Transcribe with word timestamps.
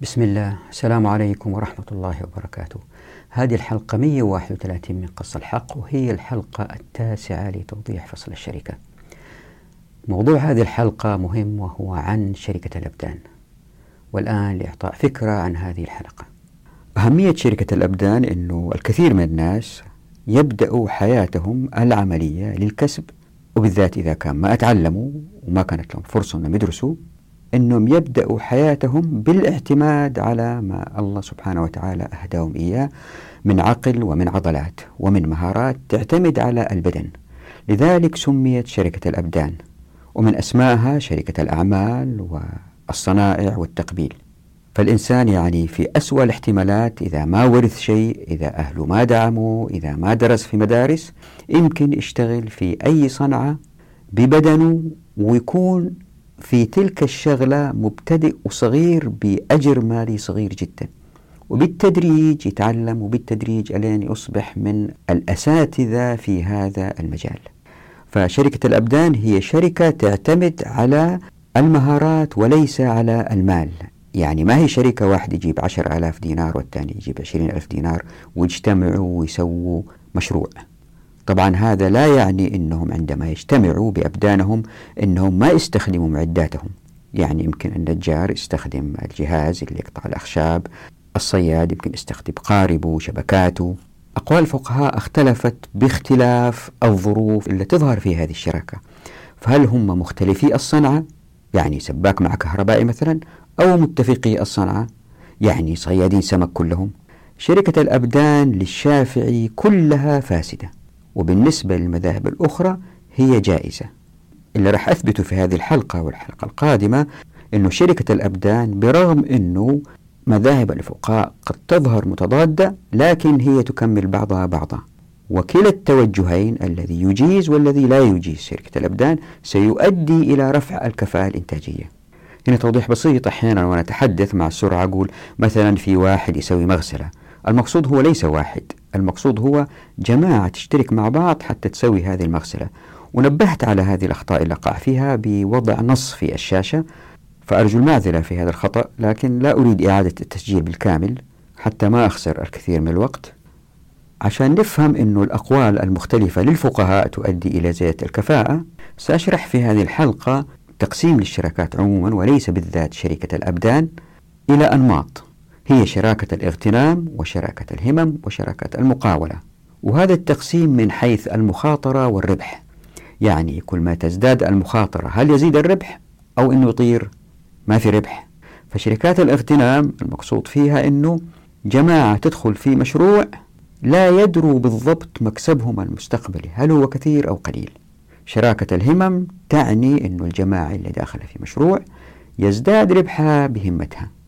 بسم 0.00 0.22
الله. 0.22 0.56
السلام 0.70 1.06
عليكم 1.06 1.52
ورحمة 1.52 1.84
الله 1.92 2.16
وبركاته. 2.22 2.80
هذه 3.30 3.54
الحلقة 3.54 3.98
131 3.98 4.96
من 4.96 5.06
قص 5.06 5.36
الحق 5.36 5.76
وهي 5.76 6.10
الحلقة 6.10 6.64
التاسعة 6.64 7.50
لتوضيح 7.50 8.06
فصل 8.06 8.32
الشركة. 8.32 8.74
موضوع 10.08 10.38
هذه 10.38 10.62
الحلقة 10.62 11.16
مهم 11.16 11.60
وهو 11.60 11.94
عن 11.94 12.34
شركة 12.34 12.78
الأبدان. 12.78 13.18
والآن 14.12 14.58
لإعطاء 14.58 14.92
فكرة 14.92 15.30
عن 15.30 15.56
هذه 15.56 15.82
الحلقة. 15.82 16.24
أهمية 16.96 17.34
شركة 17.34 17.74
الأبدان 17.74 18.24
أنه 18.24 18.70
الكثير 18.74 19.14
من 19.14 19.22
الناس 19.22 19.82
يبدأوا 20.26 20.88
حياتهم 20.88 21.68
العملية 21.78 22.54
للكسب 22.54 23.04
وبالذات 23.56 23.98
إذا 23.98 24.14
كان 24.14 24.36
ما 24.36 24.52
أتعلموا 24.52 25.10
وما 25.48 25.62
كانت 25.62 25.94
لهم 25.94 26.02
فرصة 26.02 26.38
أنهم 26.38 26.54
يدرسوا 26.54 26.94
أنهم 27.54 27.88
يبدأوا 27.88 28.40
حياتهم 28.40 29.00
بالاعتماد 29.00 30.18
على 30.18 30.60
ما 30.60 30.98
الله 30.98 31.20
سبحانه 31.20 31.62
وتعالى 31.62 32.08
أهداهم 32.22 32.56
إياه 32.56 32.88
من 33.44 33.60
عقل 33.60 34.02
ومن 34.02 34.28
عضلات 34.28 34.80
ومن 34.98 35.28
مهارات 35.28 35.76
تعتمد 35.88 36.38
على 36.38 36.68
البدن. 36.70 37.10
لذلك 37.68 38.16
سميت 38.16 38.66
شركة 38.66 39.08
الأبدان 39.08 39.52
ومن 40.14 40.36
أسمائها 40.36 40.98
شركة 40.98 41.40
الأعمال 41.40 42.26
والصنائع 42.88 43.56
والتقبيل. 43.56 44.14
فالإنسان 44.74 45.28
يعني 45.28 45.66
في 45.66 45.88
أسوأ 45.96 46.24
الاحتمالات 46.24 47.02
إذا 47.02 47.24
ما 47.24 47.44
ورث 47.44 47.78
شيء 47.78 48.24
إذا 48.28 48.58
أهله 48.58 48.86
ما 48.86 49.04
دعموا 49.04 49.70
إذا 49.70 49.96
ما 49.96 50.14
درس 50.14 50.42
في 50.42 50.56
مدارس 50.56 51.12
يمكن 51.48 51.92
يشتغل 51.92 52.48
في 52.48 52.76
أي 52.86 53.08
صنعة 53.08 53.58
ببدنه 54.12 54.82
ويكون 55.16 55.94
في 56.40 56.64
تلك 56.64 57.02
الشغلة 57.02 57.72
مبتدئ 57.72 58.36
وصغير 58.44 59.08
بأجر 59.08 59.84
مالي 59.84 60.18
صغير 60.18 60.50
جدا. 60.50 60.88
وبالتدريج 61.50 62.46
يتعلم 62.46 63.02
وبالتدريج 63.02 63.72
ألين 63.72 64.02
يصبح 64.02 64.56
من 64.56 64.88
الأساتذة 65.10 66.16
في 66.16 66.44
هذا 66.44 66.94
المجال. 67.00 67.38
فشركة 68.06 68.66
الأبدان 68.66 69.14
هي 69.14 69.40
شركة 69.40 69.90
تعتمد 69.90 70.62
على 70.66 71.18
المهارات 71.56 72.38
وليس 72.38 72.80
على 72.80 73.28
المال. 73.30 73.68
يعني 74.14 74.44
ما 74.44 74.56
هي 74.56 74.68
شركة 74.68 75.06
واحد 75.08 75.32
يجيب 75.32 75.60
عشر 75.60 75.96
ألاف 75.96 76.20
دينار 76.20 76.56
والثاني 76.56 76.92
يجيب 76.96 77.16
عشرين 77.20 77.50
ألف 77.50 77.66
دينار 77.66 78.04
ويجتمعوا 78.36 79.20
ويسووا 79.20 79.82
مشروع. 80.14 80.48
طبعا 81.30 81.56
هذا 81.56 81.88
لا 81.88 82.06
يعني 82.06 82.56
أنهم 82.56 82.92
عندما 82.92 83.30
يجتمعوا 83.30 83.92
بأبدانهم 83.92 84.62
أنهم 85.02 85.38
ما 85.38 85.48
يستخدموا 85.48 86.08
معداتهم. 86.08 86.68
يعني 87.14 87.44
يمكن 87.44 87.72
النجار 87.72 88.30
يستخدم 88.30 88.94
الجهاز 89.02 89.62
اللي 89.62 89.78
يقطع 89.78 90.02
الأخشاب 90.06 90.66
الصياد 91.16 91.72
يمكن 91.72 91.90
يستخدم 91.94 92.32
قاربه 92.32 92.98
شبكاته. 92.98 93.76
أقوال 94.16 94.40
الفقهاء 94.40 94.96
اختلفت 94.96 95.56
باختلاف 95.74 96.70
الظروف 96.82 97.48
اللي 97.48 97.64
تظهر 97.64 98.00
في 98.00 98.16
هذه 98.16 98.30
الشراكة. 98.30 98.80
فهل 99.36 99.64
هم 99.64 99.86
مختلفي 99.86 100.54
الصنعة؟ 100.54 101.04
يعني 101.54 101.80
سباك 101.80 102.22
مع 102.22 102.34
كهربائي 102.34 102.84
مثلا؟ 102.84 103.20
أو 103.60 103.76
متفقي 103.76 104.40
الصنعة؟ 104.40 104.86
يعني 105.40 105.76
صيادين 105.76 106.20
سمك 106.20 106.52
كلهم؟ 106.52 106.90
شركة 107.38 107.82
الأبدان 107.82 108.52
للشافعي 108.52 109.50
كلها 109.56 110.20
فاسدة. 110.20 110.79
وبالنسبة 111.14 111.76
للمذاهب 111.76 112.26
الأخرى 112.26 112.78
هي 113.14 113.40
جائزة. 113.40 113.86
اللي 114.56 114.70
راح 114.70 114.88
أثبته 114.88 115.22
في 115.22 115.34
هذه 115.34 115.54
الحلقة 115.54 116.02
والحلقة 116.02 116.44
القادمة 116.44 117.06
أنه 117.54 117.70
شركة 117.70 118.12
الأبدان 118.12 118.80
برغم 118.80 119.24
أنه 119.24 119.80
مذاهب 120.26 120.70
الفقهاء 120.70 121.32
قد 121.46 121.56
تظهر 121.68 122.08
متضادة 122.08 122.76
لكن 122.92 123.40
هي 123.40 123.62
تكمل 123.62 124.06
بعضها 124.06 124.46
بعضا. 124.46 124.78
وكلا 125.30 125.68
التوجهين 125.68 126.56
الذي 126.62 127.02
يجيز 127.02 127.48
والذي 127.48 127.86
لا 127.86 128.00
يجيز 128.00 128.38
شركة 128.38 128.78
الأبدان 128.78 129.18
سيؤدي 129.42 130.34
إلى 130.34 130.50
رفع 130.50 130.86
الكفاءة 130.86 131.26
الإنتاجية. 131.26 131.90
هنا 132.48 132.56
توضيح 132.56 132.88
بسيط 132.88 133.26
أحيانا 133.26 133.66
وأنا 133.66 133.80
أتحدث 133.80 134.34
مع 134.34 134.46
السرعة 134.46 134.84
أقول 134.84 135.10
مثلا 135.38 135.76
في 135.76 135.96
واحد 135.96 136.36
يسوي 136.36 136.66
مغسلة. 136.66 137.10
المقصود 137.48 137.86
هو 137.86 138.00
ليس 138.00 138.24
واحد. 138.24 138.62
المقصود 138.94 139.40
هو 139.40 139.66
جماعة 139.98 140.48
تشترك 140.48 140.92
مع 140.92 141.08
بعض 141.08 141.42
حتى 141.42 141.68
تسوي 141.68 142.02
هذه 142.02 142.22
المغسلة. 142.22 142.68
ونبهت 143.14 143.64
على 143.64 143.82
هذه 143.82 144.04
الأخطاء 144.04 144.42
اللي 144.42 144.54
قع 144.54 144.72
فيها 144.72 145.16
بوضع 145.16 145.80
نص 145.80 146.12
في 146.12 146.34
الشاشة. 146.34 146.84
فأرجو 147.46 147.78
المعذرة 147.78 148.20
في 148.20 148.38
هذا 148.38 148.50
الخطأ 148.50 148.84
لكن 148.98 149.38
لا 149.38 149.52
أريد 149.52 149.86
إعادة 149.86 150.14
التسجيل 150.20 150.62
بالكامل 150.62 151.18
حتى 151.58 151.88
ما 151.88 152.06
أخسر 152.06 152.42
الكثير 152.42 152.80
من 152.80 152.88
الوقت. 152.88 153.34
عشان 154.22 154.54
نفهم 154.54 154.96
أن 154.96 155.22
الأقوال 155.22 155.82
المختلفة 155.82 156.42
للفقهاء 156.42 157.06
تؤدي 157.06 157.48
إلى 157.48 157.72
زيادة 157.72 158.06
الكفاءة 158.06 158.64
سأشرح 158.98 159.46
في 159.46 159.62
هذه 159.62 159.82
الحلقة 159.82 160.46
تقسيم 160.78 161.20
للشراكات 161.20 161.80
عموما 161.80 162.14
وليس 162.14 162.50
بالذات 162.50 162.94
شركة 162.94 163.36
الأبدان 163.36 163.88
إلى 164.50 164.64
أنماط. 164.64 165.24
هي 165.70 165.86
شراكة 165.86 166.34
الاغتنام 166.34 167.04
وشراكة 167.16 167.74
الهمم 167.74 168.14
وشراكة 168.24 168.80
المقاولة. 168.80 169.34
وهذا 169.82 170.12
التقسيم 170.14 170.70
من 170.70 170.90
حيث 170.90 171.28
المخاطرة 171.28 172.06
والربح. 172.06 172.62
يعني 173.20 173.60
كل 173.60 173.80
ما 173.80 173.94
تزداد 173.94 174.42
المخاطرة 174.42 175.08
هل 175.12 175.30
يزيد 175.30 175.56
الربح 175.56 176.00
أو 176.38 176.52
أنه 176.52 176.68
يطير؟ 176.68 177.10
ما 177.66 177.78
في 177.78 177.90
ربح. 177.90 178.28
فشركات 178.70 179.20
الاغتنام 179.20 179.92
المقصود 180.02 180.48
فيها 180.48 180.86
أنه 180.86 181.20
جماعة 181.64 182.16
تدخل 182.16 182.54
في 182.54 182.70
مشروع 182.70 183.24
لا 183.82 184.08
يدروا 184.08 184.58
بالضبط 184.58 185.22
مكسبهم 185.22 185.80
المستقبلي 185.80 186.48
هل 186.54 186.70
هو 186.70 186.86
كثير 186.86 187.28
أو 187.28 187.34
قليل. 187.34 187.70
شراكة 188.26 188.74
الهمم 188.74 189.26
تعني 189.48 190.06
أن 190.06 190.20
الجماعة 190.20 190.74
اللي 190.74 190.90
داخلة 190.90 191.22
في 191.24 191.38
مشروع 191.42 191.80
يزداد 192.38 192.92
ربحها 192.92 193.46
بهمتها. 193.46 194.19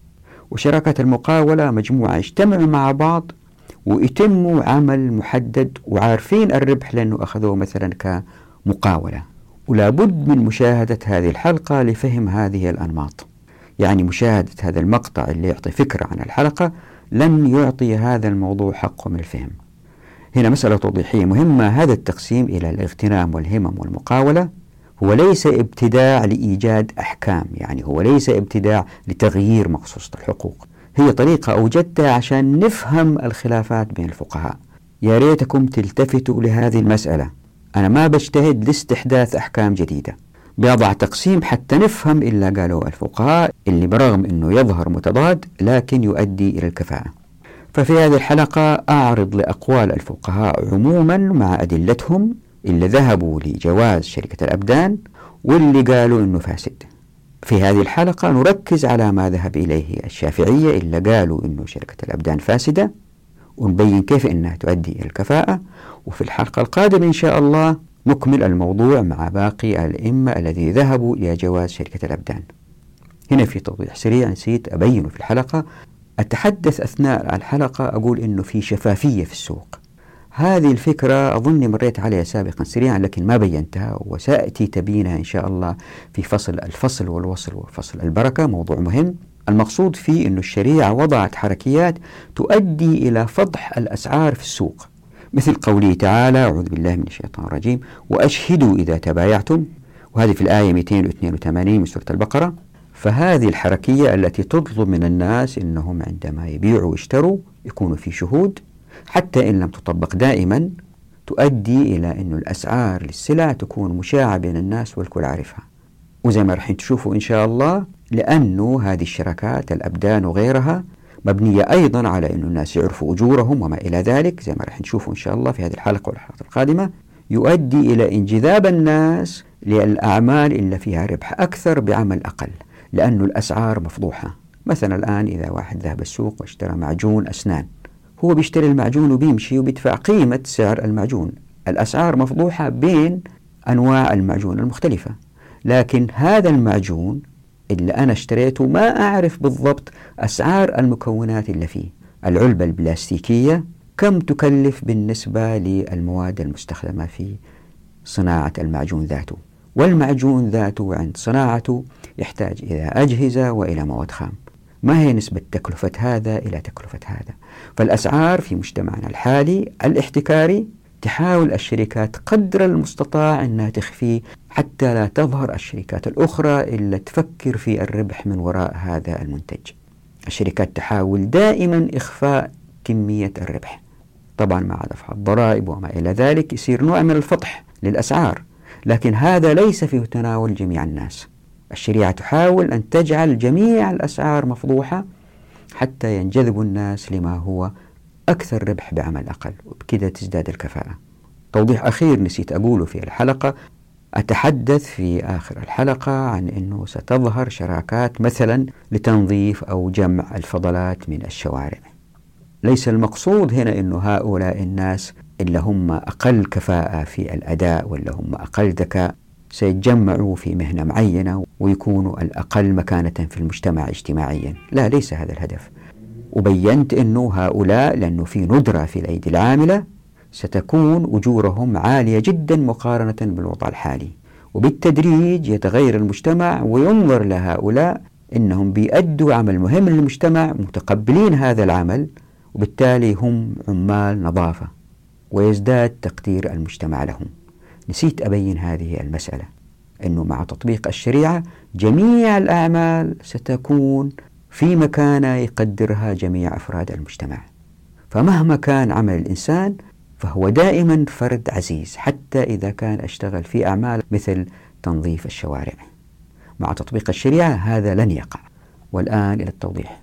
وشراكة 0.52 1.02
المقاولة 1.02 1.70
مجموعة. 1.70 2.16
يجتمعوا 2.16 2.66
مع 2.66 2.92
بعض 2.92 3.32
ويتموا 3.86 4.62
عمل 4.62 5.12
محدد 5.12 5.78
وعارفين 5.84 6.52
الربح 6.52 6.94
لأنه 6.94 7.18
أخذوه 7.20 7.56
مثلا 7.56 7.90
كمقاولة. 8.66 9.22
ولا 9.68 9.90
بد 9.90 10.28
من 10.28 10.38
مشاهدة 10.38 10.98
هذه 11.04 11.30
الحلقة 11.30 11.82
لفهم 11.82 12.28
هذه 12.28 12.70
الأنماط. 12.70 13.26
يعني 13.78 14.02
مشاهدة 14.02 14.50
هذا 14.60 14.80
المقطع 14.80 15.24
اللي 15.24 15.48
يعطي 15.48 15.70
فكرة 15.70 16.06
عن 16.10 16.20
الحلقة 16.20 16.72
لن 17.12 17.46
يعطي 17.46 17.96
هذا 17.96 18.28
الموضوع 18.28 18.72
حقه 18.72 19.08
من 19.08 19.19
الفهم. 19.19 19.50
هنا 20.36 20.48
مسألة 20.48 20.76
توضيحية 20.76 21.24
مهمة. 21.24 21.69
هذا 21.69 21.92
التقسيم 21.92 22.44
إلى 22.44 22.70
الاغتنام 22.70 23.34
والهمم 23.34 23.74
والمقاولة 23.78 24.48
هو 25.02 25.12
ليس 25.12 25.46
ابتداع 25.46 26.24
لإيجاد 26.24 26.92
أحكام 26.98 27.44
يعني 27.54 27.84
هو 27.84 28.00
ليس 28.00 28.28
ابتداع 28.28 28.86
لتغيير 29.08 29.68
مقصوصة 29.68 30.10
الحقوق. 30.14 30.66
هي 30.96 31.12
طريقة 31.12 31.52
أوجدتها 31.52 32.12
عشان 32.12 32.58
نفهم 32.58 33.18
الخلافات 33.18 33.92
بين 33.92 34.04
الفقهاء. 34.04 34.56
يا 35.02 35.18
ريتكم 35.18 35.66
تلتفتوا 35.66 36.42
لهذه 36.42 36.78
المسألة. 36.78 37.30
أنا 37.76 37.88
ما 37.88 38.06
بجتهد 38.06 38.64
لاستحداث 38.64 39.34
أحكام 39.34 39.74
جديدة. 39.74 40.16
بيضع 40.58 40.92
تقسيم 40.92 41.42
حتى 41.42 41.78
نفهم 41.78 42.22
إلا 42.22 42.60
قالوا 42.60 42.86
الفقهاء 42.86 43.50
اللي 43.69 43.86
برغم 43.86 44.24
أنه 44.24 44.60
يظهر 44.60 44.88
متضاد 44.88 45.44
لكن 45.60 46.04
يؤدي 46.04 46.50
إلى 46.58 46.66
الكفاءة. 46.66 47.12
ففي 47.74 47.92
هذه 47.92 48.14
الحلقة 48.14 48.84
أعرض 48.88 49.36
لأقوال 49.36 49.92
الفقهاء 49.92 50.74
عموما 50.74 51.16
مع 51.16 51.62
أدلتهم 51.62 52.34
اللي 52.64 52.86
ذهبوا 52.86 53.40
لجواز 53.40 54.04
شركة 54.04 54.44
الأبدان 54.44 54.98
واللي 55.44 55.82
قالوا 55.82 56.20
أنه 56.20 56.38
فاسد. 56.38 56.82
في 57.42 57.62
هذه 57.62 57.80
الحلقة 57.80 58.30
نركز 58.30 58.84
على 58.84 59.12
ما 59.12 59.30
ذهب 59.30 59.56
إليه 59.56 60.04
الشافعية 60.04 60.78
اللي 60.78 60.98
قالوا 60.98 61.44
أنه 61.44 61.66
شركة 61.66 62.04
الأبدان 62.04 62.38
فاسدة 62.38 62.92
ونبين 63.56 64.02
كيف 64.02 64.26
أنها 64.26 64.56
تؤدي 64.56 64.92
إلى 64.92 65.04
الكفاءة. 65.04 65.60
وفي 66.06 66.20
الحلقة 66.20 66.62
القادمة 66.62 67.06
إن 67.06 67.12
شاء 67.12 67.38
الله 67.38 67.76
نكمل 68.06 68.42
الموضوع 68.42 69.02
مع 69.02 69.28
باقي 69.28 69.87
الأئمة 69.87 70.32
الذي 70.32 70.70
ذهبوا 70.70 71.16
إلى 71.16 71.34
جواز 71.34 71.70
شركة 71.70 72.06
الأبدان. 72.06 72.42
هنا 73.31 73.44
في 73.44 73.60
توضيح 73.60 73.94
سريع 73.94 74.28
نسيت 74.28 74.72
أبينه 74.72 75.08
في 75.08 75.16
الحلقة. 75.16 75.64
أتحدث 76.19 76.81
أثناء 76.81 77.37
الحلقة 77.37 77.84
أقول 77.88 78.20
أنه 78.20 78.42
في 78.42 78.60
شفافية 78.60 79.25
في 79.25 79.32
السوق. 79.32 79.81
هذه 80.34 80.70
الفكرة 80.70 81.37
أظني 81.37 81.69
مريت 81.69 82.00
عليها 82.00 82.25
سابقا 82.25 82.64
سريعا 82.64 82.99
لكن 82.99 83.26
ما 83.26 83.37
بينتها 83.37 83.99
وسأتي 84.00 84.67
تبينها 84.67 85.17
إن 85.17 85.25
شاء 85.25 85.46
الله 85.49 85.76
في 86.14 86.23
فصل 86.23 86.52
الفصل 86.55 87.08
والوصل 87.08 87.55
وفصل 87.55 88.00
البركة 88.00 88.46
موضوع 88.46 88.81
مهم. 88.81 89.14
المقصود 89.49 89.96
فيه 89.96 90.26
أن 90.26 90.38
الشريعة 90.38 90.93
وضعت 90.93 91.34
حركيات 91.34 91.94
تؤدي 92.34 93.08
إلى 93.08 93.26
فضح 93.26 93.79
الأسعار 93.79 94.34
في 94.34 94.43
السوق. 94.43 94.88
مثل 95.32 95.55
قوله 95.55 95.94
تعالى 95.94 96.38
أعوذ 96.38 96.69
بالله 96.69 96.96
من 96.96 97.05
الشيطان 97.06 97.46
الرجيم 97.46 97.81
وأشهدوا 98.11 98.76
إذا 98.76 98.99
تبايعتم. 98.99 99.64
وهذه 100.14 100.32
في 100.32 100.40
الآية 100.40 100.73
282 100.73 101.78
من 101.78 101.87
سورة 101.87 102.05
البقرة. 102.11 102.55
فهذه 102.93 103.49
الحركية 103.49 104.14
التي 104.14 104.43
تطلب 104.43 104.88
من 104.88 105.05
الناس 105.05 105.58
أنهم 105.58 106.02
عندما 106.02 106.49
يبيعوا 106.49 106.90
ويشتروا 106.90 107.38
يكونوا 107.64 107.96
في 107.96 108.11
شهود. 108.12 108.58
حتى 109.12 109.50
إن 109.50 109.61
لم 109.61 109.69
تطبق 109.69 110.17
دائما 110.17 110.70
تؤدي 111.26 111.97
إلى 111.97 112.11
أن 112.11 112.32
الأسعار 112.32 113.03
للسلع 113.03 113.53
تكون 113.53 113.93
مشاعة 113.97 114.37
بين 114.37 114.56
الناس 114.56 114.99
والكل 114.99 115.25
عارفها. 115.25 115.62
وزي 116.25 116.44
ما 116.44 116.55
راح 116.55 116.73
تشوفوا 116.73 117.14
إن 117.14 117.20
شاء 117.20 117.44
الله 117.44 117.85
لأنه 118.11 118.82
هذه 118.82 119.03
الشركات 119.03 119.73
الأبدان 119.73 120.25
وغيرها 120.25 120.85
مبنية 121.25 121.62
أيضا 121.62 122.09
على 122.09 122.35
أن 122.35 122.43
الناس 122.43 122.76
يعرفوا 122.76 123.14
أجورهم 123.14 123.62
وما 123.62 123.76
إلى 123.76 123.97
ذلك. 123.97 124.43
زي 124.43 124.53
ما 124.53 124.64
راح 124.64 124.81
نشوفه 124.81 125.11
إن 125.11 125.17
شاء 125.17 125.35
الله 125.35 125.53
في 125.53 125.62
هذه 125.62 125.75
الحلقة 125.75 126.11
والحلقة 126.11 126.41
القادمة 126.41 126.91
يؤدي 127.31 127.93
إلى 127.94 128.14
انجذاب 128.14 128.67
الناس 128.67 129.44
للأعمال 129.67 130.53
اللي 130.53 130.79
فيها 130.79 131.06
ربح 131.06 131.32
أكثر 131.41 131.81
بعمل 131.81 132.25
أقل 132.25 132.50
لأن 132.93 133.20
الأسعار 133.20 133.81
مفضوحة. 133.81 134.37
مثلا 134.67 134.97
الآن 134.97 135.26
إذا 135.26 135.50
واحد 135.50 135.82
ذهب 135.82 136.00
السوق 136.00 136.37
واشترى 136.41 136.76
معجون 136.76 137.29
أسنان 137.29 137.67
هو 138.24 138.34
بيشتري 138.34 138.66
المعجون 138.66 139.12
وبيمشي 139.12 139.58
وبيدفع 139.58 139.94
قيمة 139.94 140.40
سعر 140.44 140.84
المعجون. 140.84 141.32
الأسعار 141.69 142.16
مفضوحة 142.16 142.69
بين 142.69 143.22
أنواع 143.69 144.12
المعجون 144.12 144.58
المختلفة 144.58 145.10
لكن 145.64 146.06
هذا 146.14 146.50
المعجون 146.50 147.22
اللي 147.70 147.92
أنا 147.92 148.12
اشتريته 148.12 148.66
ما 148.66 149.00
أعرف 149.00 149.42
بالضبط 149.42 149.92
أسعار 150.19 150.78
المكونات 150.78 151.50
اللي 151.50 151.66
فيه. 151.66 151.88
العلبة 152.24 152.64
البلاستيكية 152.64 153.64
كم 153.98 154.19
تكلف 154.19 154.84
بالنسبة 154.84 155.58
للمواد 155.58 156.40
المستخدمة 156.40 157.06
في 157.06 157.36
صناعة 158.04 158.52
المعجون 158.58 159.04
ذاته؟ 159.04 159.36
والمعجون 159.76 160.48
ذاته 160.48 160.94
عند 160.94 161.16
صناعته 161.16 161.84
يحتاج 162.18 162.58
إلى 162.62 162.82
أجهزة 162.82 163.52
وإلى 163.52 163.84
مواد 163.84 164.10
خام. 164.10 164.32
ما 164.82 165.00
هي 165.00 165.12
نسبة 165.12 165.40
تكلفة 165.52 165.90
هذا 165.99 166.38
إلى 166.38 166.61
تكلفة 166.61 166.99
هذا؟ 167.06 167.34
فالأسعار 167.76 168.40
في 168.40 168.55
مجتمعنا 168.55 169.06
الحالي 169.06 169.73
الاحتكاري 169.84 170.67
تحاول 171.02 171.52
الشركات 171.52 172.17
قدر 172.17 172.64
المستطاع 172.64 173.44
أنها 173.44 173.70
تخفيه 173.70 174.20
حتى 174.50 174.94
لا 174.94 175.06
تظهر 175.06 175.55
الشركات 175.55 176.06
الأخرى 176.06 176.61
إلا 176.61 176.99
تفكر 176.99 177.56
في 177.56 177.82
الربح 177.82 178.26
من 178.26 178.38
وراء 178.38 178.76
هذا 178.76 179.23
المنتج. 179.23 179.73
الشركات 180.26 180.76
تحاول 180.76 181.31
دائما 181.31 181.88
إخفاء 181.94 182.52
كمية 182.85 183.32
الربح. 183.38 183.82
طبعا 184.37 184.61
مع 184.61 184.82
دفع 184.90 185.12
الضرائب 185.12 185.69
وما 185.69 185.90
إلى 185.90 186.11
ذلك 186.11 186.52
يصير 186.52 186.85
نوع 186.85 187.02
من 187.02 187.11
الفضح 187.11 187.64
للأسعار 187.82 188.43
لكن 188.87 189.14
هذا 189.14 189.55
ليس 189.55 189.85
في 189.85 190.00
تناول 190.00 190.55
جميع 190.55 190.85
الناس. 190.85 191.28
الشريعة 191.72 192.10
تحاول 192.10 192.72
أن 192.72 192.88
تجعل 192.88 193.38
جميع 193.38 193.90
الأسعار 193.90 194.46
مفضوحة 194.46 195.04
حتى 195.74 196.16
ينجذب 196.16 196.60
الناس 196.60 197.12
لما 197.12 197.36
هو 197.36 197.70
أكثر 198.28 198.69
ربح 198.69 198.94
بعمل 198.94 199.28
أقل. 199.28 199.52
وبكذا 199.64 200.08
تزداد 200.08 200.48
الكفاءة. 200.48 200.98
توضيح 201.52 201.84
أخير 201.84 202.20
نسيت 202.20 202.52
أقوله 202.52 202.84
في 202.84 203.02
الحلقة. 203.02 203.54
أتحدث 204.14 204.84
في 204.84 205.24
آخر 205.24 205.56
الحلقة 205.56 206.12
عن 206.12 206.48
أنه 206.48 206.86
ستظهر 206.86 207.48
شراكات 207.48 208.20
مثلا 208.20 208.66
لتنظيف 208.92 209.64
أو 209.64 209.90
جمع 209.90 210.36
الفضلات 210.36 211.08
من 211.08 211.25
الشوارع. 211.26 211.78
ليس 212.62 212.88
المقصود 212.88 213.54
هنا 213.54 213.78
أنه 213.78 213.98
هؤلاء 213.98 214.62
الناس 214.62 215.12
اللي 215.40 215.58
هم 215.58 215.90
أقل 215.90 216.44
كفاءة 216.44 217.04
في 217.04 217.34
الأداء 217.34 217.88
ولا 217.88 218.14
هم 218.14 218.34
أقل 218.34 218.70
ذكاء. 218.70 219.14
سيتجمعوا 219.52 220.37
في 220.37 220.54
مهنة 220.54 220.84
معينة 220.84 221.44
ويكونوا 221.60 222.22
الأقل 222.22 222.72
مكانة 222.72 223.28
في 223.31 223.37
المجتمع 223.37 223.88
اجتماعيا. 223.88 224.54
لا 224.72 224.88
ليس 224.88 225.14
هذا 225.14 225.32
الهدف. 225.32 225.70
وبينت 226.32 226.94
أنه 226.94 227.31
هؤلاء 227.34 227.96
لأنه 227.96 228.25
في 228.25 228.40
ندرة 228.40 228.84
في 228.84 228.99
الأيدي 228.99 229.31
العاملة 229.31 229.84
ستكون 230.32 231.16
أجورهم 231.16 231.76
عالية 231.76 232.19
جدا 232.19 232.56
مقارنة 232.56 233.16
بالوضع 233.20 233.69
الحالي. 233.69 234.10
وبالتدريج 234.54 235.49
يتغير 235.49 235.96
المجتمع 235.96 236.62
وينظر 236.62 237.22
لهؤلاء 237.25 238.00
أنهم 238.37 238.72
بيأدوا 238.72 239.34
عمل 239.34 239.58
مهم 239.58 239.88
للمجتمع 239.88 240.52
متقبلين 240.52 241.34
هذا 241.34 241.64
العمل 241.64 242.06
وبالتالي 242.54 243.12
هم 243.14 243.54
عمال 243.69 244.22
نظافة 244.22 244.66
ويزداد 245.31 245.90
تقدير 246.02 246.52
المجتمع 246.52 247.04
لهم. 247.04 247.41
نسيت 247.92 248.22
أبين 248.22 248.58
هذه 248.58 249.00
المسألة 249.00 249.44
أنه 250.06 250.24
مع 250.24 250.44
تطبيق 250.44 250.86
الشريعة 250.88 251.42
جميع 251.74 252.38
الأعمال 252.38 253.16
ستكون 253.22 254.12
في 254.50 254.76
مكانة 254.76 255.34
يقدرها 255.34 256.12
جميع 256.12 256.56
أفراد 256.56 256.90
المجتمع. 256.90 257.44
فمهما 258.10 258.56
كان 258.56 258.92
عمل 258.92 259.14
الإنسان 259.14 259.76
فهو 260.18 260.48
دائما 260.48 261.04
فرد 261.08 261.48
عزيز 261.50 261.96
حتى 261.96 262.42
إذا 262.42 262.70
كان 262.70 263.00
أشتغل 263.00 263.44
في 263.44 263.66
أعمال 263.66 264.02
مثل 264.10 264.46
تنظيف 264.82 265.26
الشوارع. 265.26 265.74
مع 266.60 266.72
تطبيق 266.72 267.04
الشريعة 267.08 267.50
هذا 267.50 267.94
لن 267.94 268.10
يقع. 268.10 268.40
والآن 268.92 269.40
إلى 269.40 269.48
التوضيح. 269.48 270.00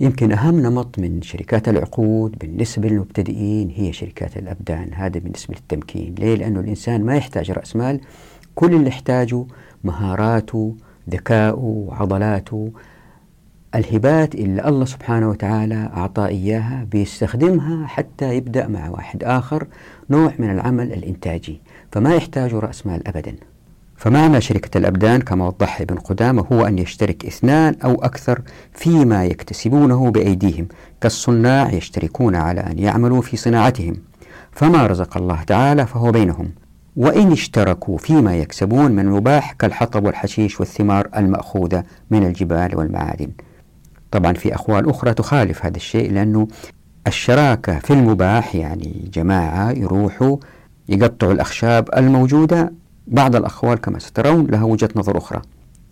يمكن 0.00 0.32
أهم 0.32 0.60
نمط 0.60 0.98
من 0.98 1.22
شركات 1.22 1.68
العقود 1.68 2.38
بالنسبة 2.38 2.88
للمبتدئين 2.88 3.70
هي 3.70 3.92
شركات 3.92 4.36
الأبدان. 4.36 4.90
هذا 4.94 5.20
بالنسبة 5.20 5.54
للتمكين 5.54 6.14
ليه؟ 6.18 6.34
لأنه 6.34 6.60
الإنسان 6.60 7.04
ما 7.04 7.16
يحتاج 7.16 7.50
رأس 7.50 7.76
مال. 7.76 8.00
كل 8.54 8.74
اللي 8.74 8.88
يحتاجه 8.88 9.44
مهاراته 9.84 10.74
ذكاؤه 11.10 11.88
عضلاته 11.90 12.72
الهبات 13.74 14.34
اللي 14.34 14.68
الله 14.68 14.84
سبحانه 14.84 15.28
وتعالى 15.30 15.90
أعطاه 15.96 16.26
إياها 16.26 16.86
بيستخدمها 16.90 17.86
حتى 17.86 18.36
يبدأ 18.36 18.66
مع 18.66 18.88
واحد 18.88 19.24
آخر 19.24 19.66
نوع 20.10 20.32
من 20.38 20.50
العمل 20.50 20.92
الإنتاجي. 20.92 21.60
فما 21.92 22.14
يحتاج 22.14 22.54
رأس 22.54 22.86
مال 22.86 23.08
أبدا. 23.08 23.34
فمعنى 23.98 24.40
شركة 24.40 24.78
الأبدان 24.78 25.20
كما 25.20 25.46
وضحها 25.46 25.82
ابن 25.82 25.96
قدامة 25.96 26.46
هو 26.52 26.66
أن 26.66 26.78
يشترك 26.78 27.26
اثنان 27.26 27.74
أو 27.84 27.94
أكثر 27.94 28.42
فيما 28.72 29.24
يكتسبونه 29.24 30.10
بأيديهم 30.10 30.68
كالصناع 31.00 31.72
يشتركون 31.72 32.34
على 32.34 32.60
أن 32.60 32.78
يعملوا 32.78 33.22
في 33.22 33.36
صناعتهم. 33.36 33.96
فما 34.52 34.86
رزق 34.86 35.16
الله 35.16 35.42
تعالى 35.42 35.86
فهو 35.86 36.12
بينهم. 36.12 36.50
وإن 36.96 37.32
اشتركوا 37.32 37.98
فيما 37.98 38.36
يكسبون 38.36 38.92
من 38.92 39.06
مباح 39.06 39.52
كالحطب 39.52 40.04
والحشيش 40.04 40.60
والثمار 40.60 41.08
المأخوذة 41.16 41.84
من 42.10 42.26
الجبال 42.26 42.76
والمعادن. 42.76 43.30
طبعا 44.10 44.32
في 44.32 44.54
أقوال 44.54 44.90
أخرى 44.90 45.14
تخالف 45.14 45.66
هذا 45.66 45.76
الشيء 45.76 46.12
لأنه 46.12 46.48
الشراكة 47.06 47.78
في 47.78 47.92
المباح 47.92 48.54
يعني 48.54 49.10
جماعة 49.14 49.70
يروحوا 49.70 50.36
يقطعوا 50.88 51.32
الأخشاب 51.32 51.88
الموجودة 51.96 52.72
بعض 53.10 53.36
الأقوال 53.36 53.80
كما 53.80 53.98
سترون 53.98 54.46
لها 54.46 54.64
وجهة 54.64 54.88
نظر 54.96 55.18
أخرى 55.18 55.42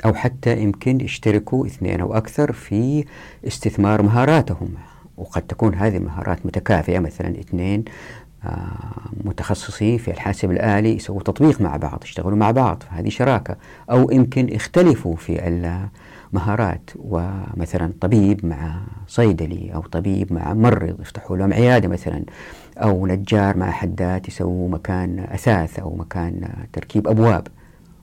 أو 0.05 0.15
حتى 0.15 0.63
يمكن 0.63 1.01
يشتركوا 1.01 1.67
اثنين 1.67 2.01
أو 2.01 2.15
أكثر 2.15 2.53
في 2.53 3.05
استثمار 3.47 4.03
مهاراتهم. 4.03 4.69
وقد 5.17 5.43
تكون 5.43 5.75
هذه 5.75 5.97
المهارات 5.97 6.47
متكافئة 6.47 6.99
مثلا 6.99 7.29
اثنين 7.29 7.85
آه، 8.45 8.69
متخصصين 9.25 9.99
في 9.99 10.11
الحاسب 10.11 10.51
الآلي 10.51 10.97
يسووا 10.97 11.23
تطبيق 11.23 11.61
مع 11.61 11.77
بعض 11.77 12.01
يشتغلوا 12.05 12.37
مع 12.37 12.51
بعض 12.51 12.83
فهذه 12.83 13.09
شراكة. 13.09 13.57
أو 13.91 14.11
يمكن 14.11 14.55
يختلفوا 14.55 15.17
في 15.17 15.79
مهارات 16.33 16.91
ومثلا 16.97 17.93
طبيب 18.01 18.47
مع 18.47 18.81
صيدلي 19.09 19.75
أو 19.75 19.81
طبيب 19.81 20.33
مع 20.33 20.55
ممرض 20.55 21.01
يفتحوا 21.01 21.37
لهم 21.37 21.53
عيادة 21.53 21.89
مثلا. 21.89 22.25
أو 22.79 23.07
نجار 23.07 23.57
مع 23.57 23.71
حداد 23.71 24.29
يسووا 24.29 24.69
مكان 24.69 25.19
أثاث 25.19 25.79
أو 25.79 25.97
مكان 25.97 26.49
تركيب 26.73 27.09
أبواب. 27.09 27.47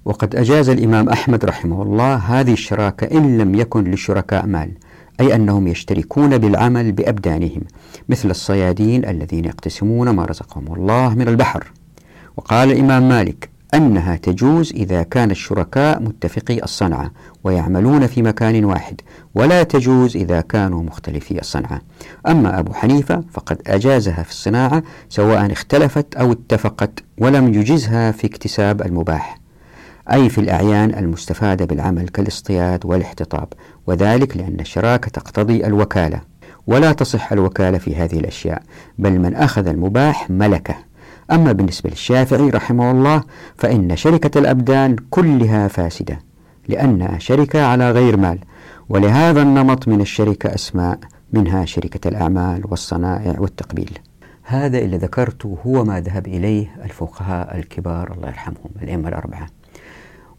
وقد 0.05 0.35
أجاز 0.35 0.69
الإمام 0.69 1.09
أحمد 1.09 1.45
رحمه 1.45 1.81
الله 1.81 2.15
هذه 2.15 2.53
الشراكة 2.53 3.17
إن 3.17 3.37
لم 3.37 3.55
يكن 3.55 3.83
للشركاء 3.83 4.45
مال 4.45 4.71
أي 5.19 5.35
أنهم 5.35 5.67
يشتركون 5.67 6.37
بالعمل 6.37 6.91
بأبدانهم 6.91 7.61
مثل 8.09 8.29
الصيادين 8.29 9.05
الذين 9.05 9.45
يقتسمون 9.45 10.09
ما 10.09 10.25
رزقهم 10.25 10.73
الله 10.73 11.15
من 11.15 11.27
البحر. 11.27 11.71
وقال 12.37 12.71
الإمام 12.71 13.09
مالك 13.09 13.49
أنها 13.73 14.15
تجوز 14.15 14.73
إذا 14.73 15.03
كان 15.03 15.31
الشركاء 15.31 16.01
متفقي 16.01 16.63
الصنعة 16.63 17.11
ويعملون 17.43 18.07
في 18.07 18.21
مكان 18.21 18.65
واحد 18.65 19.01
ولا 19.35 19.63
تجوز 19.63 20.17
إذا 20.17 20.41
كانوا 20.41 20.83
مختلفي 20.83 21.39
الصنعة. 21.39 21.81
أما 22.27 22.59
أبو 22.59 22.73
حنيفة 22.73 23.23
فقد 23.31 23.61
أجازها 23.67 24.23
في 24.23 24.31
الصناعة 24.31 24.83
سواء 25.09 25.51
اختلفت 25.51 26.15
أو 26.15 26.31
اتفقت 26.31 27.03
ولم 27.17 27.53
يجزها 27.53 28.11
في 28.11 28.27
اكتساب 28.27 28.81
المباح. 28.81 29.37
أي 30.11 30.29
في 30.29 30.37
الأعيان 30.41 30.95
المستفادة 30.95 31.65
بالعمل 31.65 32.09
كالاصطياد 32.09 32.85
والاحتطاب 32.85 33.47
وذلك 33.87 34.37
لأن 34.37 34.59
الشراكة 34.59 35.09
تقتضي 35.09 35.65
الوكالة. 35.65 36.21
ولا 36.67 36.91
تصح 36.91 37.31
الوكالة 37.31 37.77
في 37.77 37.95
هذه 37.95 38.19
الأشياء 38.19 38.61
بل 38.97 39.19
من 39.19 39.35
أخذ 39.35 39.67
المباح 39.67 40.29
ملكه. 40.29 40.92
أما 41.33 41.51
بالنسبة 41.51 41.89
للشافعي 41.89 42.49
رحمه 42.49 42.91
الله 42.91 43.23
فإن 43.57 43.95
شركة 43.95 44.39
الأبدان 44.39 44.95
كلها 45.09 45.67
فاسدة 45.67 46.19
لأنها 46.67 47.19
شركة 47.19 47.65
على 47.65 47.91
غير 47.91 48.17
مال 48.17 48.39
ولهذا 48.89 49.41
النمط 49.41 49.87
من 49.87 50.01
الشركة 50.01 50.55
أسماء 50.55 50.99
منها 51.33 51.65
شركة 51.65 52.07
الأعمال 52.07 52.61
والصنائع 52.69 53.39
والتقبيل. 53.39 53.99
هذا 54.43 54.77
اللي 54.77 54.97
ذكرته 54.97 55.57
هو 55.65 55.83
ما 55.83 55.99
ذهب 55.99 56.27
إليه 56.27 56.67
الفقهاء 56.83 57.57
الكبار 57.57 58.13
الله 58.13 58.27
يرحمهم 58.27 58.69
الأئمة 58.81 59.09
الأربعة. 59.09 59.47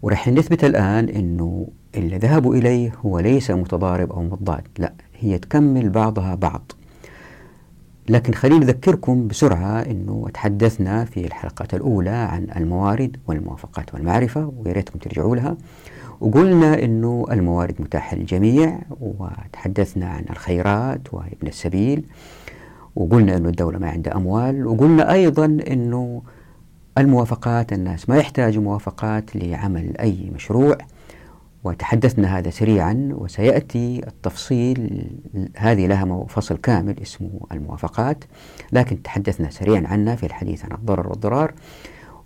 ورح 0.03 0.29
نثبت 0.29 0.65
الآن 0.65 1.09
أنه 1.09 1.69
اللي 1.95 2.19
ذهبوا 2.19 2.55
إليه 2.55 2.93
هو 3.07 3.19
ليس 3.19 3.51
متضارب 3.51 4.13
أو 4.13 4.23
مضاد 4.23 4.67
لا 4.79 4.93
هي 5.21 5.39
تكمل 5.39 5.91
بعضها 5.91 6.35
بعض. 6.35 6.73
لكن 8.09 8.33
خليني 8.33 8.65
أذكركم 8.65 9.29
بسرعة 9.29 9.81
أنه 9.83 10.27
تحدثنا 10.35 11.05
في 11.05 11.27
الحلقات 11.27 11.75
الأولى 11.75 12.11
عن 12.11 12.47
الموارد 12.57 13.17
والموافقات 13.27 13.95
والمعرفة 13.95 14.53
وياريتكم 14.59 14.99
ترجعوا 14.99 15.37
لها. 15.37 15.57
وقلنا 16.21 16.83
أنه 16.85 17.25
الموارد 17.31 17.75
متاحة 17.79 18.17
للجميع 18.17 18.79
وتحدثنا 19.01 20.07
عن 20.07 20.25
الخيرات 20.31 21.15
وابن 21.15 21.47
السبيل 21.47 22.05
وقلنا 22.97 23.37
أنه 23.37 23.49
الدولة 23.49 23.79
ما 23.79 23.91
عندها 23.91 24.17
أموال 24.17 24.67
وقلنا 24.67 25.13
أيضا 25.13 25.45
أنه 25.45 26.23
الموافقات 26.99 27.73
الناس 27.73 28.09
ما 28.09 28.17
يحتاجوا 28.17 28.63
موافقات 28.63 29.37
لعمل 29.37 29.97
أي 29.99 30.31
مشروع. 30.35 30.79
وتحدثنا 31.65 32.39
هذا 32.39 32.51
سريعا 32.51 33.09
وسيأتي 33.13 34.01
التفصيل 34.07 35.07
هذه 35.57 35.87
لها 35.87 36.25
فصل 36.29 36.57
كامل 36.57 37.01
اسمه 37.03 37.41
الموافقات 37.53 38.25
لكن 38.73 39.03
تحدثنا 39.03 39.51
سريعا 39.51 39.87
عنها 39.87 40.17
في 40.17 40.27
الحديث 40.27 40.65
عن 40.65 40.73
الضرر 40.73 41.09
والضرار. 41.09 41.55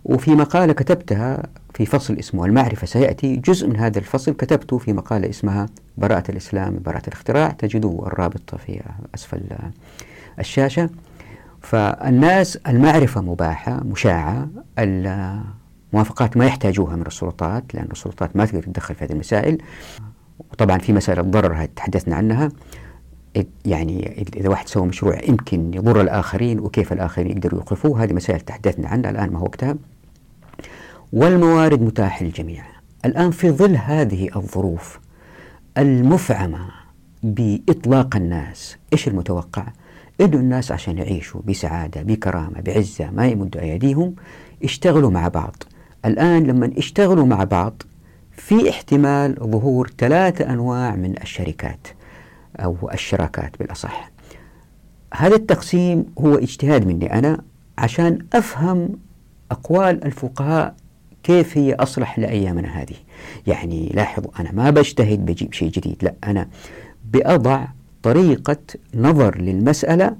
وفي 0.05 0.31
مقالة 0.31 0.73
كتبتها 0.73 1.43
في 1.73 1.85
فصل 1.85 2.13
اسمه 2.13 2.45
المعرفة 2.45 2.87
سيأتي 2.87 3.35
جزء 3.35 3.67
من 3.67 3.75
هذا 3.75 3.99
الفصل 3.99 4.33
كتبته 4.33 4.77
في 4.77 4.93
مقالة 4.93 5.29
اسمها 5.29 5.65
براءة 5.97 6.31
الإسلام 6.31 6.79
براءة 6.85 7.07
الاختراع 7.07 7.49
تجدوا 7.49 8.07
الرابط 8.07 8.55
في 8.55 8.81
أسفل 9.15 9.41
الشاشة. 10.39 10.89
فالناس 11.61 12.57
المعرفة 12.57 13.21
مباحة 13.21 13.83
مشاعة 13.83 14.47
الموافقات 15.93 16.37
ما 16.37 16.45
يحتاجوها 16.45 16.95
من 16.95 17.07
السلطات 17.07 17.75
لأن 17.75 17.87
السلطات 17.91 18.35
ما 18.35 18.45
تقدر 18.45 18.63
تدخل 18.63 18.95
في 18.95 19.05
هذه 19.05 19.11
المسائل. 19.11 19.57
وطبعا 20.51 20.77
في 20.77 20.93
مسائل 20.93 21.19
الضرر 21.19 21.53
هذه 21.53 21.69
تحدثنا 21.75 22.15
عنها. 22.15 22.49
يعني 23.65 24.25
إذا 24.35 24.49
واحد 24.49 24.67
سوى 24.67 24.87
مشروع 24.87 25.23
يمكن 25.23 25.73
يضر 25.73 26.01
الآخرين 26.01 26.59
وكيف 26.59 26.93
الآخرين 26.93 27.31
يقدروا 27.31 27.59
يوقفوه 27.59 28.03
هذه 28.03 28.13
مسائل 28.13 28.39
تحدثنا 28.39 28.87
عنها 28.87 29.09
الآن 29.09 29.31
ما 29.31 29.39
هو 29.39 29.43
وقتها. 29.43 29.75
والموارد 31.13 31.81
متاحة 31.81 32.25
للجميع. 32.25 32.63
الآن 33.05 33.31
في 33.31 33.51
ظل 33.51 33.75
هذه 33.75 34.29
الظروف 34.35 34.99
المفعمة 35.77 36.69
بإطلاق 37.23 38.15
الناس 38.15 38.77
إيش 38.93 39.07
المتوقع؟ 39.07 39.67
إنه 40.21 40.37
الناس 40.37 40.71
عشان 40.71 40.97
يعيشوا 40.97 41.41
بسعادة 41.45 42.01
بكرامة 42.01 42.61
بعزة 42.61 43.11
ما 43.11 43.27
يمدوا 43.27 43.61
أيديهم 43.61 44.15
اشتغلوا 44.63 45.11
مع 45.11 45.27
بعض. 45.27 45.63
الآن 46.05 46.43
لما 46.43 46.71
اشتغلوا 46.77 47.25
مع 47.25 47.43
بعض 47.43 47.81
في 48.31 48.69
احتمال 48.69 49.35
ظهور 49.35 49.91
ثلاثة 49.97 50.53
أنواع 50.53 50.95
من 50.95 51.15
الشركات 51.21 51.87
أو 52.59 52.89
الشراكات 52.93 53.59
بالأصح. 53.59 54.11
هذا 55.13 55.35
التقسيم 55.35 56.05
هو 56.19 56.35
اجتهاد 56.35 56.87
مني 56.87 57.13
أنا 57.13 57.41
عشان 57.77 58.19
أفهم 58.33 58.89
أقوال 59.51 60.03
الفقهاء 60.03 60.75
كيف 61.23 61.57
هي 61.57 61.73
أصلح 61.73 62.19
لأيامنا 62.19 62.81
هذه. 62.81 62.95
يعني 63.47 63.91
لاحظوا 63.93 64.31
أنا 64.39 64.51
ما 64.51 64.69
بجتهد 64.69 65.25
بجيب 65.25 65.53
شيء 65.53 65.71
جديد 65.71 65.97
لا 66.01 66.13
أنا 66.23 66.47
بأضع 67.05 67.65
طريقة 68.03 68.57
نظر 68.95 69.37
للمسألة 69.41 70.15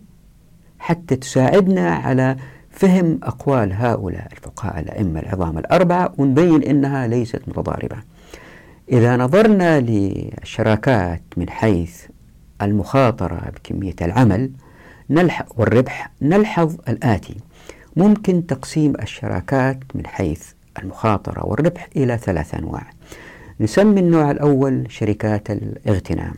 حتى 0.80 1.16
تساعدنا 1.16 1.90
على 1.90 2.38
فهم 2.80 3.20
أقوال 3.24 3.74
هؤلاء 3.74 4.28
الفقهاء 4.32 4.80
الأئمة 4.80 5.20
العظام 5.20 5.58
الأربعة 5.58 6.14
ونبين 6.18 6.64
أنها 6.64 7.08
ليست 7.08 7.42
متضاربة. 7.48 7.98
إذا 8.92 9.18
نظرنا 9.18 9.80
للشراكات 9.80 11.22
من 11.38 11.50
حيث 11.50 12.06
المخاطرة 12.62 13.52
بكمية 13.56 13.96
العمل 14.02 14.52
والربح 15.58 16.12
نلحظ 16.22 16.76
الآتي. 16.90 17.36
ممكن 17.96 18.48
تقسيم 18.48 18.94
الشراكات 19.02 19.80
من 19.96 20.08
حيث 20.08 20.44
المخاطرة 20.84 21.46
والربح 21.46 21.88
إلى 21.96 22.18
ثلاث 22.18 22.56
أنواع. 22.56 22.84
نسمي 23.60 24.00
النوع 24.00 24.32
الأول 24.32 24.92
شركات 24.92 25.52
الاغتنام. 25.52 26.34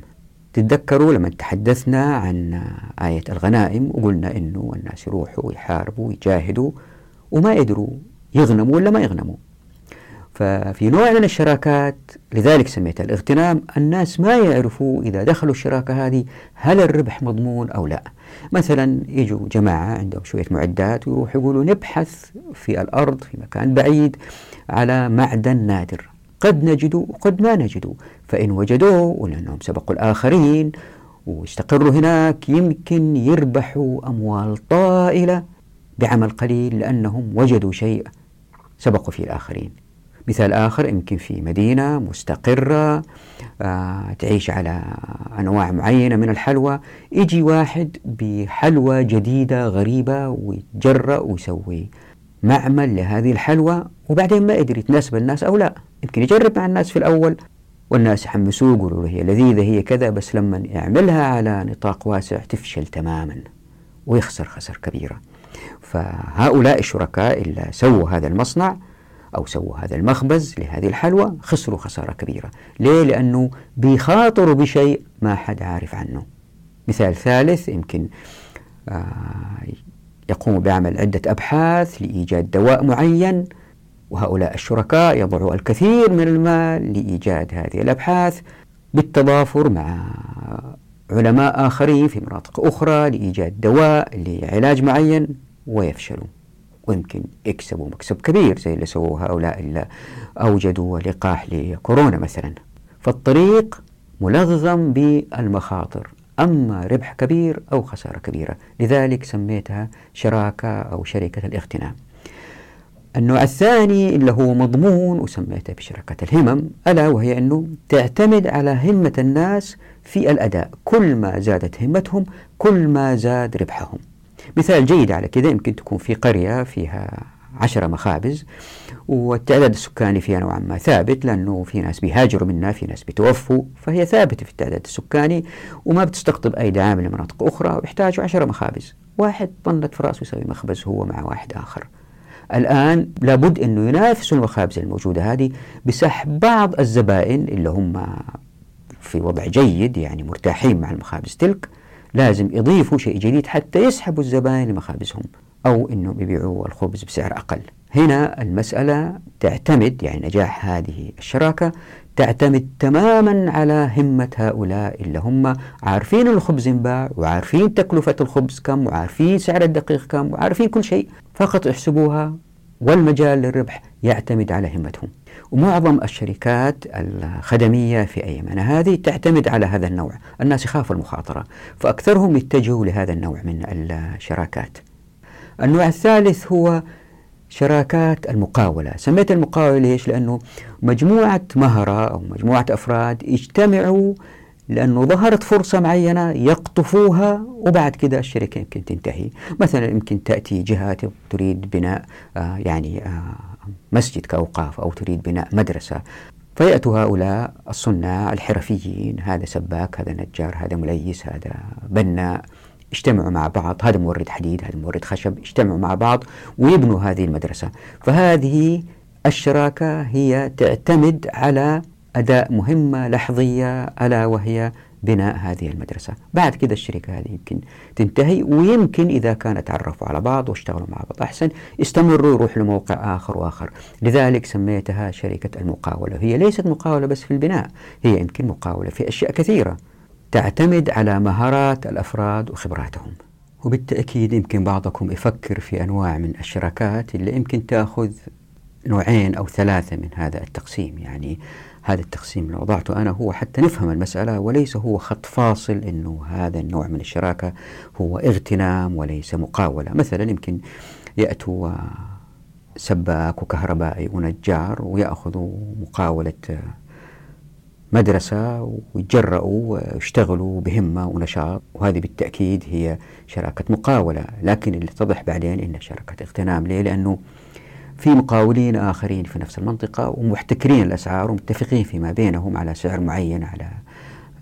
تتذكروا 0.54 1.14
لما 1.14 1.30
تحدثنا 1.30 2.16
عن 2.16 2.62
آية 3.02 3.24
الغنائم 3.30 3.92
وقلنا 3.94 4.38
إنه 4.38 4.72
الناس 4.76 5.08
يروحوا 5.08 5.46
ويحاربوا 5.46 6.08
ويجاهدوا 6.08 6.72
وما 7.32 7.54
يدروا 7.54 7.90
يغنموا 8.34 8.76
ولا 8.76 8.90
ما 8.90 9.00
يغنموا. 9.00 9.36
ففي 10.34 10.90
نوع 10.90 11.12
من 11.12 11.24
الشراكات 11.24 11.98
لذلك 12.34 12.68
سميتها 12.68 13.04
الاغتنام 13.04 13.62
الناس 13.78 14.20
ما 14.20 14.38
يعرفوا 14.38 15.04
إذا 15.04 15.24
دخلوا 15.24 15.52
الشراكة 15.52 16.08
هذه 16.08 16.26
هل 16.54 16.80
الربح 16.80 17.24
مضمون 17.24 17.72
أو 17.72 17.88
لا. 17.88 18.04
مثلا 18.52 19.04
يجوا 19.08 19.48
جماعة 19.52 19.98
عندهم 19.98 20.24
شوية 20.24 20.46
معدات 20.52 21.08
ويروحوا 21.08 21.42
يقولوا 21.42 21.64
نبحث 21.64 22.26
في 22.54 22.82
الأرض 22.82 23.24
في 23.24 23.38
مكان 23.42 23.74
بعيد 23.74 24.16
على 24.70 25.10
معدن 25.10 25.58
نادر. 25.58 26.11
قد 26.42 26.64
نجده 26.64 27.06
وقد 27.10 27.42
ما 27.42 27.56
نجده 27.56 27.94
فإن 28.28 28.52
وجدوه 28.52 29.02
ولأنهم 29.02 29.58
سبقوا 29.62 29.96
الآخرين 29.96 30.72
واستقروا 31.28 31.92
هناك 31.92 32.50
يمكن 32.50 33.16
يربحوا 33.16 34.08
أموال 34.08 34.68
طائلة 34.68 35.44
بعمل 36.00 36.30
قليل 36.30 36.80
لأنهم 36.80 37.32
وجدوا 37.36 37.72
شيء 37.72 38.08
سبقوا 38.78 39.12
فيه 39.12 39.24
الآخرين. 39.24 39.72
مثال 40.28 40.54
آخر 40.54 40.90
يمكن 40.90 41.18
في 41.18 41.42
مدينة 41.42 42.00
مستقرة 42.00 43.02
آه 43.62 44.14
تعيش 44.20 44.50
على 44.50 44.84
أنواع 45.40 45.72
معينة 45.72 46.16
من 46.16 46.30
الحلوى 46.30 46.80
يجي 47.12 47.42
واحد 47.42 47.98
بحلوى 48.06 49.04
جديدة 49.04 49.68
غريبة 49.68 50.30
ويتجرأ 50.30 51.18
ويسوي 51.20 51.90
معمل 52.44 52.96
لهذه 52.96 53.32
الحلوى 53.32 53.86
وبعدين 54.10 54.48
ما 54.48 54.54
يدري 54.54 54.82
تناسب 54.82 55.16
الناس 55.16 55.44
أو 55.44 55.58
لا. 55.58 55.76
يمكن 56.04 56.24
يجرب 56.24 56.58
مع 56.58 56.66
الناس 56.66 56.90
في 56.90 57.00
الأول 57.00 57.38
والناس 57.90 58.26
يحمسوه 58.26 58.76
يقولوا 58.76 59.08
هي 59.08 59.24
لذيذة 59.24 59.62
هي 59.62 59.82
كذا 59.82 60.10
بس 60.10 60.36
لما 60.36 60.58
يعملها 60.58 61.24
على 61.24 61.64
نطاق 61.64 62.08
واسع 62.08 62.38
تفشل 62.38 62.86
تماما 62.86 63.36
ويخسر 64.06 64.46
خسر 64.46 64.78
كبيرة. 64.84 65.22
فهؤلاء 65.82 66.80
الشركاء 66.80 67.42
اللي 67.42 67.68
سووا 67.72 68.10
هذا 68.10 68.28
المصنع 68.28 68.78
أو 69.38 69.46
سووا 69.46 69.78
هذا 69.78 69.96
المخبز 69.96 70.56
لهذه 70.60 70.88
الحلوى 70.88 71.38
خسروا 71.42 71.78
خسارة 71.78 72.12
كبيرة. 72.12 72.52
ليه؟ 72.80 73.04
لأنه 73.04 73.50
بيخاطروا 73.78 74.54
بشيء 74.54 75.02
ما 75.22 75.36
حد 75.36 75.62
عارف 75.62 75.96
عنه. 75.96 76.26
مثال 76.88 77.16
ثالث 77.16 77.70
يمكن 77.70 78.08
آه 78.90 79.06
يقوم 80.32 80.60
بعمل 80.60 80.98
عدة 80.98 81.22
أبحاث 81.32 82.02
لإيجاد 82.02 82.52
دواء 82.52 82.84
معين 82.84 83.46
وهؤلاء 84.10 84.54
الشركاء 84.54 85.18
يضعوا 85.18 85.54
الكثير 85.54 86.12
من 86.12 86.28
المال 86.28 86.94
لإيجاد 86.94 87.54
هذه 87.54 87.82
الأبحاث 87.82 88.42
بالتضافر 88.94 89.70
مع 89.70 90.06
علماء 91.12 91.68
آخرين 91.68 92.08
في 92.08 92.20
مناطق 92.20 92.66
أخرى 92.66 93.10
لإيجاد 93.10 93.62
دواء 93.62 94.10
لعلاج 94.18 94.84
معين 94.84 95.28
ويفشلوا. 95.68 96.28
ويمكن 96.88 97.24
يكسبوا 97.46 97.88
مكسب 97.88 98.16
كبير 98.22 98.60
زي 98.60 98.74
اللي 98.74 98.86
سووه 98.86 99.26
هؤلاء 99.26 99.60
اللي 99.60 99.86
أوجدوا 100.38 101.00
لقاح 101.00 101.46
لكورونا 101.52 102.18
مثلا. 102.18 102.54
فالطريق 103.00 103.84
ملغم 104.22 104.94
بالمخاطر. 104.94 106.10
أما 106.40 106.88
ربح 106.92 107.14
كبير 107.14 107.64
أو 107.72 107.82
خسارة 107.82 108.20
كبيرة. 108.20 108.58
لذلك 108.80 109.24
سميتها 109.24 109.90
شراكة 110.14 110.82
أو 110.82 111.04
شركة 111.04 111.46
الاغتنام. 111.46 111.96
النوع 113.16 113.44
الثاني 113.44 114.16
اللي 114.16 114.32
هو 114.32 114.54
مضمون 114.54 115.20
وسميته 115.20 115.74
بشركة 115.74 116.24
الهمم 116.24 116.62
ألا 116.88 117.08
وهي 117.08 117.38
أنه 117.38 117.68
تعتمد 117.90 118.48
على 118.48 118.80
همة 118.84 119.14
الناس 119.18 119.78
في 120.04 120.32
الأداء. 120.32 120.70
كل 120.86 121.16
ما 121.16 121.40
زادت 121.40 121.84
همتهم 121.84 122.26
كل 122.58 122.88
ما 122.88 123.16
زاد 123.16 123.58
ربحهم. 123.58 124.00
مثال 124.58 124.86
جيد 124.86 125.12
على 125.12 125.28
كذا 125.28 125.50
يمكن 125.50 125.76
تكون 125.76 125.98
في 125.98 126.14
قرية 126.14 126.64
فيها 126.64 127.24
عشرة 127.62 127.88
مخابز 127.88 128.46
والتعداد 129.08 129.74
السكاني 129.74 130.22
فيها 130.22 130.40
نوعا 130.40 130.60
ما 130.60 130.78
ثابت 130.78 131.26
لأنه 131.26 131.64
في 131.64 131.82
ناس 131.82 132.00
بيهاجروا 132.00 132.48
منها 132.48 132.72
في 132.72 132.86
ناس 132.86 133.04
بيتوفوا 133.04 133.64
فهي 133.76 134.06
ثابتة 134.06 134.46
في 134.46 134.52
التعداد 134.52 134.82
السكاني 134.86 135.46
وما 135.86 136.04
بتستقطب 136.04 136.56
أي 136.56 136.72
دعم 136.72 137.00
لمناطق 137.02 137.44
أخرى 137.44 137.80
ويحتاجوا 137.82 138.24
عشرة 138.24 138.46
مخابز. 138.46 138.96
واحد 139.18 139.50
طنت 139.64 139.96
في 139.96 140.04
رأسه 140.04 140.22
يسوي 140.22 140.44
مخبز 140.46 140.84
هو 140.88 141.06
مع 141.06 141.24
واحد 141.24 141.54
آخر. 141.54 141.88
الآن 142.54 143.10
لابد 143.22 143.60
أنه 143.60 143.90
ينافسوا 143.90 144.38
المخابز 144.38 144.80
الموجودة 144.80 145.34
هذه 145.34 145.50
بسحب 145.86 146.40
بعض 146.40 146.80
الزبائن 146.80 147.44
اللي 147.48 147.70
هم 147.70 148.06
في 149.00 149.22
وضع 149.22 149.46
جيد 149.46 149.98
يعني 149.98 150.24
مرتاحين 150.24 150.82
مع 150.82 150.92
المخابز 150.92 151.36
تلك. 151.36 151.70
لازم 152.14 152.50
يضيفوا 152.54 152.98
شيء 152.98 153.18
جديد 153.18 153.48
حتى 153.48 153.80
يسحبوا 153.80 154.24
الزبائن 154.24 154.68
لمخابزهم. 154.68 155.24
أو 155.66 155.90
أنهم 155.90 156.22
يبيعوا 156.22 156.68
الخبز 156.68 157.04
بسعر 157.04 157.32
أقل. 157.32 157.62
هنا 157.96 158.42
المسألة 158.42 159.20
تعتمد 159.40 160.04
يعني 160.04 160.28
نجاح 160.28 160.66
هذه 160.66 161.12
الشراكة 161.20 161.72
تعتمد 162.16 162.70
تماما 162.80 163.52
على 163.52 163.92
همة 163.98 164.30
هؤلاء 164.36 165.02
اللي 165.02 165.20
هم 165.20 165.54
عارفين 165.84 166.28
الخبز 166.28 166.68
ينباع 166.68 167.10
وعارفين 167.16 167.74
تكلفة 167.74 168.16
الخبز 168.22 168.60
كم 168.60 168.88
وعارفين 168.88 169.38
سعر 169.38 169.62
الدقيق 169.62 170.06
كم 170.06 170.34
وعارفين 170.34 170.68
كل 170.68 170.84
شيء. 170.84 171.10
فقط 171.34 171.66
يحسبوها 171.66 172.36
والمجال 172.82 173.42
للربح 173.42 173.82
يعتمد 174.04 174.52
على 174.52 174.76
همتهم. 174.76 175.10
ومعظم 175.52 176.00
الشركات 176.04 176.76
الخدمية 176.96 178.04
في 178.04 178.24
أيامنا 178.24 178.80
هذه 178.80 178.96
تعتمد 178.96 179.48
على 179.48 179.66
هذا 179.66 179.88
النوع 179.88 180.14
الناس 180.42 180.66
يخافوا 180.66 180.96
المخاطرة 180.96 181.44
فأكثرهم 181.80 182.38
يتجهوا 182.38 182.86
لهذا 182.86 183.14
النوع 183.14 183.42
من 183.44 183.62
الشراكات. 183.68 184.78
النوع 185.62 185.88
الثالث 185.88 186.52
هو 186.52 186.84
شراكات 187.50 188.30
المقاولة. 188.30 188.94
سميت 188.98 189.32
المقاولة 189.32 189.78
ليش؟ 189.78 190.08
لأنه 190.08 190.40
مجموعة 190.82 191.42
مهرة 191.56 192.06
أو 192.06 192.24
مجموعة 192.30 192.66
أفراد 192.70 193.24
اجتمعوا 193.24 194.14
لأنه 194.70 195.06
ظهرت 195.06 195.44
فرصة 195.44 195.80
معينة 195.80 196.32
يقطفوها 196.32 197.46
وبعد 197.48 197.96
كده 197.96 198.20
الشركة 198.20 198.60
يمكن 198.60 198.86
تنتهي. 198.86 199.30
مثلا 199.60 199.90
يمكن 199.90 200.24
تأتي 200.24 200.64
جهة 200.64 200.98
تريد 201.30 201.70
بناء 201.70 202.06
آه 202.38 202.58
يعني 202.58 203.06
آه 203.06 203.36
مسجد 203.92 204.26
كأوقاف 204.26 204.80
أو 204.80 204.92
تريد 204.92 205.22
بناء 205.22 205.48
مدرسة. 205.54 206.02
فيأتوا 206.56 207.00
هؤلاء 207.00 207.54
الصناع 207.70 208.34
الحرفيين 208.34 209.20
هذا 209.20 209.46
سباك 209.46 210.00
هذا 210.00 210.14
نجار 210.14 210.56
هذا 210.58 210.76
مليس 210.78 211.28
هذا 211.28 211.54
بناء. 211.90 212.42
اجتمعوا 212.92 213.30
مع 213.30 213.48
بعض. 213.48 213.82
هذا 213.84 213.98
مورد 213.98 214.30
حديد 214.30 214.64
هذا 214.64 214.76
مورد 214.78 215.06
خشب. 215.06 215.38
اجتمعوا 215.38 215.78
مع 215.78 215.96
بعض 215.96 216.24
ويبنوا 216.58 217.00
هذه 217.00 217.26
المدرسة. 217.26 217.72
فهذه 218.04 218.84
الشراكة 219.26 220.02
هي 220.02 220.52
تعتمد 220.58 221.28
على 221.34 221.82
أداء 222.16 222.54
مهمة 222.54 223.08
لحظية 223.08 223.84
ألا 223.84 224.26
وهي 224.26 224.72
بناء 225.04 225.36
هذه 225.36 225.68
المدرسة. 225.70 226.14
بعد 226.34 226.56
كده 226.56 226.74
الشركة 226.74 227.20
هذه 227.20 227.30
يمكن 227.30 227.62
تنتهي 227.96 228.44
ويمكن 228.44 229.08
إذا 229.08 229.34
كانت 229.34 229.68
تعرفوا 229.68 230.08
على 230.08 230.22
بعض 230.22 230.50
واشتغلوا 230.50 230.88
مع 230.90 230.98
بعض 230.98 231.22
أحسن 231.22 231.50
يستمروا 231.80 232.34
يروحوا 232.34 232.64
لموقع 232.64 233.16
آخر 233.16 233.38
وآخر. 233.38 233.72
لذلك 234.02 234.46
سميتها 234.46 235.12
شركة 235.12 235.62
المقاولة. 235.62 236.18
هي 236.20 236.38
ليست 236.38 236.68
مقاولة 236.68 237.08
بس 237.08 237.22
في 237.24 237.32
البناء 237.32 237.68
هي 238.04 238.20
يمكن 238.20 238.48
مقاولة 238.48 238.90
في 238.90 239.08
أشياء 239.08 239.32
كثيرة. 239.32 239.78
تعتمد 240.32 240.90
على 240.90 241.20
مهارات 241.20 241.86
الأفراد 241.86 242.52
وخبراتهم. 242.52 243.12
وبالتأكيد 243.64 244.34
يمكن 244.34 244.64
بعضكم 244.64 245.12
يفكر 245.12 245.60
في 245.60 245.84
أنواع 245.84 246.18
من 246.18 246.34
الشراكات 246.40 247.16
اللي 247.16 247.36
يمكن 247.36 247.66
تأخذ 247.66 248.12
نوعين 248.88 249.36
أو 249.36 249.48
ثلاثة 249.48 249.96
من 249.96 250.10
هذا 250.16 250.44
التقسيم. 250.44 250.98
يعني 250.98 251.40
هذا 251.84 252.02
التقسيم 252.02 252.46
اللي 252.46 252.58
وضعته 252.58 253.02
أنا 253.02 253.10
هو 253.10 253.32
حتى 253.32 253.62
نفهم 253.62 253.90
المسألة 253.90 254.40
وليس 254.40 254.78
هو 254.78 254.98
خط 254.98 255.26
فاصل 255.26 255.74
أنه 255.74 256.26
هذا 256.30 256.60
النوع 256.60 256.88
من 256.88 257.00
الشراكة 257.00 257.54
هو 258.02 258.18
اغتنام 258.18 258.98
وليس 258.98 259.36
مقاولة. 259.36 259.94
مثلا 259.94 260.30
يمكن 260.30 260.60
يأتوا 261.18 261.72
سباك 262.76 263.44
وكهربائي 263.44 264.10
ونجار 264.14 264.82
ويأخذوا 264.82 265.58
مقاولة 265.82 266.34
مدرسة 267.94 268.62
ويتجرؤوا 268.94 269.80
ويشتغلوا 269.94 270.62
بهمة 270.62 271.08
ونشاط 271.08 271.62
وهذه 271.74 272.00
بالتأكيد 272.00 272.64
هي 272.72 272.98
شراكة 273.28 273.66
مقاولة. 273.70 274.26
لكن 274.44 274.74
اللي 274.74 274.92
اتضح 274.92 275.24
بعدين 275.24 275.60
إنها 275.60 275.80
شراكة 275.80 276.24
اغتنام. 276.24 276.68
ليه؟ 276.68 276.82
لأنه 276.82 277.18
في 277.98 278.10
مقاولين 278.10 278.76
آخرين 278.76 279.24
في 279.24 279.40
نفس 279.40 279.60
المنطقة 279.60 280.14
ومحتكرين 280.18 280.84
الأسعار 280.84 281.32
ومتفقين 281.32 281.84
فيما 281.84 282.12
بينهم 282.12 282.58
على 282.58 282.76
سعر 282.76 283.00
معين 283.00 283.44
على 283.44 283.68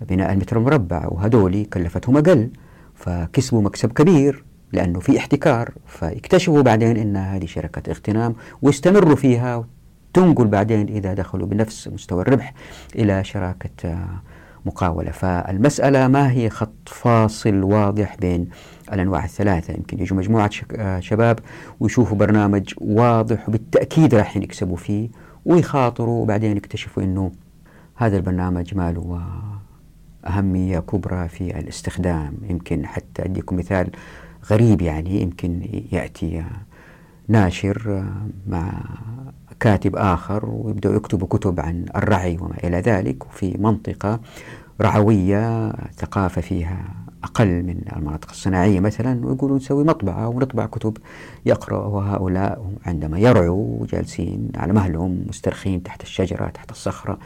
بناء 0.08 0.32
المتر 0.32 0.56
المربع 0.58 1.06
وهذول 1.08 1.64
كلفتهم 1.64 2.16
أقل 2.16 2.50
فكسبوا 2.94 3.62
مكسب 3.62 3.92
كبير 3.92 4.44
لأنه 4.72 5.00
في 5.00 5.18
احتكار. 5.18 5.70
فاكتشفوا 5.86 6.62
بعدين 6.62 6.96
أن 6.96 7.16
هذه 7.16 7.46
شركة 7.46 7.90
اغتنام 7.90 8.34
واستمروا 8.62 9.16
فيها 9.16 9.64
تنقل 10.12 10.46
بعدين 10.46 10.88
إذا 10.88 11.14
دخلوا 11.14 11.46
بنفس 11.46 11.88
مستوى 11.88 12.22
الربح 12.22 12.54
إلى 12.94 13.24
شراكة 13.24 13.98
مقاولة. 14.66 15.10
فالمسألة 15.10 16.08
ما 16.08 16.32
هي 16.32 16.50
خط 16.50 16.88
فاصل 16.88 17.62
واضح 17.62 18.16
بين 18.16 18.48
الأنواع 18.92 19.24
الثلاثة؟ 19.24 19.74
يمكن 19.74 20.00
يجوا 20.00 20.18
مجموعة 20.18 20.50
شباب 21.00 21.38
ويشوفوا 21.80 22.16
برنامج 22.16 22.74
واضح 22.78 23.48
وبالتأكيد 23.48 24.14
راح 24.14 24.36
يكسبوا 24.36 24.76
فيه 24.76 25.08
ويخاطروا 25.44 26.22
وبعدين 26.22 26.56
يكتشفوا 26.56 27.02
أنه 27.02 27.32
هذا 27.96 28.16
البرنامج 28.16 28.74
ما 28.74 28.92
له 28.92 29.22
أهمية 30.26 30.78
كبرى 30.78 31.28
في 31.28 31.58
الاستخدام. 31.58 32.34
يمكن 32.48 32.86
حتى 32.86 33.24
أديكم 33.24 33.56
مثال 33.56 33.90
غريب 34.50 34.82
يعني 34.82 35.22
يمكن 35.22 35.62
يأتي 35.92 36.44
ناشر 37.28 38.04
مع 38.46 38.72
كاتب 39.60 39.96
آخر 39.96 40.46
ويبدأوا 40.46 40.94
يكتبوا 40.96 41.28
كتب 41.28 41.60
عن 41.60 41.84
الرعي 41.96 42.38
وما 42.40 42.56
إلى 42.64 42.76
ذلك 42.80 43.26
وفي 43.26 43.56
منطقة 43.58 44.20
رعوية 44.80 45.72
ثقافة 45.72 46.40
فيها 46.40 46.84
أقل 47.24 47.62
من 47.62 47.80
المناطق 47.96 48.30
الصناعية 48.30 48.80
مثلا 48.80 49.26
ويقولوا 49.26 49.56
نسوي 49.56 49.84
مطبعة 49.84 50.28
ونطبع 50.28 50.66
كتب 50.66 50.96
يقرأ 51.46 52.14
هؤلاء 52.14 52.72
عندما 52.86 53.18
يرعوا 53.18 53.86
جالسين 53.86 54.48
على 54.56 54.72
مهلهم 54.72 55.24
مسترخين 55.28 55.82
تحت 55.82 56.02
الشجرة 56.02 56.48
تحت 56.48 56.70
الصخرة 56.70 57.18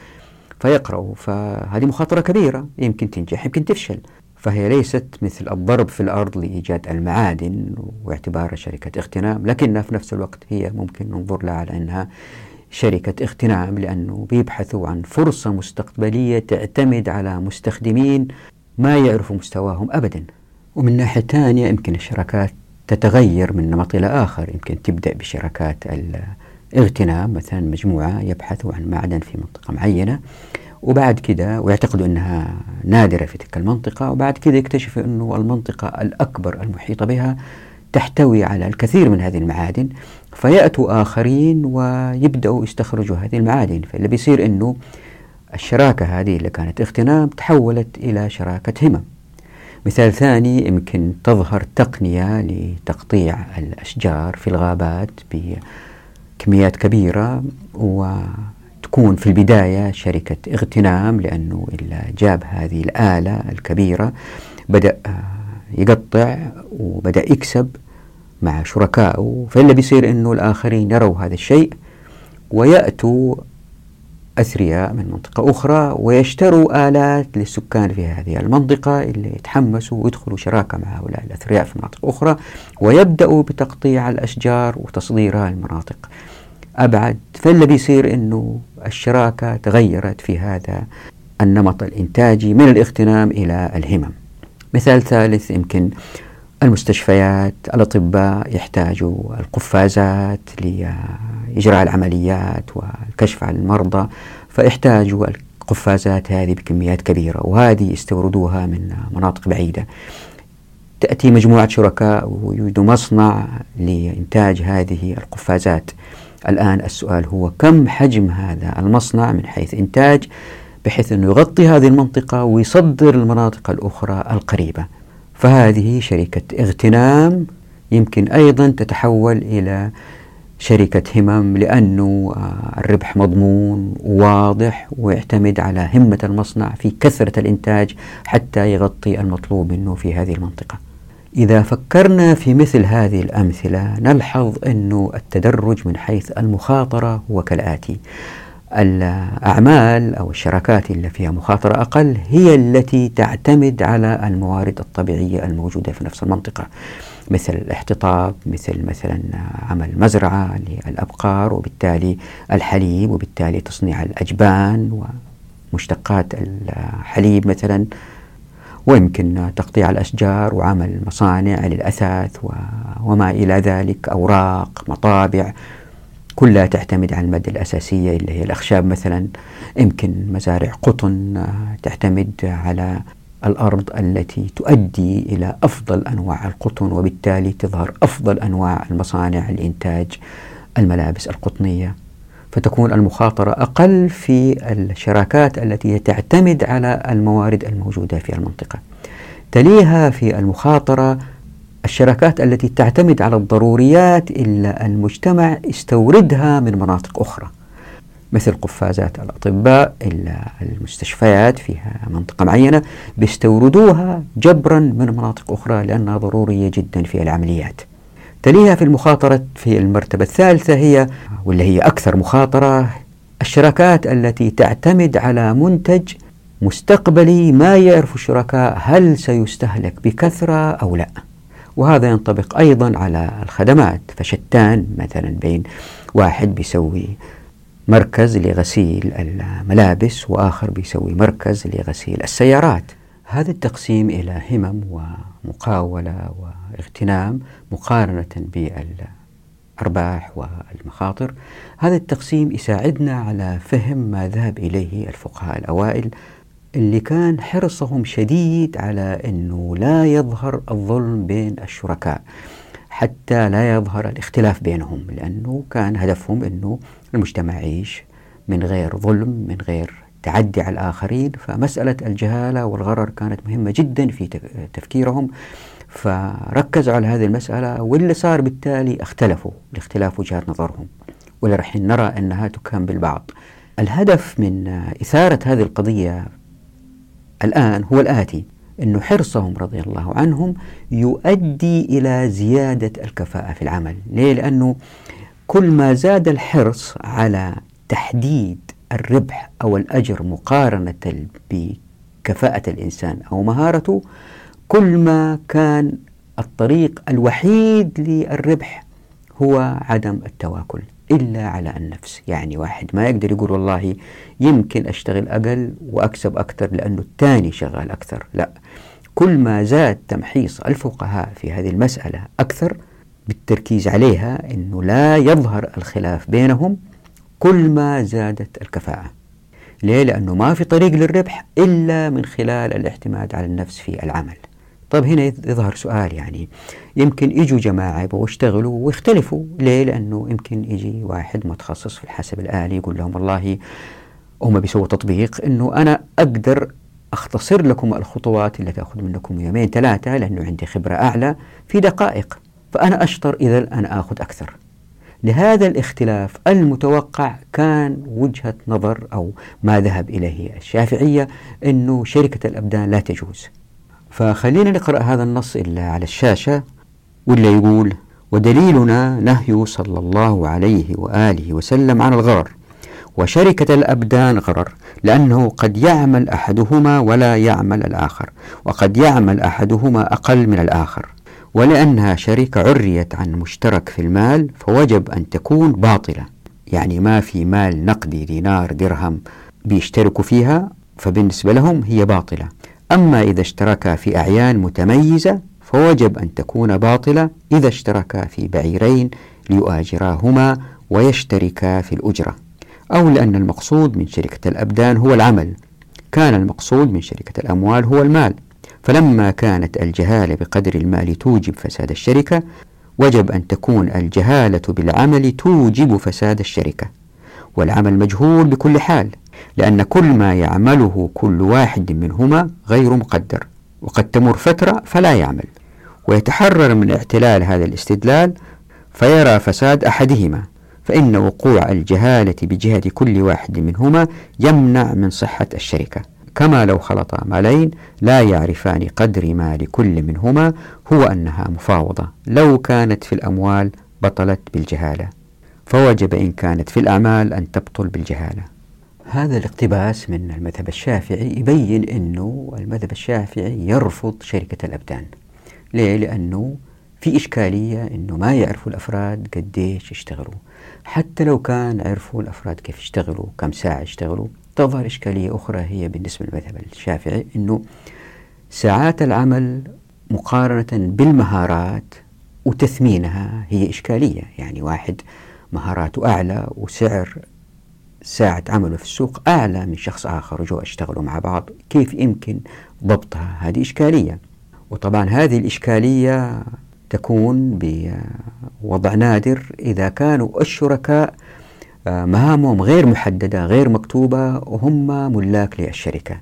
فيقرأوا 0.61 1.15
فهذه 1.15 1.87
مخاطرة 1.87 2.21
كبيرة 2.21 2.69
يمكن 2.79 3.11
تنجح 3.11 3.47
يمكن 3.47 3.65
تفشل. 3.65 4.01
فهي 4.45 4.69
ليست 4.69 5.07
مثل 5.23 5.53
الضرب 5.53 5.89
في 5.89 6.01
الأرض 6.01 6.39
لإيجاد 6.39 6.89
المعادن 6.89 7.75
واعتبارها 8.05 8.57
شركة 8.57 8.99
اغتنام 8.99 9.47
لكنها 9.47 9.83
في 9.83 9.95
نفس 9.95 10.13
الوقت 10.13 10.45
هي 10.49 10.71
ممكن 10.71 11.11
ننظر 11.11 11.45
لها 11.45 11.55
على 11.55 11.71
أنها 11.71 12.09
شركة 12.71 13.25
اغتنام 13.25 13.79
لأنه 13.79 14.27
بيبحثوا 14.31 14.89
عن 14.89 15.03
فرصة 15.03 15.53
مستقبلية 15.53 16.39
تعتمد 16.39 17.09
على 17.09 17.41
مستخدمين 17.41 18.29
ما 18.79 18.99
يعرفوا 18.99 19.37
مستواهم 19.37 19.89
أبدا. 19.91 20.25
ومن 20.77 20.97
ناحية 20.97 21.21
ثانية 21.21 21.69
يمكن 21.69 21.95
الشركات 21.95 22.51
تتغير 22.87 23.53
من 23.53 23.71
نمط 23.71 23.95
إلى 23.95 24.07
آخر. 24.07 24.49
يمكن 24.49 24.83
تبدأ 24.83 25.13
بشركات 25.13 25.85
الاغتنام 26.73 27.33
مثلا 27.35 27.61
مجموعة 27.61 28.21
يبحثوا 28.21 28.75
عن 28.75 28.91
معدن 28.91 29.19
في 29.19 29.39
منطقة 29.39 29.75
معينة. 29.75 30.21
وبعد 30.85 31.21
كده 31.21 31.61
ويعتقدوا 31.61 32.07
أنها 32.07 32.55
نادرة 32.85 33.27
في 33.27 33.39
تلك 33.39 33.57
المنطقة 33.57 34.11
وبعد 34.11 34.39
كده 34.39 34.57
يكتشفوا 34.57 35.03
أنه 35.03 35.37
المنطقة 35.37 35.89
الأكبر 35.89 36.63
المحيطة 36.63 37.07
بها 37.07 37.37
تحتوي 37.93 38.45
على 38.45 38.67
الكثير 38.67 39.11
من 39.11 39.21
هذه 39.21 39.39
المعادن 39.39 39.89
فيأتوا 40.33 41.03
آخرين 41.03 41.65
ويبدأوا 41.65 42.65
يستخرجوا 42.65 43.17
هذه 43.17 43.37
المعادن. 43.37 43.81
فاللي 43.81 44.09
بيصير 44.09 44.45
أنه 44.45 44.77
الشراكة 45.55 46.07
هذه 46.07 46.37
اللي 46.37 46.51
كانت 46.51 46.81
اغتنام 46.81 47.29
تحولت 47.29 47.99
إلى 47.99 48.31
شراكة 48.31 48.87
همم. 48.87 49.03
مثال 49.87 50.13
ثاني 50.13 50.69
يمكن 50.69 51.13
تظهر 51.25 51.65
تقنية 51.77 52.41
لتقطيع 52.41 53.59
الأشجار 53.59 54.37
في 54.37 54.51
الغابات 54.51 55.11
بكميات 55.33 56.77
كبيرة 56.77 57.43
وتكون 58.95 59.17
في 59.17 59.27
البداية 59.27 59.93
شركة 59.93 60.37
اغتنام 60.55 61.21
لأنه 61.21 61.67
اللي 61.73 62.03
جاب 62.19 62.43
هذه 62.47 62.81
الآلة 62.81 63.41
الكبيرة 63.53 64.13
بدأ 64.69 64.97
يقطع 65.79 66.39
وبدأ 66.79 67.33
يكسب 67.33 67.77
مع 68.43 68.63
شركائه. 68.63 69.47
فاللي 69.51 69.75
بيصير 69.75 70.11
أنه 70.11 70.33
الآخرين 70.33 70.91
يروا 70.91 71.19
هذا 71.19 71.35
الشيء 71.35 71.73
ويأتوا 72.51 73.35
أثرياء 74.39 74.93
من 74.93 75.11
منطقة 75.11 75.51
أخرى 75.51 75.97
ويشتروا 75.99 76.89
آلات 76.89 77.27
للسكان 77.37 77.93
في 77.93 78.07
هذه 78.07 78.41
المنطقة 78.41 79.03
اللي 79.03 79.29
يتحمسوا 79.29 80.05
ويدخلوا 80.05 80.37
شراكة 80.37 80.79
مع 80.79 80.99
هؤلاء 80.99 81.25
الأثرياء 81.25 81.65
في 81.65 81.79
مناطق 81.79 81.99
أخرى 82.05 82.37
ويبدأوا 82.81 83.43
بتقطيع 83.43 84.09
الأشجار 84.09 84.75
وتصديرها 84.79 85.51
لمناطق 85.51 85.97
أبعد. 86.77 87.19
فاللي 87.35 87.67
بيصير 87.67 88.15
أنه 88.15 88.61
الشراكة 88.87 89.57
تغيرت 89.57 90.21
في 90.21 90.39
هذا 90.39 90.87
النمط 91.41 91.83
الإنتاجي 91.83 92.55
من 92.55 92.69
الاغتنام 92.69 93.31
إلى 93.31 93.71
الهمم. 93.75 94.11
مثال 94.75 95.03
ثالث 95.03 95.51
يمكن 95.51 95.91
المستشفيات 96.63 97.55
الأطباء 97.75 98.57
يحتاجوا 98.57 99.41
القفازات 99.41 100.41
لإجراء 100.61 101.83
العمليات 101.83 102.65
والكشف 102.75 103.45
عن 103.45 103.57
المرضى 103.57 104.09
فيحتاجوا 104.49 105.27
القفازات 105.63 106.33
هذه 106.33 106.55
بكميات 106.55 107.03
كبيرة 107.03 107.47
وهذه 107.47 107.93
يستوردوها 107.93 108.67
من 108.67 108.93
مناطق 109.13 109.49
بعيدة. 109.49 109.87
تأتي 111.01 111.31
مجموعة 111.31 111.69
شركاء 111.69 112.29
ويوجدوا 112.43 112.85
مصنع 112.85 113.47
لإنتاج 113.79 114.63
هذه 114.63 115.13
القفازات. 115.13 115.91
الآن 116.49 116.81
السؤال 116.81 117.27
هو 117.27 117.51
كم 117.59 117.89
حجم 117.89 118.31
هذا 118.31 118.79
المصنع 118.79 119.33
من 119.33 119.47
حيث 119.47 119.75
إنتاج 119.75 120.29
بحيث 120.85 121.13
أنه 121.13 121.27
يغطي 121.27 121.69
هذه 121.69 121.87
المنطقة 121.87 122.45
ويصدر 122.45 123.15
المناطق 123.15 123.71
الأخرى 123.71 124.25
القريبة؟ 124.31 124.87
فهذه 125.35 126.01
شركة 126.01 126.63
اغتنام 126.63 127.47
يمكن 127.93 128.29
أيضا 128.29 128.69
تتحول 128.69 129.37
إلى 129.37 129.91
شركة 130.59 131.21
همم 131.21 131.57
لأنه 131.57 132.33
آه، 132.37 132.81
الربح 132.81 133.17
مضمون 133.17 133.95
وواضح 134.01 134.89
ويعتمد 134.99 135.61
على 135.61 135.91
همة 135.95 136.19
المصنع 136.25 136.75
في 136.75 136.93
كثرة 137.01 137.41
الإنتاج 137.41 137.95
حتى 138.27 138.73
يغطي 138.73 139.21
المطلوب 139.21 139.73
منه 139.73 139.95
في 139.95 140.15
هذه 140.15 140.35
المنطقة. 140.35 140.79
إذا 141.37 141.63
فكرنا 141.63 142.35
في 142.35 142.55
مثل 142.55 142.85
هذه 142.85 143.23
الأمثلة 143.23 143.95
نلحظ 144.01 144.57
أن 144.67 145.09
التدرج 145.15 145.89
من 145.89 145.97
حيث 145.97 146.31
المخاطرة 146.31 147.23
هو 147.31 147.43
كالآتي 147.43 148.01
الأعمال 148.73 150.15
أو 150.15 150.31
الشراكات 150.31 150.91
اللي 150.91 151.11
فيها 151.11 151.31
مخاطرة 151.31 151.81
أقل 151.81 152.17
هي 152.29 152.55
التي 152.55 153.09
تعتمد 153.09 153.83
على 153.83 154.21
الموارد 154.27 154.79
الطبيعية 154.79 155.45
الموجودة 155.45 155.93
في 155.93 156.05
نفس 156.05 156.23
المنطقة. 156.23 156.67
مثل 157.31 157.53
الاحتطاب 157.53 158.35
مثل 158.47 158.87
مثلا 158.87 159.21
عمل 159.71 159.91
مزرعة 159.97 160.57
للأبقار 160.87 161.55
وبالتالي 161.55 162.19
الحليب 162.53 163.11
وبالتالي 163.11 163.61
تصنيع 163.61 164.03
الأجبان 164.03 165.03
ومشتقات 165.73 166.27
الحليب 166.35 167.49
مثلا. 167.49 167.87
ويمكن 168.87 169.51
تقطيع 169.57 169.91
الأشجار 169.91 170.55
وعمل 170.55 171.01
مصانع 171.07 171.67
للأثاث 171.67 172.37
وما 173.03 173.31
إلى 173.31 173.55
ذلك 173.55 174.09
أوراق 174.09 174.85
مطابع 174.89 175.53
كلها 176.37 176.67
تعتمد 176.67 177.13
على 177.13 177.27
المادة 177.27 177.53
الأساسية 177.53 178.17
اللي 178.17 178.33
هي 178.33 178.43
الأخشاب 178.43 178.85
مثلا. 178.85 179.27
يمكن 179.77 180.15
مزارع 180.33 180.73
قطن 180.83 181.45
تعتمد 181.83 182.33
على 182.43 183.01
الأرض 183.47 183.91
التي 183.99 184.47
تؤدي 184.57 185.19
إلى 185.19 185.57
أفضل 185.63 186.07
أنواع 186.07 186.47
القطن 186.49 186.93
وبالتالي 186.93 187.53
تظهر 187.53 187.93
أفضل 188.03 188.39
أنواع 188.39 188.85
المصانع 188.91 189.51
لإنتاج 189.51 190.07
الملابس 190.79 191.29
القطنية. 191.29 191.95
فتكون 192.55 192.93
المخاطرة 192.93 193.51
أقل 193.51 194.09
في 194.09 194.57
الشراكات 194.73 195.59
التي 195.59 195.99
تعتمد 195.99 196.65
على 196.65 197.03
الموارد 197.11 197.65
الموجودة 197.65 198.19
في 198.19 198.33
المنطقة. 198.37 198.79
تليها 199.53 200.11
في 200.11 200.39
المخاطرة 200.39 201.19
الشراكات 201.85 202.41
التي 202.41 202.69
تعتمد 202.69 203.23
على 203.23 203.37
الضروريات 203.37 204.31
إلا 204.31 204.87
المجتمع 204.87 205.59
استوردها 205.71 206.61
من 206.61 206.79
مناطق 206.79 207.21
أخرى 207.21 207.47
مثل 208.33 208.53
قفازات 208.53 209.19
الأطباء 209.19 209.95
إلا 210.03 210.37
المستشفيات 210.63 211.59
فيها 211.59 212.01
منطقة 212.11 212.45
معينة 212.45 212.83
بيستوردوها 213.19 214.23
جبرا 214.37 214.79
من 214.79 215.15
مناطق 215.17 215.53
أخرى 215.53 215.87
لأنها 215.87 216.17
ضرورية 216.17 216.71
جدا 216.75 217.03
في 217.03 217.23
العمليات. 217.23 217.81
تليها 218.45 218.75
في 218.75 218.85
المخاطرة 218.85 219.43
في 219.55 219.79
المرتبة 219.79 220.25
الثالثة 220.25 220.75
هي 220.75 221.07
واللي 221.45 221.65
هي 221.65 221.79
أكثر 221.79 222.17
مخاطرة 222.17 222.91
الشراكات 223.41 224.07
التي 224.07 224.51
تعتمد 224.51 225.17
على 225.17 225.55
منتج 225.55 226.13
مستقبلي 226.63 227.53
ما 227.53 227.77
يعرف 227.77 228.15
الشركاء 228.15 228.79
هل 228.81 229.19
سيستهلك 229.19 229.95
بكثرة 230.05 230.71
أو 230.71 230.97
لا. 230.97 231.09
وهذا 231.77 232.09
ينطبق 232.09 232.59
أيضا 232.59 232.99
على 232.99 233.31
الخدمات 233.43 234.01
فشتان 234.17 234.87
مثلا 234.99 235.29
بين 235.29 235.63
واحد 236.15 236.55
بيسوي 236.55 237.09
مركز 237.89 238.39
لغسيل 238.39 239.13
الملابس 239.19 240.31
وآخر 240.31 240.71
بيسوي 240.71 241.15
مركز 241.15 241.67
لغسيل 241.67 242.23
السيارات. 242.23 242.85
هذا 243.25 243.51
التقسيم 243.51 244.11
إلى 244.11 244.43
همم 244.51 244.81
ومقاولة 244.91 246.31
واغتنام 246.75 247.41
مقارنة 247.73 248.27
بالأرباح 248.37 250.33
والمخاطر. 250.37 251.35
هذا 251.79 251.97
التقسيم 251.97 252.53
يساعدنا 252.53 253.21
على 253.21 253.59
فهم 253.61 253.99
ما 253.99 254.29
ذهب 254.29 254.59
إليه 254.59 255.09
الفقهاء 255.09 255.59
الأوائل 255.59 256.11
اللي 256.77 257.01
كان 257.01 257.41
حرصهم 257.41 258.05
شديد 258.05 258.77
على 258.77 259.21
أنه 259.25 259.77
لا 259.77 260.07
يظهر 260.07 260.63
الظلم 260.71 261.27
بين 261.27 261.57
الشركاء 261.63 262.23
حتى 262.91 263.49
لا 263.49 263.75
يظهر 263.75 264.09
الاختلاف 264.09 264.63
بينهم 264.63 265.07
لأنه 265.11 265.65
كان 265.71 265.97
هدفهم 265.97 266.45
أنه 266.45 266.79
المجتمع 267.15 267.55
يعيش 267.55 268.05
من 268.49 268.63
غير 268.63 268.97
ظلم 268.97 269.47
من 269.49 269.59
غير 269.69 269.95
تعدي 270.23 270.61
على 270.61 270.73
الآخرين. 270.73 271.33
فمسألة 271.39 271.97
الجهالة 272.03 272.67
والغرر 272.67 273.11
كانت 273.11 273.41
مهمة 273.47 273.73
جدا 273.77 274.09
في 274.09 274.27
تفكيرهم. 274.73 275.31
فركزوا 275.95 276.95
على 276.95 277.07
هذه 277.07 277.25
المسألة 277.25 277.83
واللي 277.83 278.15
صار 278.15 278.41
بالتالي 278.41 279.03
اختلفوا 279.03 279.51
لاختلاف 279.73 280.21
وجهات 280.21 280.49
نظرهم 280.49 280.87
واللي 281.43 281.57
راح 281.57 281.77
نرى 281.77 282.03
أنها 282.19 282.49
تكمل 282.49 282.87
بالبعض 282.87 283.31
الهدف 283.79 284.41
من 284.41 284.69
إثارة 285.03 285.39
هذه 285.45 285.63
القضية 285.63 286.27
الآن 287.45 287.85
هو 287.93 288.01
الآتي 288.01 288.45
أنه 288.83 289.01
حرصهم 289.01 289.57
رضي 289.57 289.81
الله 289.81 290.13
عنهم 290.15 290.55
يؤدي 290.91 291.85
إلى 291.99 292.31
زيادة 292.31 293.05
الكفاءة 293.05 293.53
في 293.53 293.63
العمل 293.63 293.97
ليه؟ 294.11 294.33
لأنه 294.33 294.77
كل 295.47 295.71
ما 295.71 295.95
زاد 295.95 296.29
الحرص 296.29 296.95
على 297.05 297.55
تحديد 297.89 298.71
الربح 298.93 299.51
أو 299.63 299.77
الأجر 299.77 300.23
مقارنة 300.23 301.27
بكفاءة 301.51 302.71
الإنسان 302.71 303.19
أو 303.33 303.43
مهارته 303.43 304.03
كل 304.69 304.99
ما 304.99 305.39
كان 305.49 305.99
الطريق 306.39 307.03
الوحيد 307.09 308.01
للربح 308.01 308.85
هو 309.43 309.79
عدم 309.81 310.21
التواكل 310.27 310.81
إلا 311.11 311.49
على 311.49 311.77
النفس. 311.77 312.23
يعني 312.29 312.57
واحد 312.57 312.91
ما 312.95 313.09
يقدر 313.09 313.33
يقول 313.33 313.51
والله 313.51 313.97
يمكن 314.41 314.87
أشتغل 314.87 315.29
أقل 315.29 315.75
وأكسب 315.91 316.39
أكثر 316.39 316.71
لأنه 316.73 317.01
الثاني 317.01 317.53
شغال 317.53 317.91
أكثر. 317.91 318.27
لا 318.35 318.51
كل 319.15 319.39
ما 319.39 319.65
زاد 319.65 319.99
تمحيص 320.09 320.61
الفقهاء 320.61 321.33
في 321.37 321.53
هذه 321.53 321.71
المسألة 321.71 322.23
أكثر 322.41 322.77
بالتركيز 323.29 323.89
عليها 323.89 324.55
أنه 324.55 324.83
لا 324.83 325.17
يظهر 325.17 325.71
الخلاف 325.77 326.31
بينهم 326.31 326.77
كل 327.39 327.69
ما 327.69 328.03
زادت 328.03 328.63
الكفاءة. 328.63 329.11
ليه؟ 329.83 330.03
لأنه 330.03 330.35
ما 330.35 330.55
في 330.55 330.65
طريق 330.65 330.93
للربح 330.93 331.47
إلا 331.59 332.11
من 332.11 332.25
خلال 332.25 332.75
الاعتماد 332.75 333.35
على 333.35 333.47
النفس 333.47 333.79
في 333.79 334.03
العمل. 334.03 334.37
طيب 334.91 335.05
هنا 335.05 335.23
يظهر 335.23 335.75
سؤال 335.75 336.15
يعني. 336.15 336.49
يمكن 336.97 337.31
يجوا 337.31 337.59
جماعة 337.59 338.03
يبغوا 338.03 338.29
يشتغلوا 338.29 338.87
ويختلفوا. 338.87 339.45
ليه؟ 339.59 339.85
لأنه 339.85 340.27
يمكن 340.31 340.65
يجي 340.65 341.05
واحد 341.05 341.47
متخصص 341.47 341.97
في 341.97 342.05
الحاسب 342.05 342.41
الآلي 342.41 342.77
يقول 342.77 342.97
لهم 342.97 343.15
والله 343.15 343.59
هم 344.43 344.61
بيسووا 344.61 344.87
تطبيق 344.87 345.45
أنه 345.45 345.77
أنا 345.77 346.01
أقدر 346.19 346.73
أختصر 347.13 347.63
لكم 347.63 347.95
الخطوات 347.95 348.61
اللي 348.61 348.73
تأخذ 348.73 349.03
منكم 349.03 349.41
يومين 349.41 349.69
ثلاثة 349.69 350.17
لأنه 350.17 350.45
عندي 350.45 350.67
خبرة 350.67 350.95
أعلى 350.95 351.37
في 351.69 351.81
دقائق. 351.81 352.39
فأنا 352.73 353.05
أشطر 353.05 353.37
إذا 353.41 353.59
أنا 353.59 354.01
أخذ 354.01 354.21
أكثر. 354.21 354.57
لهذا 355.25 355.67
الاختلاف 355.67 356.37
المتوقع 356.47 357.37
كان 357.53 358.03
وجهة 358.07 358.55
نظر 358.69 359.07
أو 359.13 359.33
ما 359.63 359.81
ذهب 359.81 360.11
إليه 360.11 360.57
الشافعية 360.57 361.29
أنه 361.65 362.05
شركة 362.05 362.47
الأبدان 362.47 362.91
لا 362.91 363.01
تجوز. 363.01 363.49
فخلينا 364.15 364.71
نقرأ 364.71 365.03
هذا 365.03 365.23
النص 365.23 365.57
اللي 365.57 365.81
على 365.81 366.05
الشاشة 366.05 366.63
واللي 367.27 367.53
يقول 367.53 367.95
ودليلنا 368.33 369.21
نهي 369.21 369.67
صلى 369.67 369.99
الله 369.99 370.49
عليه 370.49 370.85
وآله 370.99 371.53
وسلم 371.53 372.03
عن 372.03 372.13
الغرر 372.13 372.51
وشركة 373.17 373.75
الأبدان 373.75 374.39
غرر 374.39 374.75
لأنه 375.03 375.49
قد 375.49 375.77
يعمل 375.77 376.29
أحدهما 376.29 376.99
ولا 376.99 377.37
يعمل 377.37 377.87
الآخر 377.87 378.31
وقد 378.65 378.97
يعمل 378.97 379.41
أحدهما 379.41 380.13
أقل 380.13 380.47
من 380.47 380.59
الآخر 380.59 381.07
ولأنها 381.55 382.17
شركة 382.17 382.61
عريت 382.61 383.15
عن 383.15 383.33
مشترك 383.33 383.89
في 383.89 384.03
المال 384.03 384.51
فوجب 384.59 385.11
أن 385.11 385.29
تكون 385.29 385.73
باطلة 385.73 386.27
يعني 386.67 387.01
ما 387.01 387.21
في 387.21 387.45
مال 387.45 387.85
نقدي 387.85 388.25
دينار 388.25 388.73
درهم 388.73 389.21
بيشتركوا 389.65 390.25
فيها 390.25 390.71
فبالنسبة 390.97 391.53
لهم 391.53 391.83
هي 391.83 392.05
باطلة. 392.05 392.49
أما 392.93 393.23
إذا 393.23 393.41
اشتركا 393.41 393.95
في 393.95 394.17
أعيان 394.17 394.59
متميزة 394.59 395.41
فوجب 395.61 396.19
أن 396.19 396.35
تكون 396.35 396.79
باطلة 396.79 397.31
إذا 397.53 397.69
اشتركا 397.69 398.27
في 398.27 398.49
بعيرين 398.49 399.11
ليؤاجراهما 399.51 400.59
ويشتركا 400.91 401.81
في 401.81 401.93
الأجرة. 401.93 402.37
أو 402.93 403.09
لأن 403.09 403.35
المقصود 403.35 403.97
من 403.97 404.07
شركة 404.07 404.49
الأبدان 404.49 404.97
هو 404.97 405.15
العمل. 405.15 405.55
كان 406.13 406.35
المقصود 406.35 406.93
من 406.93 407.01
شركة 407.01 407.41
الأموال 407.41 407.85
هو 407.85 408.03
المال. 408.03 408.35
فلما 408.83 409.31
كانت 409.31 409.83
الجهالة 409.83 410.35
بقدر 410.35 410.75
المال 410.75 411.15
توجب 411.15 411.55
فساد 411.57 411.91
الشركة 411.91 412.43
وجب 412.99 413.31
أن 413.31 413.47
تكون 413.47 413.89
الجهالة 413.89 414.63
بالعمل 414.69 415.33
توجب 415.33 415.97
فساد 415.97 416.39
الشركة. 416.39 416.87
والعمل 417.57 417.99
مجهول 417.99 418.45
بكل 418.45 418.81
حال. 418.81 419.09
لأن 419.57 419.83
كل 419.83 420.05
ما 420.05 420.35
يعمله 420.35 421.11
كل 421.15 421.43
واحد 421.43 421.93
منهما 421.93 422.51
غير 422.69 422.91
مقدر 422.97 423.47
وقد 423.83 424.05
تمر 424.05 424.37
فترة 424.37 424.83
فلا 424.85 425.15
يعمل 425.15 425.45
ويتحرر 426.09 426.75
من 426.75 426.91
اعتلال 426.91 427.43
هذا 427.43 427.65
الاستدلال 427.65 428.35
فيرى 428.93 429.39
فساد 429.41 429.85
أحدهما 429.85 430.43
فإن 430.85 431.17
وقوع 431.17 431.69
الجهالة 431.69 432.35
بجهة 432.43 432.83
كل 432.95 433.23
واحد 433.23 433.59
منهما 433.59 434.07
يمنع 434.41 434.95
من 434.95 435.11
صحة 435.11 435.47
الشركة. 435.55 436.03
كما 436.35 436.65
لو 436.67 436.79
خلط 436.79 437.25
مالين 437.25 437.71
لا 438.03 438.21
يعرفان 438.21 438.89
قدر 438.97 439.35
ما 439.35 439.57
لكل 439.57 440.03
منهما 440.03 440.53
هو 440.93 441.03
أنها 441.03 441.49
مفاوضة 441.51 442.09
لو 442.27 442.59
كانت 442.59 443.05
في 443.05 443.15
الأموال 443.15 443.71
بطلت 444.03 444.41
بالجهالة 444.55 445.09
فوجب 445.67 446.15
إن 446.15 446.33
كانت 446.33 446.69
في 446.69 446.81
الأعمال 446.81 447.33
أن 447.35 447.51
تبطل 447.51 447.89
بالجهالة. 447.89 448.54
هذا 449.15 449.37
الاقتباس 449.37 450.11
من 450.11 450.31
المذهب 450.31 450.69
الشافعي 450.69 451.27
يبين 451.39 451.89
أنه 451.89 452.55
المذهب 452.59 452.93
الشافعي 452.93 453.69
يرفض 453.69 454.23
شركة 454.23 454.67
الأبدان. 454.67 455.05
ليه؟ 455.75 455.97
لأنه 455.97 456.57
في 457.01 457.17
إشكالية 457.17 457.87
أنه 457.87 458.17
ما 458.17 458.35
يعرفوا 458.35 458.73
الأفراد 458.73 459.29
قديش 459.37 459.93
يشتغلوا. 459.93 460.35
حتى 460.85 461.25
لو 461.25 461.39
كان 461.39 461.81
عرفوا 461.81 462.23
الأفراد 462.23 462.61
كيف 462.61 462.79
يشتغلوا 462.79 463.27
كم 463.39 463.53
ساعة 463.53 463.81
يشتغلوا 463.81 464.27
تظهر 464.57 464.87
إشكالية 464.87 465.37
أخرى 465.37 465.61
هي 465.61 465.89
بالنسبة 465.89 466.27
للمذهب 466.27 466.63
الشافعي 466.73 467.27
أنه 467.37 467.63
ساعات 468.51 469.03
العمل 469.03 469.63
مقارنة 470.11 470.67
بالمهارات 470.73 471.95
وتثمينها 472.45 473.47
هي 473.49 473.71
إشكالية. 473.71 474.23
يعني 474.39 474.63
واحد 474.63 475.01
مهاراته 475.53 476.07
أعلى 476.07 476.49
وسعر 476.57 477.19
ساعة 478.05 478.45
عمله 478.49 478.77
في 478.77 478.83
السوق 478.83 479.29
أعلى 479.29 479.67
من 479.67 479.77
شخص 479.77 480.07
آخر 480.07 480.43
وجوا 480.43 480.63
أشتغلوا 480.63 481.03
مع 481.03 481.19
بعض 481.19 481.51
كيف 481.71 481.95
يمكن 481.95 482.41
ضبطها؟ 482.85 483.37
هذه 483.41 483.61
إشكالية. 483.61 484.19
وطبعا 484.71 485.09
هذه 485.09 485.39
الإشكالية 485.39 486.43
تكون 486.91 487.59
بوضع 488.63 488.95
نادر 488.95 489.53
إذا 489.61 489.89
كانوا 489.89 490.41
الشركاء 490.41 491.15
آه، 491.87 492.05
مهامهم 492.05 492.63
غير 492.63 492.87
محددة 492.87 493.47
غير 493.47 493.69
مكتوبة 493.69 494.35
وهم 494.37 495.13
ملاك 495.13 495.61
للشركة. 495.61 496.17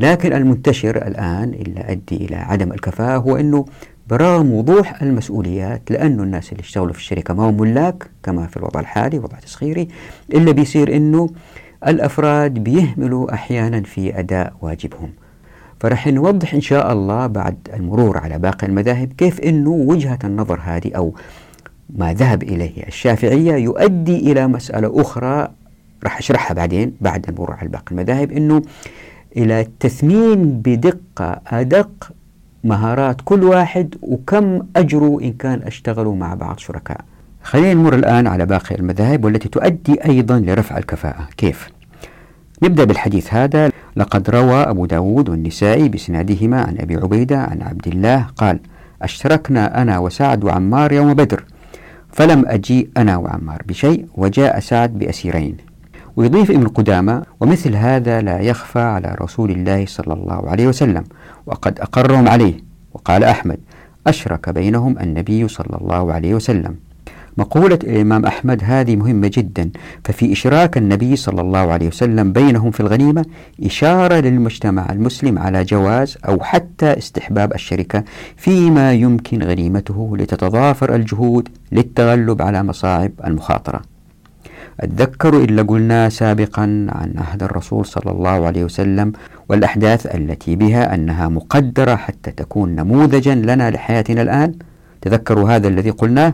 لكن 0.00 0.32
المنتشر 0.32 0.96
الآن 0.96 1.54
اللي 1.54 1.80
أدي 1.80 2.16
إلى 2.16 2.36
عدم 2.36 2.72
الكفاءة 2.72 3.18
هو 3.18 3.36
أنه 3.36 3.64
برغم 4.10 4.52
وضوح 4.52 5.02
المسؤوليات 5.02 5.82
لأنه 5.90 6.22
الناس 6.22 6.52
اللي 6.52 6.60
اشتغلوا 6.60 6.92
في 6.92 6.98
الشركة 6.98 7.34
ما 7.34 7.50
هم 7.50 7.60
ملاك 7.60 8.10
كما 8.22 8.46
في 8.46 8.56
الوضع 8.56 8.80
الحالي 8.80 9.18
وضع 9.18 9.38
تسخيري 9.38 9.88
إلا 10.34 10.52
بيصير 10.52 10.96
أنه 10.96 11.30
الأفراد 11.86 12.54
بيهملوا 12.54 13.34
أحيانا 13.34 13.80
في 13.80 14.18
أداء 14.18 14.52
واجبهم. 14.60 15.10
فرح 15.80 16.06
نوضح 16.06 16.54
إن 16.54 16.60
شاء 16.60 16.92
الله 16.92 17.26
بعد 17.26 17.56
المرور 17.74 18.18
على 18.18 18.38
باقي 18.38 18.66
المذاهب 18.66 19.12
كيف 19.18 19.40
أنه 19.40 19.70
وجهة 19.70 20.18
النظر 20.24 20.60
هذه 20.64 20.92
أو 20.96 21.14
ما 21.96 22.12
ذهب 22.12 22.42
إليه 22.42 22.86
الشافعية 22.86 23.54
يؤدي 23.54 24.32
إلى 24.32 24.46
مسألة 24.46 25.00
أخرى 25.00 25.48
راح 26.04 26.18
أشرحها 26.18 26.54
بعدين 26.54 26.92
بعد 27.00 27.28
المرور 27.28 27.52
على 27.52 27.68
باقي 27.68 27.90
المذاهب 27.90 28.32
أنه 28.32 28.62
إلى 29.36 29.60
التثمين 29.60 30.60
بدقة 30.60 31.40
أدق 31.46 32.12
مهارات 32.64 33.16
كل 33.24 33.44
واحد 33.44 33.94
وكم 34.02 34.60
أجروا 34.76 35.20
إن 35.20 35.32
كان 35.32 35.62
أشتغلوا 35.62 36.16
مع 36.16 36.34
بعض 36.34 36.58
شركاء. 36.58 37.00
خلينا 37.42 37.74
نمر 37.74 37.94
الآن 37.94 38.26
على 38.26 38.46
باقي 38.46 38.74
المذاهب 38.74 39.24
والتي 39.24 39.48
تؤدي 39.48 40.04
أيضا 40.04 40.38
لرفع 40.38 40.78
الكفاءة. 40.78 41.28
كيف؟ 41.36 41.68
نبدأ 42.62 42.84
بالحديث 42.84 43.34
هذا. 43.34 43.70
لقد 43.96 44.30
روى 44.30 44.62
أبو 44.62 44.86
داود 44.86 45.28
والنسائي 45.28 45.88
بسنادهما 45.88 46.62
عن 46.62 46.78
أبي 46.78 46.96
عبيدة 46.96 47.38
عن 47.38 47.62
عبد 47.62 47.88
الله 47.88 48.26
قال 48.36 48.60
أشتركنا 49.02 49.82
أنا 49.82 49.98
وسعد 49.98 50.44
وعمار 50.44 50.92
يوم 50.92 51.14
بدر 51.14 51.44
فلم 52.12 52.44
أجيء 52.46 52.88
أنا 52.96 53.16
وعمار 53.16 53.62
بشيء 53.68 54.06
وجاء 54.14 54.60
سعد 54.60 54.98
بأسيرين. 54.98 55.56
ويضيف 56.16 56.50
ابن 56.50 56.68
قدامة 56.68 57.22
ومثل 57.40 57.76
هذا 57.76 58.20
لا 58.20 58.40
يخفى 58.40 58.80
على 58.80 59.16
رسول 59.20 59.50
الله 59.50 59.86
صلى 59.86 60.14
الله 60.14 60.50
عليه 60.50 60.66
وسلم 60.66 61.04
وقد 61.48 61.80
أقرهم 61.80 62.28
عليه. 62.28 62.54
وقال 62.94 63.24
أحمد 63.24 63.58
أشرك 64.06 64.48
بينهم 64.50 64.98
النبي 64.98 65.48
صلى 65.48 65.78
الله 65.80 66.12
عليه 66.12 66.34
وسلم. 66.34 66.74
مقولة 67.38 67.78
الإمام 67.84 68.26
أحمد 68.26 68.60
هذه 68.64 68.96
مهمة 68.96 69.30
جدا 69.34 69.70
ففي 70.04 70.32
إشراك 70.32 70.76
النبي 70.78 71.16
صلى 71.16 71.40
الله 71.40 71.72
عليه 71.72 71.88
وسلم 71.88 72.32
بينهم 72.32 72.70
في 72.70 72.80
الغنيمة 72.80 73.24
إشارة 73.64 74.14
للمجتمع 74.14 74.92
المسلم 74.92 75.38
على 75.38 75.64
جواز 75.64 76.18
أو 76.28 76.42
حتى 76.42 76.98
استحباب 76.98 77.54
الشركة 77.54 78.04
فيما 78.36 78.92
يمكن 78.92 79.42
غنيمته 79.42 80.16
لتتضافر 80.16 80.94
الجهود 80.94 81.48
للتغلب 81.72 82.42
على 82.42 82.62
مصاعب 82.62 83.12
المخاطرة. 83.24 83.97
أتذكر 84.80 85.36
إلا 85.36 85.62
قلنا 85.62 86.08
سابقا 86.08 86.62
عن 86.88 87.14
عهد 87.18 87.42
الرسول 87.42 87.86
صلى 87.86 88.12
الله 88.12 88.46
عليه 88.46 88.64
وسلم 88.64 89.12
والأحداث 89.48 90.06
التي 90.14 90.56
بها 90.56 90.94
أنها 90.94 91.28
مقدرة 91.28 91.96
حتى 91.96 92.30
تكون 92.30 92.68
نموذجا 92.74 93.34
لنا 93.34 93.70
لحياتنا 93.70 94.22
الآن. 94.22 94.54
تذكروا 95.00 95.50
هذا 95.50 95.68
الذي 95.68 95.90
قلناه؟ 95.90 96.32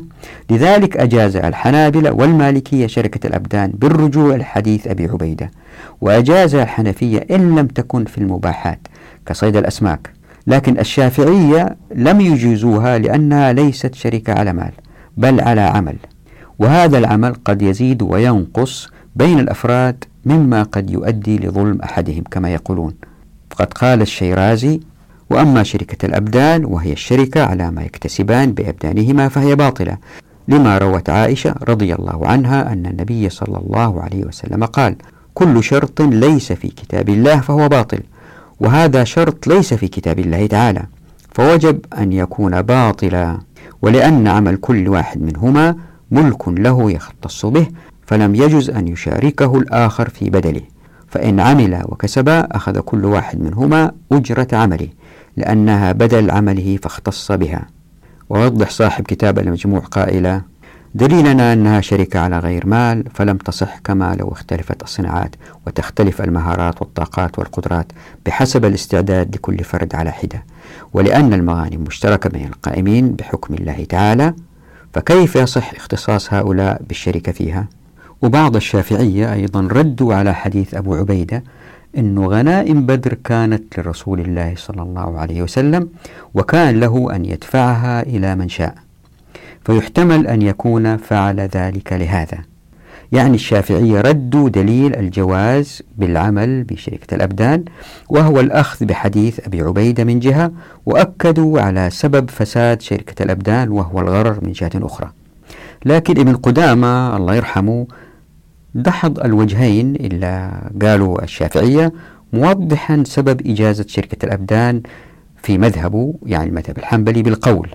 لذلك 0.50 0.96
أجاز 0.96 1.36
الحنابلة 1.36 2.12
والمالكية 2.12 2.86
شركة 2.86 3.26
الأبدان 3.26 3.70
بالرجوع 3.74 4.36
لحديث 4.36 4.86
أبي 4.86 5.06
عبيدة 5.06 5.50
وأجاز 6.00 6.54
الحنفية 6.54 7.26
إن 7.30 7.54
لم 7.56 7.66
تكن 7.66 8.04
في 8.04 8.18
المباحات 8.18 8.78
كصيد 9.26 9.56
الأسماك 9.56 10.10
لكن 10.46 10.78
الشافعية 10.78 11.76
لم 11.94 12.20
يجيزوها 12.20 12.98
لأنها 12.98 13.52
ليست 13.52 13.94
شركة 13.94 14.32
على 14.32 14.52
مال 14.52 14.72
بل 15.16 15.40
على 15.40 15.60
عمل. 15.60 15.96
وهذا 16.58 16.98
العمل 16.98 17.34
قد 17.44 17.62
يزيد 17.62 18.02
وينقص 18.02 18.88
بين 19.16 19.38
الأفراد 19.38 20.04
مما 20.24 20.62
قد 20.62 20.90
يؤدي 20.90 21.38
لظلم 21.38 21.82
أحدهم 21.82 22.24
كما 22.30 22.52
يقولون. 22.54 22.94
فقد 23.50 23.72
قال 23.72 24.02
الشيرازي 24.02 24.80
وأما 25.30 25.62
شركة 25.62 26.06
الأبدان 26.06 26.64
وهي 26.64 26.92
الشركة 26.92 27.44
على 27.44 27.70
ما 27.70 27.82
يكتسبان 27.82 28.52
بأبدانهما 28.52 29.28
فهي 29.28 29.54
باطلة 29.56 29.96
لما 30.48 30.78
روت 30.78 31.10
عائشة 31.10 31.54
رضي 31.68 31.94
الله 31.94 32.26
عنها 32.26 32.72
أن 32.72 32.86
النبي 32.86 33.28
صلى 33.28 33.58
الله 33.58 34.02
عليه 34.02 34.24
وسلم 34.24 34.64
قال 34.64 34.96
كل 35.34 35.64
شرط 35.64 36.02
ليس 36.02 36.52
في 36.52 36.68
كتاب 36.68 37.08
الله 37.08 37.40
فهو 37.40 37.68
باطل 37.68 38.00
وهذا 38.60 39.04
شرط 39.04 39.46
ليس 39.46 39.74
في 39.74 39.88
كتاب 39.88 40.18
الله 40.18 40.46
تعالى 40.46 40.82
فوجب 41.34 41.78
أن 41.98 42.12
يكون 42.12 42.62
باطلا 42.62 43.38
ولأن 43.82 44.28
عمل 44.28 44.56
كل 44.56 44.88
واحد 44.88 45.22
منهما 45.22 45.76
ملك 46.10 46.48
له 46.48 46.90
يختص 46.90 47.46
به 47.46 47.66
فلم 48.06 48.34
يجز 48.34 48.70
أن 48.70 48.88
يشاركه 48.88 49.58
الآخر 49.58 50.08
في 50.08 50.30
بدله. 50.30 50.62
فإن 51.08 51.40
عمل 51.40 51.82
وكسب 51.84 52.28
أخذ 52.28 52.80
كل 52.80 53.04
واحد 53.04 53.40
منهما 53.40 53.92
أجرة 54.12 54.48
عمله 54.52 54.88
لأنها 55.36 55.92
بدل 55.92 56.30
عمله 56.30 56.78
فاختص 56.82 57.32
بها. 57.32 57.66
ويوضح 58.28 58.70
صاحب 58.70 59.04
كتاب 59.04 59.38
المجموع 59.38 59.80
قائلا 59.80 60.42
دليلنا 60.94 61.52
أنها 61.52 61.80
شركة 61.80 62.20
على 62.20 62.38
غير 62.38 62.66
مال 62.66 63.04
فلم 63.14 63.36
تصح 63.36 63.78
كما 63.78 64.14
لو 64.14 64.32
اختلفت 64.32 64.82
الصناعات 64.82 65.36
وتختلف 65.66 66.22
المهارات 66.22 66.82
والطاقات 66.82 67.38
والقدرات 67.38 67.92
بحسب 68.26 68.64
الاستعداد 68.64 69.34
لكل 69.34 69.64
فرد 69.64 69.94
على 69.94 70.10
حدة. 70.10 70.44
ولأن 70.92 71.32
المغانم 71.32 71.84
مشتركة 71.86 72.30
بين 72.30 72.46
القائمين 72.46 73.12
بحكم 73.12 73.54
الله 73.54 73.84
تعالى 73.84 74.34
فكيف 74.94 75.36
يصح 75.36 75.74
اختصاص 75.74 76.34
هؤلاء 76.34 76.82
بالشركة 76.88 77.32
فيها؟ 77.32 77.66
وبعض 78.22 78.56
الشافعية 78.56 79.32
أيضا 79.32 79.60
ردوا 79.60 80.14
على 80.14 80.34
حديث 80.34 80.74
أبو 80.74 80.94
عبيدة 80.94 81.44
أن 81.98 82.18
غنائم 82.18 82.86
بدر 82.86 83.14
كانت 83.14 83.78
لرسول 83.78 84.20
الله 84.20 84.54
صلى 84.56 84.82
الله 84.82 85.18
عليه 85.18 85.42
وسلم 85.42 85.88
وكان 86.34 86.80
له 86.80 87.16
أن 87.16 87.24
يدفعها 87.24 88.02
إلى 88.02 88.36
من 88.36 88.48
شاء 88.48 88.74
فيحتمل 89.64 90.26
أن 90.26 90.42
يكون 90.42 90.96
فعل 90.96 91.40
ذلك 91.40 91.92
لهذا 91.92 92.38
يعني 93.12 93.34
الشافعية 93.34 94.00
ردوا 94.00 94.48
دليل 94.48 94.96
الجواز 94.96 95.82
بالعمل 95.98 96.64
بشركة 96.64 97.14
الأبدان 97.14 97.64
وهو 98.08 98.40
الأخذ 98.40 98.84
بحديث 98.86 99.40
أبي 99.46 99.62
عبيدة 99.62 100.04
من 100.04 100.18
جهة 100.20 100.52
وأكدوا 100.86 101.60
على 101.60 101.90
سبب 101.90 102.30
فساد 102.30 102.80
شركة 102.82 103.22
الأبدان 103.22 103.68
وهو 103.68 104.00
الغرر 104.00 104.38
من 104.42 104.52
جهة 104.52 104.70
أخرى. 104.74 105.10
لكن 105.84 106.20
ابن 106.20 106.36
قدامة 106.36 107.16
الله 107.16 107.34
يرحمه 107.34 107.86
دحض 108.74 109.20
الوجهين 109.20 109.94
إلا 109.94 110.50
قالوا 110.82 111.22
الشافعية 111.22 111.92
موضحا 112.32 113.02
سبب 113.06 113.46
إجازة 113.46 113.84
شركة 113.88 114.26
الأبدان 114.26 114.82
في 115.42 115.58
مذهبه 115.58 116.14
يعني 116.26 116.48
المذهب 116.48 116.78
الحنبلي 116.78 117.22
بالقول. 117.22 117.68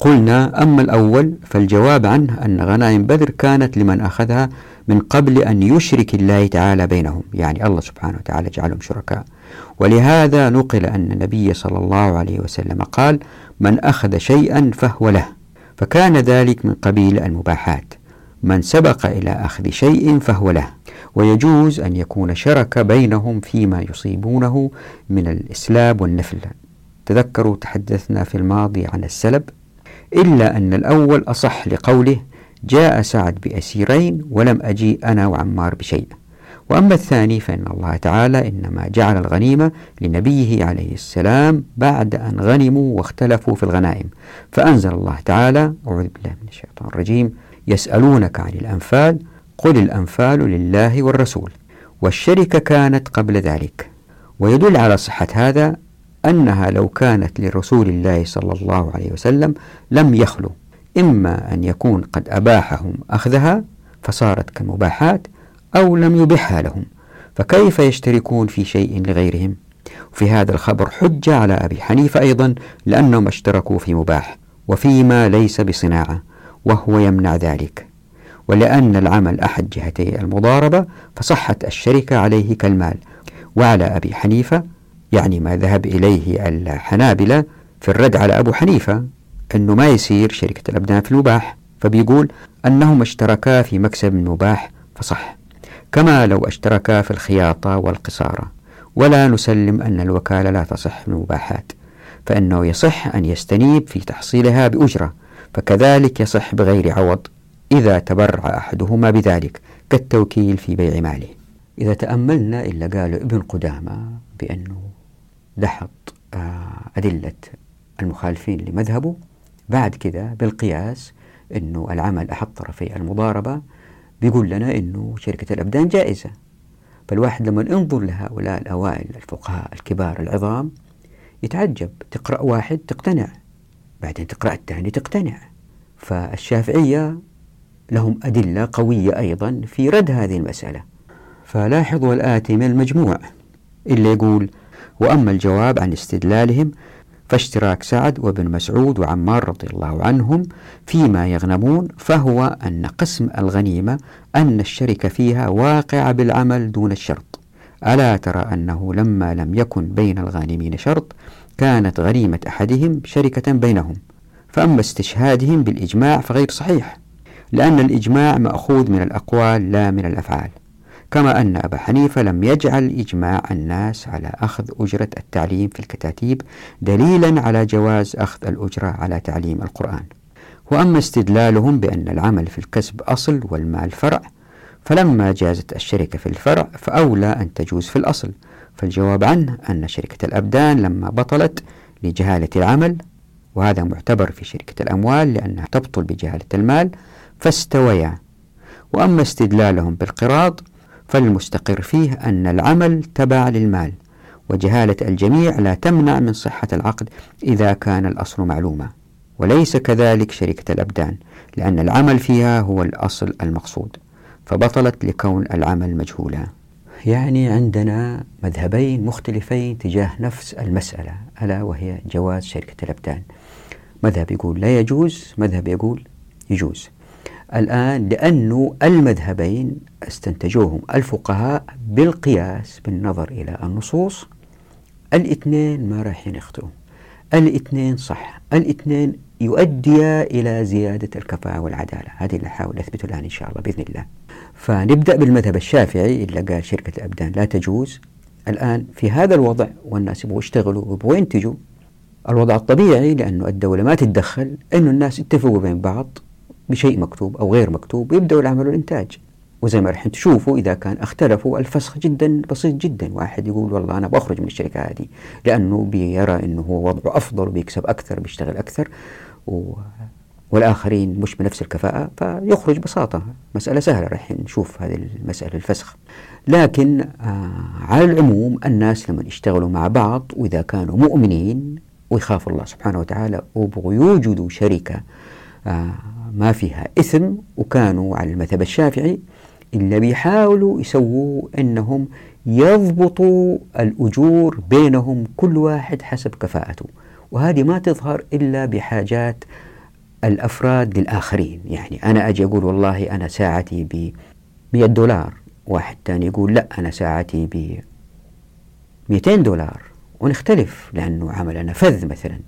قلنا 0.00 0.62
أما 0.62 0.82
الأول 0.82 1.34
فالجواب 1.44 2.06
عنه 2.06 2.44
أن 2.44 2.60
غنائم 2.60 3.02
بدر 3.02 3.30
كانت 3.30 3.76
لمن 3.78 4.00
أخذها 4.00 4.48
من 4.88 4.98
قبل 4.98 5.42
أن 5.42 5.62
يشرك 5.62 6.14
الله 6.14 6.46
تعالى 6.46 6.86
بينهم 6.86 7.22
يعني 7.34 7.66
الله 7.66 7.80
سبحانه 7.80 8.18
وتعالى 8.18 8.50
جعلهم 8.50 8.80
شركاء. 8.80 9.24
ولهذا 9.78 10.50
نقل 10.50 10.86
أن 10.86 11.12
النبي 11.12 11.54
صلى 11.54 11.78
الله 11.78 11.96
عليه 12.18 12.40
وسلم 12.40 12.82
قال 12.82 13.18
من 13.60 13.80
أخذ 13.80 14.18
شيئا 14.18 14.70
فهو 14.74 15.10
له. 15.10 15.24
فكان 15.76 16.16
ذلك 16.16 16.66
من 16.66 16.74
قبيل 16.74 17.18
المباحات. 17.20 17.94
من 18.42 18.62
سبق 18.62 19.06
إلى 19.06 19.30
أخذ 19.30 19.70
شيء 19.70 20.18
فهو 20.18 20.50
له. 20.50 20.66
ويجوز 21.14 21.80
أن 21.80 21.96
يكون 21.96 22.34
شرك 22.34 22.78
بينهم 22.78 23.40
فيما 23.40 23.84
يصيبونه 23.90 24.70
من 25.10 25.28
الإسلاب 25.28 26.00
والنفل. 26.00 26.38
تذكروا 27.06 27.56
تحدثنا 27.56 28.24
في 28.24 28.34
الماضي 28.34 28.86
عن 28.86 29.04
السلب؟ 29.04 29.42
إلا 30.16 30.56
أن 30.56 30.74
الأول 30.74 31.24
أصح 31.28 31.68
لقوله 31.68 32.16
جاء 32.64 33.02
سعد 33.02 33.34
بأسيرين 33.34 34.20
ولم 34.30 34.58
أجي 34.62 35.00
أنا 35.04 35.26
وعمار 35.26 35.74
بشيء. 35.74 36.06
وأما 36.70 36.94
الثاني 36.94 37.40
فإن 37.40 37.64
الله 37.70 37.96
تعالى 37.96 38.48
إنما 38.48 38.88
جعل 38.88 39.16
الغنيمة 39.16 39.72
لنبيه 40.00 40.64
عليه 40.64 40.92
السلام 40.94 41.64
بعد 41.76 42.14
أن 42.14 42.40
غنموا 42.40 42.96
واختلفوا 42.96 43.54
في 43.54 43.62
الغنائم. 43.62 44.10
فأنزل 44.52 44.90
الله 44.90 45.16
تعالى 45.24 45.74
أعوذ 45.88 46.08
بالله 46.08 46.30
من 46.42 46.48
الشيطان 46.48 46.88
الرجيم. 46.88 47.34
يسألونك 47.68 48.40
عن 48.40 48.48
الأنفال 48.48 49.18
قل 49.58 49.78
الأنفال 49.78 50.38
لله 50.38 51.02
والرسول. 51.02 51.50
والشركة 52.02 52.58
كانت 52.58 53.08
قبل 53.08 53.36
ذلك. 53.36 53.90
ويدل 54.38 54.76
على 54.76 54.96
صحة 54.96 55.28
هذا 55.32 55.76
أنها 56.24 56.70
لو 56.70 56.88
كانت 56.88 57.40
لرسول 57.40 57.88
الله 57.88 58.24
صلى 58.24 58.52
الله 58.52 58.90
عليه 58.94 59.12
وسلم 59.12 59.54
لم 59.90 60.14
يخلو. 60.14 60.50
إما 60.98 61.54
أن 61.54 61.64
يكون 61.64 62.00
قد 62.00 62.28
أباحهم 62.28 62.94
أخذها 63.10 63.64
فصارت 64.02 64.50
كالمباحات 64.50 65.26
أو 65.76 65.96
لم 65.96 66.16
يبحها 66.16 66.62
لهم. 66.62 66.84
فكيف 67.34 67.78
يشتركون 67.78 68.46
في 68.46 68.64
شيء 68.64 69.02
لغيرهم؟ 69.06 69.56
وفي 70.12 70.30
هذا 70.30 70.52
الخبر 70.52 70.90
حجة 70.90 71.36
على 71.36 71.54
أبي 71.54 71.82
حنيفة 71.82 72.20
أيضا 72.20 72.54
لأنهم 72.86 73.26
اشتركوا 73.26 73.78
في 73.78 73.94
مباح 73.94 74.38
وفيما 74.68 75.28
ليس 75.28 75.60
بصناعة 75.60 76.22
وهو 76.64 76.98
يمنع 76.98 77.36
ذلك. 77.36 77.86
ولأن 78.48 78.96
العمل 78.96 79.40
أحد 79.40 79.70
جهتي 79.70 80.20
المضاربة 80.20 80.86
فصحت 81.16 81.64
الشركة 81.64 82.18
عليه 82.18 82.58
كالمال. 82.58 82.96
وعلى 83.56 83.84
أبي 83.84 84.14
حنيفة 84.14 84.62
يعني 85.12 85.40
ما 85.40 85.56
ذهب 85.56 85.86
إليه 85.86 86.48
الحنابلة 86.48 87.44
في 87.80 87.90
الرد 87.90 88.16
على 88.16 88.38
أبو 88.38 88.52
حنيفة 88.52 89.04
أنه 89.54 89.74
ما 89.74 89.88
يصير 89.88 90.32
شركة 90.32 90.70
الأبدان 90.70 91.00
في 91.00 91.12
المباح 91.12 91.56
فبيقول 91.80 92.28
أنهما 92.66 93.02
اشتركا 93.02 93.62
في 93.62 93.78
مكسب 93.78 94.14
مباح 94.14 94.70
فصح. 94.96 95.36
كما 95.92 96.26
لو 96.26 96.38
اشتركا 96.38 97.02
في 97.02 97.10
الخياطة 97.10 97.76
والقصارة 97.76 98.52
ولا 98.96 99.28
نسلم 99.28 99.82
أن 99.82 100.00
الوكالة 100.00 100.50
لا 100.50 100.64
تصح 100.64 101.02
المباحات 101.08 101.72
فإنه 102.26 102.66
يصح 102.66 103.14
أن 103.14 103.24
يستنيب 103.24 103.88
في 103.88 104.00
تحصيلها 104.00 104.68
بأجرة 104.68 105.14
فكذلك 105.54 106.20
يصح 106.20 106.54
بغير 106.54 106.92
عوض 106.92 107.26
إذا 107.72 107.98
تبرع 107.98 108.56
أحدهما 108.56 109.10
بذلك 109.10 109.60
كالتوكيل 109.90 110.56
في 110.56 110.74
بيع 110.74 111.00
ماله. 111.00 111.28
إذا 111.78 111.94
تأملنا 111.94 112.64
إلا 112.64 112.86
قال 112.86 113.14
ابن 113.14 113.40
قدامة 113.40 114.08
بأنه 114.40 114.89
دحض 115.56 115.88
آه، 116.34 116.90
أدلة 116.96 117.32
المخالفين 118.02 118.60
لمذهبه. 118.60 119.16
بعد 119.68 119.94
كذا 119.94 120.34
بالقياس 120.34 121.12
أنه 121.56 121.88
العمل 121.90 122.30
أحد 122.30 122.46
طرفي 122.46 122.96
المضاربة 122.96 123.62
بيقول 124.20 124.50
لنا 124.50 124.76
أنه 124.76 125.14
شركة 125.18 125.52
الأبدان 125.52 125.88
جائزة. 125.88 126.30
فالواحد 127.08 127.48
لما 127.48 127.62
ينظر 127.62 127.98
لهؤلاء 127.98 128.60
الأوائل 128.62 129.16
الفقهاء 129.16 129.72
الكبار 129.72 130.20
العظام 130.20 130.70
يتعجب. 131.42 131.90
تقرأ 132.10 132.40
واحد 132.40 132.78
تقتنع 132.78 133.28
بعدين 134.02 134.26
تقرأ 134.26 134.52
الثاني 134.52 134.90
تقتنع. 134.90 135.38
فالشافعية 135.96 137.18
لهم 137.92 138.20
أدلة 138.22 138.68
قوية 138.72 139.18
أيضا 139.18 139.60
في 139.66 139.88
رد 139.88 140.10
هذه 140.10 140.36
المسألة. 140.36 140.84
فلاحظوا 141.44 142.14
الآتي 142.14 142.56
من 142.56 142.66
المجموع 142.66 143.18
اللي 143.86 144.12
يقول 144.12 144.50
وأما 145.00 145.30
الجواب 145.30 145.78
عن 145.78 145.92
استدلالهم 145.92 146.70
فاشتراك 147.28 147.82
سعد 147.82 148.18
وابن 148.18 148.50
مسعود 148.50 148.98
وعمار 148.98 149.48
رضي 149.48 149.66
الله 149.72 150.04
عنهم 150.04 150.42
فيما 150.86 151.26
يغنمون 151.26 151.88
فهو 151.98 152.56
أن 152.66 152.86
قسم 152.86 153.28
الغنيمة 153.38 153.98
أن 154.36 154.60
الشركة 154.60 155.08
فيها 155.08 155.48
واقعة 155.48 156.12
بالعمل 156.12 156.72
دون 156.72 156.92
الشرط. 156.92 157.40
ألا 157.86 158.16
ترى 158.16 158.40
أنه 158.52 158.94
لما 158.94 159.34
لم 159.34 159.54
يكن 159.54 159.86
بين 159.86 160.18
الغانمين 160.18 160.78
شرط 160.78 161.12
كانت 161.58 162.00
غريمة 162.00 162.40
أحدهم 162.46 163.00
شركة 163.04 163.52
بينهم. 163.52 163.94
فأما 164.48 164.80
استشهادهم 164.80 165.62
بالإجماع 165.62 166.20
فغير 166.20 166.50
صحيح 166.50 166.98
لأن 167.52 167.80
الإجماع 167.80 168.38
مأخوذ 168.38 168.90
من 168.90 169.02
الأقوال 169.02 169.72
لا 169.72 169.90
من 169.90 170.06
الأفعال. 170.06 170.50
كما 171.10 171.40
أن 171.40 171.56
أبا 171.56 171.76
حنيفة 171.76 172.22
لم 172.22 172.44
يجعل 172.44 172.84
إجماع 172.98 173.42
الناس 173.50 174.08
على 174.08 174.32
أخذ 174.34 174.64
أجرة 174.80 175.08
التعليم 175.18 175.68
في 175.68 175.80
الكتاتيب 175.80 176.42
دليلا 176.82 177.40
على 177.40 177.66
جواز 177.66 178.16
أخذ 178.16 178.46
الأجرة 178.46 178.86
على 178.86 179.20
تعليم 179.20 179.62
القرآن. 179.62 180.02
وأما 180.70 180.98
استدلالهم 180.98 181.80
بأن 181.80 182.08
العمل 182.08 182.46
في 182.46 182.58
الكسب 182.58 183.02
أصل 183.02 183.40
والمال 183.44 183.90
فرع 183.90 184.22
فلما 184.84 185.32
جازت 185.32 185.72
الشركة 185.76 186.18
في 186.18 186.26
الفرع 186.26 186.68
فأولى 186.78 187.26
أن 187.26 187.54
تجوز 187.54 187.86
في 187.86 187.96
الأصل. 187.96 188.32
فالجواب 188.74 189.24
عنه 189.24 189.58
أن 189.70 189.88
شركة 189.88 190.26
الأبدان 190.26 190.82
لما 190.82 191.10
بطلت 191.10 191.62
لجهالة 192.02 192.48
العمل 192.56 192.96
وهذا 193.54 193.82
معتبر 193.84 194.30
في 194.30 194.44
شركة 194.44 194.82
الأموال 194.82 195.34
لأنها 195.34 195.66
تبطل 195.72 196.04
بجهالة 196.04 196.46
المال 196.54 196.90
فاستويا. 197.38 198.18
وأما 198.92 199.22
استدلالهم 199.22 199.94
بالقراض 199.94 200.60
فالمستقر 201.10 201.80
فيه 201.82 202.12
أن 202.12 202.46
العمل 202.46 203.02
تبع 203.02 203.48
للمال 203.48 203.92
وجهالة 204.48 204.96
الجميع 205.02 205.58
لا 205.58 205.74
تمنع 205.74 206.20
من 206.20 206.32
صحة 206.32 206.68
العقد 206.72 207.08
إذا 207.42 207.72
كان 207.72 208.06
الأصل 208.06 208.42
معلوما. 208.42 208.88
وليس 209.38 209.76
كذلك 209.76 210.30
شركة 210.30 210.72
الأبدان 210.72 211.16
لأن 211.56 211.78
العمل 211.78 212.18
فيها 212.18 212.60
هو 212.60 212.82
الأصل 212.82 213.34
المقصود 213.42 213.96
فبطلت 214.46 215.04
لكون 215.04 215.44
العمل 215.54 215.96
مجهولا. 215.96 216.46
يعني 217.06 217.48
عندنا 217.48 218.24
مذهبين 218.42 219.04
مختلفين 219.04 219.78
تجاه 219.78 220.10
نفس 220.20 220.54
المسألة 220.54 221.14
ألا 221.42 221.62
وهي 221.62 221.98
جواز 222.12 222.42
شركة 222.44 222.84
الأبدان. 222.84 223.22
مذهب 224.02 224.30
يقول 224.30 224.60
لا 224.60 224.78
يجوز 224.78 225.34
مذهب 225.38 225.68
يقول 225.68 226.04
يجوز. 226.50 226.88
الآن 227.54 228.08
لأنه 228.08 228.76
المذهبين 228.82 229.76
استنتجوهم 230.02 230.80
الفقهاء 230.94 231.64
بالقياس 231.88 232.80
بالنظر 232.84 233.28
إلى 233.28 233.58
النصوص. 233.62 234.28
الاثنين 235.14 235.88
ما 235.88 236.02
راح 236.02 236.28
يخطئوا 236.28 236.68
الاثنين 237.34 237.96
صح. 237.96 238.40
الاثنين 238.52 239.12
يؤديا 239.40 240.22
إلى 240.22 240.64
زيادة 240.64 241.10
الكفاءة 241.16 241.60
والعدالة. 241.60 242.08
هذه 242.16 242.36
اللي 242.36 242.46
أحاول 242.46 242.78
أثبته 242.78 243.06
الآن 243.06 243.24
إن 243.24 243.30
شاء 243.30 243.48
الله 243.48 243.60
بإذن 243.60 243.84
الله. 243.88 244.06
فنبدأ 244.54 245.16
بالمذهب 245.16 245.56
الشافعي 245.56 246.24
اللي 246.24 246.40
قال 246.40 246.64
شركة 246.64 246.98
الأبدان 246.98 247.32
لا 247.36 247.44
تجوز. 247.44 248.00
الآن 248.48 248.86
في 248.94 249.10
هذا 249.10 249.34
الوضع 249.34 249.66
والناس 249.84 250.24
يبغوا 250.24 250.38
يشتغلوا 250.38 250.84
ويبغوا 250.84 251.16
ينتجوا. 251.16 251.54
الوضع 252.28 252.56
الطبيعي 252.56 253.14
لأنه 253.14 253.48
الدولة 253.48 253.82
ما 253.82 253.94
تتدخل 253.94 254.56
أنه 254.74 254.90
الناس 254.90 255.18
يتفقوا 255.18 255.58
بين 255.58 255.80
بعض. 255.80 256.18
بشيء 256.70 257.00
مكتوب 257.00 257.36
أو 257.36 257.52
غير 257.54 257.70
مكتوب 257.70 258.12
ويبدأوا 258.12 258.40
العمل 258.40 258.66
والإنتاج 258.66 259.18
وزي 259.62 259.80
ما 259.80 259.90
راح 259.90 260.08
تشوفوا 260.08 260.58
إذا 260.58 260.74
كان 260.74 260.96
اختلفوا 261.00 261.58
الفسخ 261.58 261.98
جدا 261.98 262.42
بسيط 262.50 262.74
جدا. 262.74 263.14
واحد 263.14 263.46
يقول 263.48 263.72
والله 263.72 263.98
أنا 263.98 264.08
بخرج 264.08 264.40
من 264.40 264.46
الشركة 264.46 264.80
هذه 264.80 265.06
لأنه 265.44 265.84
بيرى 265.90 266.44
أنه 266.44 266.62
هو 266.62 266.88
وضعه 266.88 267.16
أفضل 267.16 267.48
وبيكسب 267.48 267.86
أكثر 267.86 268.20
بيشتغل 268.20 268.56
أكثر 268.56 268.88
والآخرين 270.50 271.20
مش 271.20 271.34
بنفس 271.34 271.62
الكفاءة 271.62 272.10
فيخرج 272.16 272.78
ببساطة 272.78 273.22
مسألة 273.54 273.80
سهلة 273.80 274.06
راح 274.06 274.30
نشوف 274.44 274.82
هذه 274.82 274.98
المسألة 275.22 275.54
الفسخ. 275.54 275.96
لكن 276.48 277.00
آه 277.20 277.50
على 277.80 278.04
العموم 278.04 278.58
الناس 278.66 279.10
لما 279.10 279.22
يشتغلوا 279.26 279.68
مع 279.68 279.88
بعض 279.88 280.32
وإذا 280.36 280.62
كانوا 280.62 280.96
مؤمنين 280.96 281.76
ويخافوا 282.10 282.52
الله 282.52 282.64
سبحانه 282.64 283.00
وتعالى 283.00 283.42
ويبغوا 283.54 283.94
يوجدوا 283.94 284.48
شركة 284.48 285.00
آه 285.66 285.90
ما 286.34 286.52
فيها 286.52 286.88
إثم 286.98 287.32
وكانوا 287.56 288.16
على 288.16 288.32
المذهب 288.32 288.62
الشافعي 288.62 289.20
اللي 289.74 290.00
بيحاولوا 290.00 290.80
يسووا 290.80 291.42
أنهم 291.58 292.08
يضبطوا 292.46 293.58
الأجور 293.80 294.60
بينهم 294.70 295.24
كل 295.36 295.56
واحد 295.56 296.02
حسب 296.02 296.34
كفاءته. 296.34 296.86
وهذه 297.30 297.62
ما 297.62 297.78
تظهر 297.78 298.24
إلا 298.32 298.64
بحاجات 298.66 299.44
الأفراد 300.24 300.98
للآخرين. 300.98 301.60
يعني 301.64 302.00
أنا 302.04 302.28
أجي 302.28 302.44
أقول 302.44 302.64
والله 302.64 303.10
أنا 303.10 303.28
ساعتي 303.28 303.84
ب 303.84 304.12
100 304.72 304.86
دولار. 304.86 305.34
واحد 305.66 305.96
ثاني 306.04 306.26
يقول 306.26 306.54
لا 306.54 306.66
أنا 306.78 306.90
ساعتي 306.90 307.46
ب 307.46 307.80
200 309.08 309.36
دولار. 309.36 309.82
ونختلف 310.20 310.90
لأنه 310.92 311.32
عملنا 311.32 311.72
فذ 311.72 312.06
مثلا. 312.06 312.38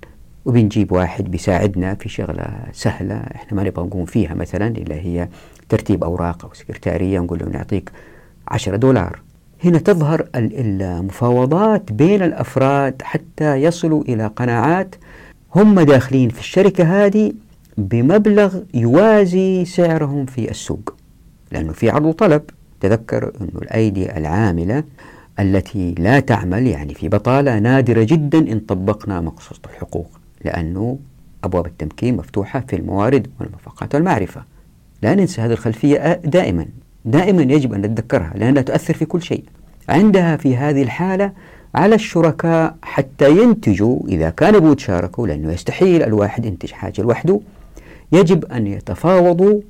وبنجيب 0.45 0.91
واحد 0.91 1.31
بيساعدنا 1.31 1.95
في 1.95 2.09
شغلة 2.09 2.47
سهلة 2.73 3.15
إحنا 3.15 3.57
ما 3.57 3.63
نبغى 3.63 3.85
نقوم 3.85 4.05
فيها 4.05 4.33
مثلا 4.33 4.67
اللي 4.67 4.95
هي 4.95 5.27
ترتيب 5.69 6.03
أوراق 6.03 6.45
أو 6.45 6.53
سكرتارية 6.53 7.19
نقول 7.19 7.39
له 7.39 7.45
نعطيك 7.45 7.91
10 8.47 8.75
دولار. 8.75 9.19
هنا 9.63 9.77
تظهر 9.77 10.27
المفاوضات 10.35 11.91
بين 11.91 12.21
الأفراد 12.23 13.01
حتى 13.01 13.55
يصلوا 13.55 14.03
إلى 14.03 14.27
قناعات 14.27 14.95
هم 15.55 15.79
داخلين 15.79 16.29
في 16.29 16.39
الشركة 16.39 17.05
هذه 17.05 17.33
بمبلغ 17.77 18.59
يوازي 18.73 19.65
سعرهم 19.65 20.25
في 20.25 20.51
السوق. 20.51 20.93
لأنه 21.51 21.73
في 21.73 21.89
عرض 21.89 22.05
وطلب 22.05 22.41
تذكر 22.81 23.31
أن 23.41 23.49
الأيدي 23.61 24.17
العاملة 24.17 24.83
التي 25.39 25.95
لا 25.99 26.19
تعمل 26.19 26.67
يعني 26.67 26.93
في 26.93 27.09
بطالة 27.09 27.59
نادرة 27.59 28.03
جدا 28.03 28.37
إن 28.39 28.59
طبقنا 28.59 29.21
مقصوصة 29.21 29.61
الحقوق. 29.73 30.12
لأنه 30.45 30.99
أبواب 31.43 31.65
التمكين 31.65 32.17
مفتوحة 32.17 32.63
في 32.67 32.75
الموارد 32.75 33.27
والمفاقات 33.39 33.95
والمعرفة. 33.95 34.43
لا 35.01 35.15
ننسى 35.15 35.41
هذه 35.41 35.51
الخلفية 35.51 36.13
دائما. 36.13 36.65
دائما 37.05 37.41
يجب 37.41 37.73
أن 37.73 37.81
نتذكرها 37.81 38.33
لأنها 38.35 38.61
تؤثر 38.61 38.93
في 38.93 39.05
كل 39.05 39.21
شيء. 39.21 39.43
عندها 39.89 40.37
في 40.37 40.57
هذه 40.57 40.81
الحالة 40.81 41.31
على 41.75 41.95
الشركاء 41.95 42.75
حتى 42.81 43.31
ينتجوا. 43.31 43.99
إذا 44.07 44.29
كانوا 44.29 44.59
بيتشاركوا 44.59 45.27
لأنه 45.27 45.53
يستحيل 45.53 46.03
الواحد 46.03 46.45
ينتج 46.45 46.71
حاجة 46.71 47.01
لوحده 47.01 47.39
يجب 48.11 48.45
أن 48.45 48.67
يتفاوضوا 48.67 49.61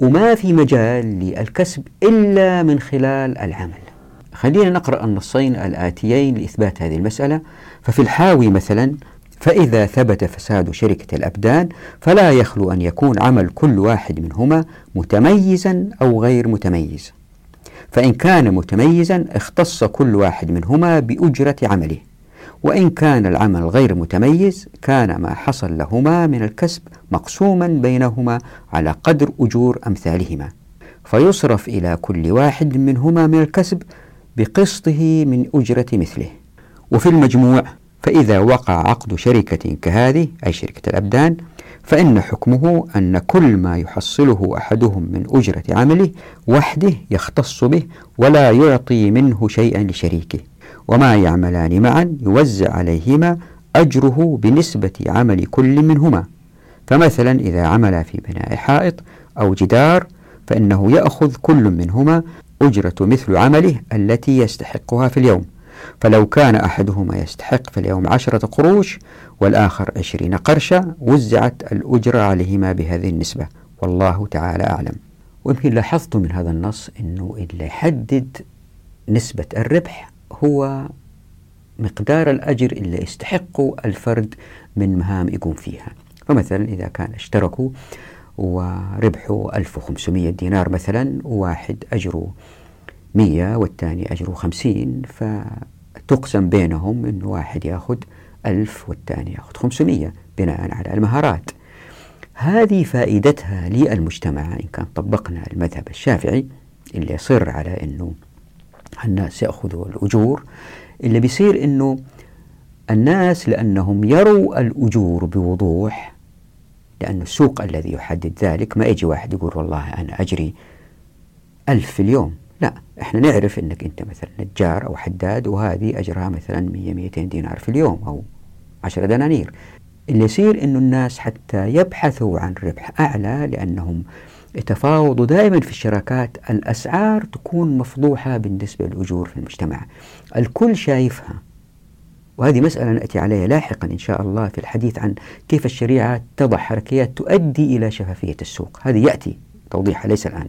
وما 0.00 0.34
في 0.34 0.52
مجال 0.52 1.20
للكسب 1.20 1.82
إلا 2.02 2.62
من 2.62 2.80
خلال 2.80 3.38
العمل. 3.38 3.82
خلينا 4.32 4.70
نقرأ 4.70 5.04
النصين 5.04 5.56
الآتيين 5.56 6.34
لإثبات 6.34 6.82
هذه 6.82 6.96
المسألة. 6.96 7.40
ففي 7.82 8.02
الحاوي 8.02 8.48
مثلا 8.48 8.94
فإذا 9.42 9.86
ثبت 9.86 10.24
فساد 10.24 10.70
شركة 10.70 11.16
الأبدان 11.16 11.68
فلا 12.00 12.30
يخلو 12.30 12.72
أن 12.72 12.82
يكون 12.82 13.22
عمل 13.22 13.48
كل 13.48 13.78
واحد 13.78 14.20
منهما 14.20 14.64
متميزا 14.94 15.88
أو 16.02 16.22
غير 16.22 16.48
متميز. 16.48 17.12
فإن 17.90 18.12
كان 18.12 18.54
متميزا 18.54 19.24
اختص 19.30 19.84
كل 19.84 20.14
واحد 20.14 20.50
منهما 20.50 21.00
بأجرة 21.00 21.56
عمله. 21.62 21.96
وإن 22.62 22.90
كان 22.90 23.26
العمل 23.26 23.64
غير 23.64 23.94
متميز 23.94 24.68
كان 24.82 25.16
ما 25.16 25.34
حصل 25.34 25.78
لهما 25.78 26.26
من 26.26 26.42
الكسب 26.42 26.82
مقسوما 27.12 27.66
بينهما 27.66 28.38
على 28.72 28.94
قدر 29.04 29.30
أجور 29.40 29.78
أمثالهما. 29.86 30.48
فيصرف 31.04 31.68
إلى 31.68 31.96
كل 32.00 32.32
واحد 32.32 32.76
منهما 32.76 33.26
من 33.26 33.42
الكسب 33.42 33.82
بقسطه 34.36 35.24
من 35.24 35.46
أجرة 35.54 35.86
مثله. 35.92 36.28
وفي 36.90 37.08
المجموع 37.08 37.64
فإذا 38.02 38.38
وقع 38.38 38.88
عقد 38.88 39.14
شركة 39.14 39.76
كهذه 39.82 40.28
أي 40.46 40.52
شركة 40.52 40.90
الأبدان 40.90 41.36
فإن 41.82 42.20
حكمه 42.20 42.86
أن 42.96 43.18
كل 43.18 43.56
ما 43.56 43.76
يحصله 43.76 44.54
أحدهم 44.56 45.02
من 45.12 45.26
أجرة 45.30 45.62
عمله 45.70 46.10
وحده 46.46 46.92
يختص 47.10 47.64
به 47.64 47.82
ولا 48.18 48.50
يعطي 48.50 49.10
منه 49.10 49.48
شيئا 49.48 49.82
لشريكه 49.82 50.38
وما 50.88 51.16
يعملان 51.16 51.82
معا 51.82 52.16
يوزع 52.20 52.72
عليهما 52.72 53.38
أجره 53.76 54.38
بنسبة 54.42 54.92
عمل 55.06 55.46
كل 55.46 55.82
منهما. 55.82 56.24
فمثلا 56.86 57.40
إذا 57.40 57.66
عمل 57.66 58.04
في 58.04 58.20
بناء 58.28 58.56
حائط 58.56 58.94
أو 59.40 59.54
جدار 59.54 60.06
فإنه 60.46 60.92
يأخذ 60.92 61.34
كل 61.42 61.70
منهما 61.70 62.22
أجرة 62.62 62.94
مثل 63.00 63.36
عمله 63.36 63.80
التي 63.92 64.38
يستحقها 64.38 65.08
في 65.08 65.16
اليوم. 65.16 65.44
فلو 66.02 66.26
كان 66.26 66.54
أحدهما 66.54 67.16
يستحق 67.16 67.70
في 67.70 67.80
اليوم 67.80 68.08
عشرة 68.08 68.46
قروش 68.46 68.98
والآخر 69.40 69.90
عشرين 69.96 70.34
قرشا 70.34 70.94
وزعت 71.00 71.72
الأجرة 71.72 72.20
عليهما 72.20 72.72
بهذه 72.72 73.08
النسبة. 73.08 73.48
والله 73.82 74.26
تعالى 74.26 74.64
أعلم. 74.64 74.94
ويمكن 75.44 75.72
لاحظت 75.72 76.16
من 76.16 76.32
هذا 76.32 76.50
النص 76.50 76.90
أنه 77.00 77.36
اللي 77.38 77.66
يحدد 77.66 78.36
نسبة 79.08 79.44
الربح 79.56 80.10
هو 80.44 80.88
مقدار 81.78 82.30
الأجر 82.30 82.72
اللي 82.72 83.02
يستحقه 83.02 83.76
الفرد 83.84 84.34
من 84.76 84.98
مهام 84.98 85.28
يقوم 85.28 85.54
فيها. 85.54 85.92
فمثلا 86.26 86.64
إذا 86.64 86.88
كان 86.88 87.12
اشتركوا 87.14 87.70
وربحوا 88.38 89.56
1500 89.56 90.30
دينار 90.30 90.68
مثلا 90.68 91.18
وواحد 91.24 91.84
أجره 91.92 92.34
100 93.14 93.56
والثاني 93.56 94.12
أجره 94.12 94.32
50 94.32 95.02
فتقسم 96.12 96.48
بينهم 96.48 97.06
أن 97.06 97.24
واحد 97.24 97.64
يأخذ 97.64 97.96
1000 98.46 98.88
والثاني 98.88 99.32
يأخذ 99.32 99.56
500 99.56 100.12
بناء 100.38 100.74
على 100.74 100.94
المهارات. 100.94 101.50
هذه 102.34 102.84
فائدتها 102.84 103.68
للمجتمع 103.68 104.52
إن 104.52 104.68
كان 104.72 104.86
طبقنا 104.94 105.44
المذهب 105.52 105.88
الشافعي 105.90 106.46
اللي 106.94 107.14
يصر 107.14 107.50
على 107.50 107.70
أنه 107.70 108.12
الناس 109.04 109.42
يأخذوا 109.42 109.86
الأجور 109.86 110.44
اللي 111.04 111.20
بيصير 111.20 111.64
أنه 111.64 111.98
الناس 112.90 113.48
لأنهم 113.48 114.04
يروا 114.04 114.60
الأجور 114.60 115.24
بوضوح 115.24 116.14
لأن 117.00 117.22
السوق 117.22 117.62
الذي 117.62 117.92
يحدد 117.92 118.32
ذلك 118.42 118.76
ما 118.76 118.86
يجي 118.86 119.06
واحد 119.06 119.32
يقول 119.32 119.52
والله 119.56 119.88
أنا 119.88 120.20
أجري 120.20 120.54
ألف 121.68 121.90
في 121.90 122.02
اليوم. 122.02 122.34
لا 122.62 122.74
إحنا 123.00 123.20
نعرف 123.20 123.58
إنك 123.58 123.84
أنت 123.84 124.02
مثلا 124.02 124.30
نجار 124.40 124.86
أو 124.86 124.96
حداد 124.96 125.46
وهذه 125.46 125.98
أجرها 125.98 126.28
مثلا 126.28 126.60
100 126.60 126.94
200 126.94 127.22
دينار 127.22 127.58
في 127.58 127.68
اليوم 127.68 128.00
أو 128.06 128.22
10 128.84 129.06
دنانير. 129.06 129.52
اللي 130.08 130.24
يصير 130.24 130.64
إنه 130.64 130.78
الناس 130.78 131.18
حتى 131.18 131.68
يبحثوا 131.74 132.40
عن 132.40 132.54
ربح 132.62 133.00
أعلى 133.00 133.48
لأنهم 133.52 134.04
يتفاوضوا 134.54 135.26
دائما 135.26 135.60
في 135.60 135.70
الشراكات. 135.70 136.36
الأسعار 136.50 137.24
تكون 137.24 137.78
مفضوحة 137.78 138.36
بالنسبة 138.36 138.86
للأجور 138.86 139.28
في 139.28 139.36
المجتمع. 139.36 139.86
الكل 140.36 140.76
شايفها. 140.76 141.42
وهذه 142.38 142.60
مسألة 142.60 142.92
نأتي 142.92 143.18
عليها 143.18 143.46
لاحقا 143.46 143.88
إن 143.88 143.98
شاء 143.98 144.22
الله 144.22 144.48
في 144.48 144.58
الحديث 144.58 144.98
عن 144.98 145.14
كيف 145.48 145.66
الشريعة 145.66 146.22
تضع 146.36 146.56
حركيات 146.56 147.16
تؤدي 147.16 147.76
إلى 147.76 147.90
شفافية 147.90 148.36
السوق. 148.40 148.78
هذه 148.82 149.06
يأتي 149.06 149.38
توضيحها 149.70 150.08
ليس 150.08 150.26
الآن. 150.26 150.48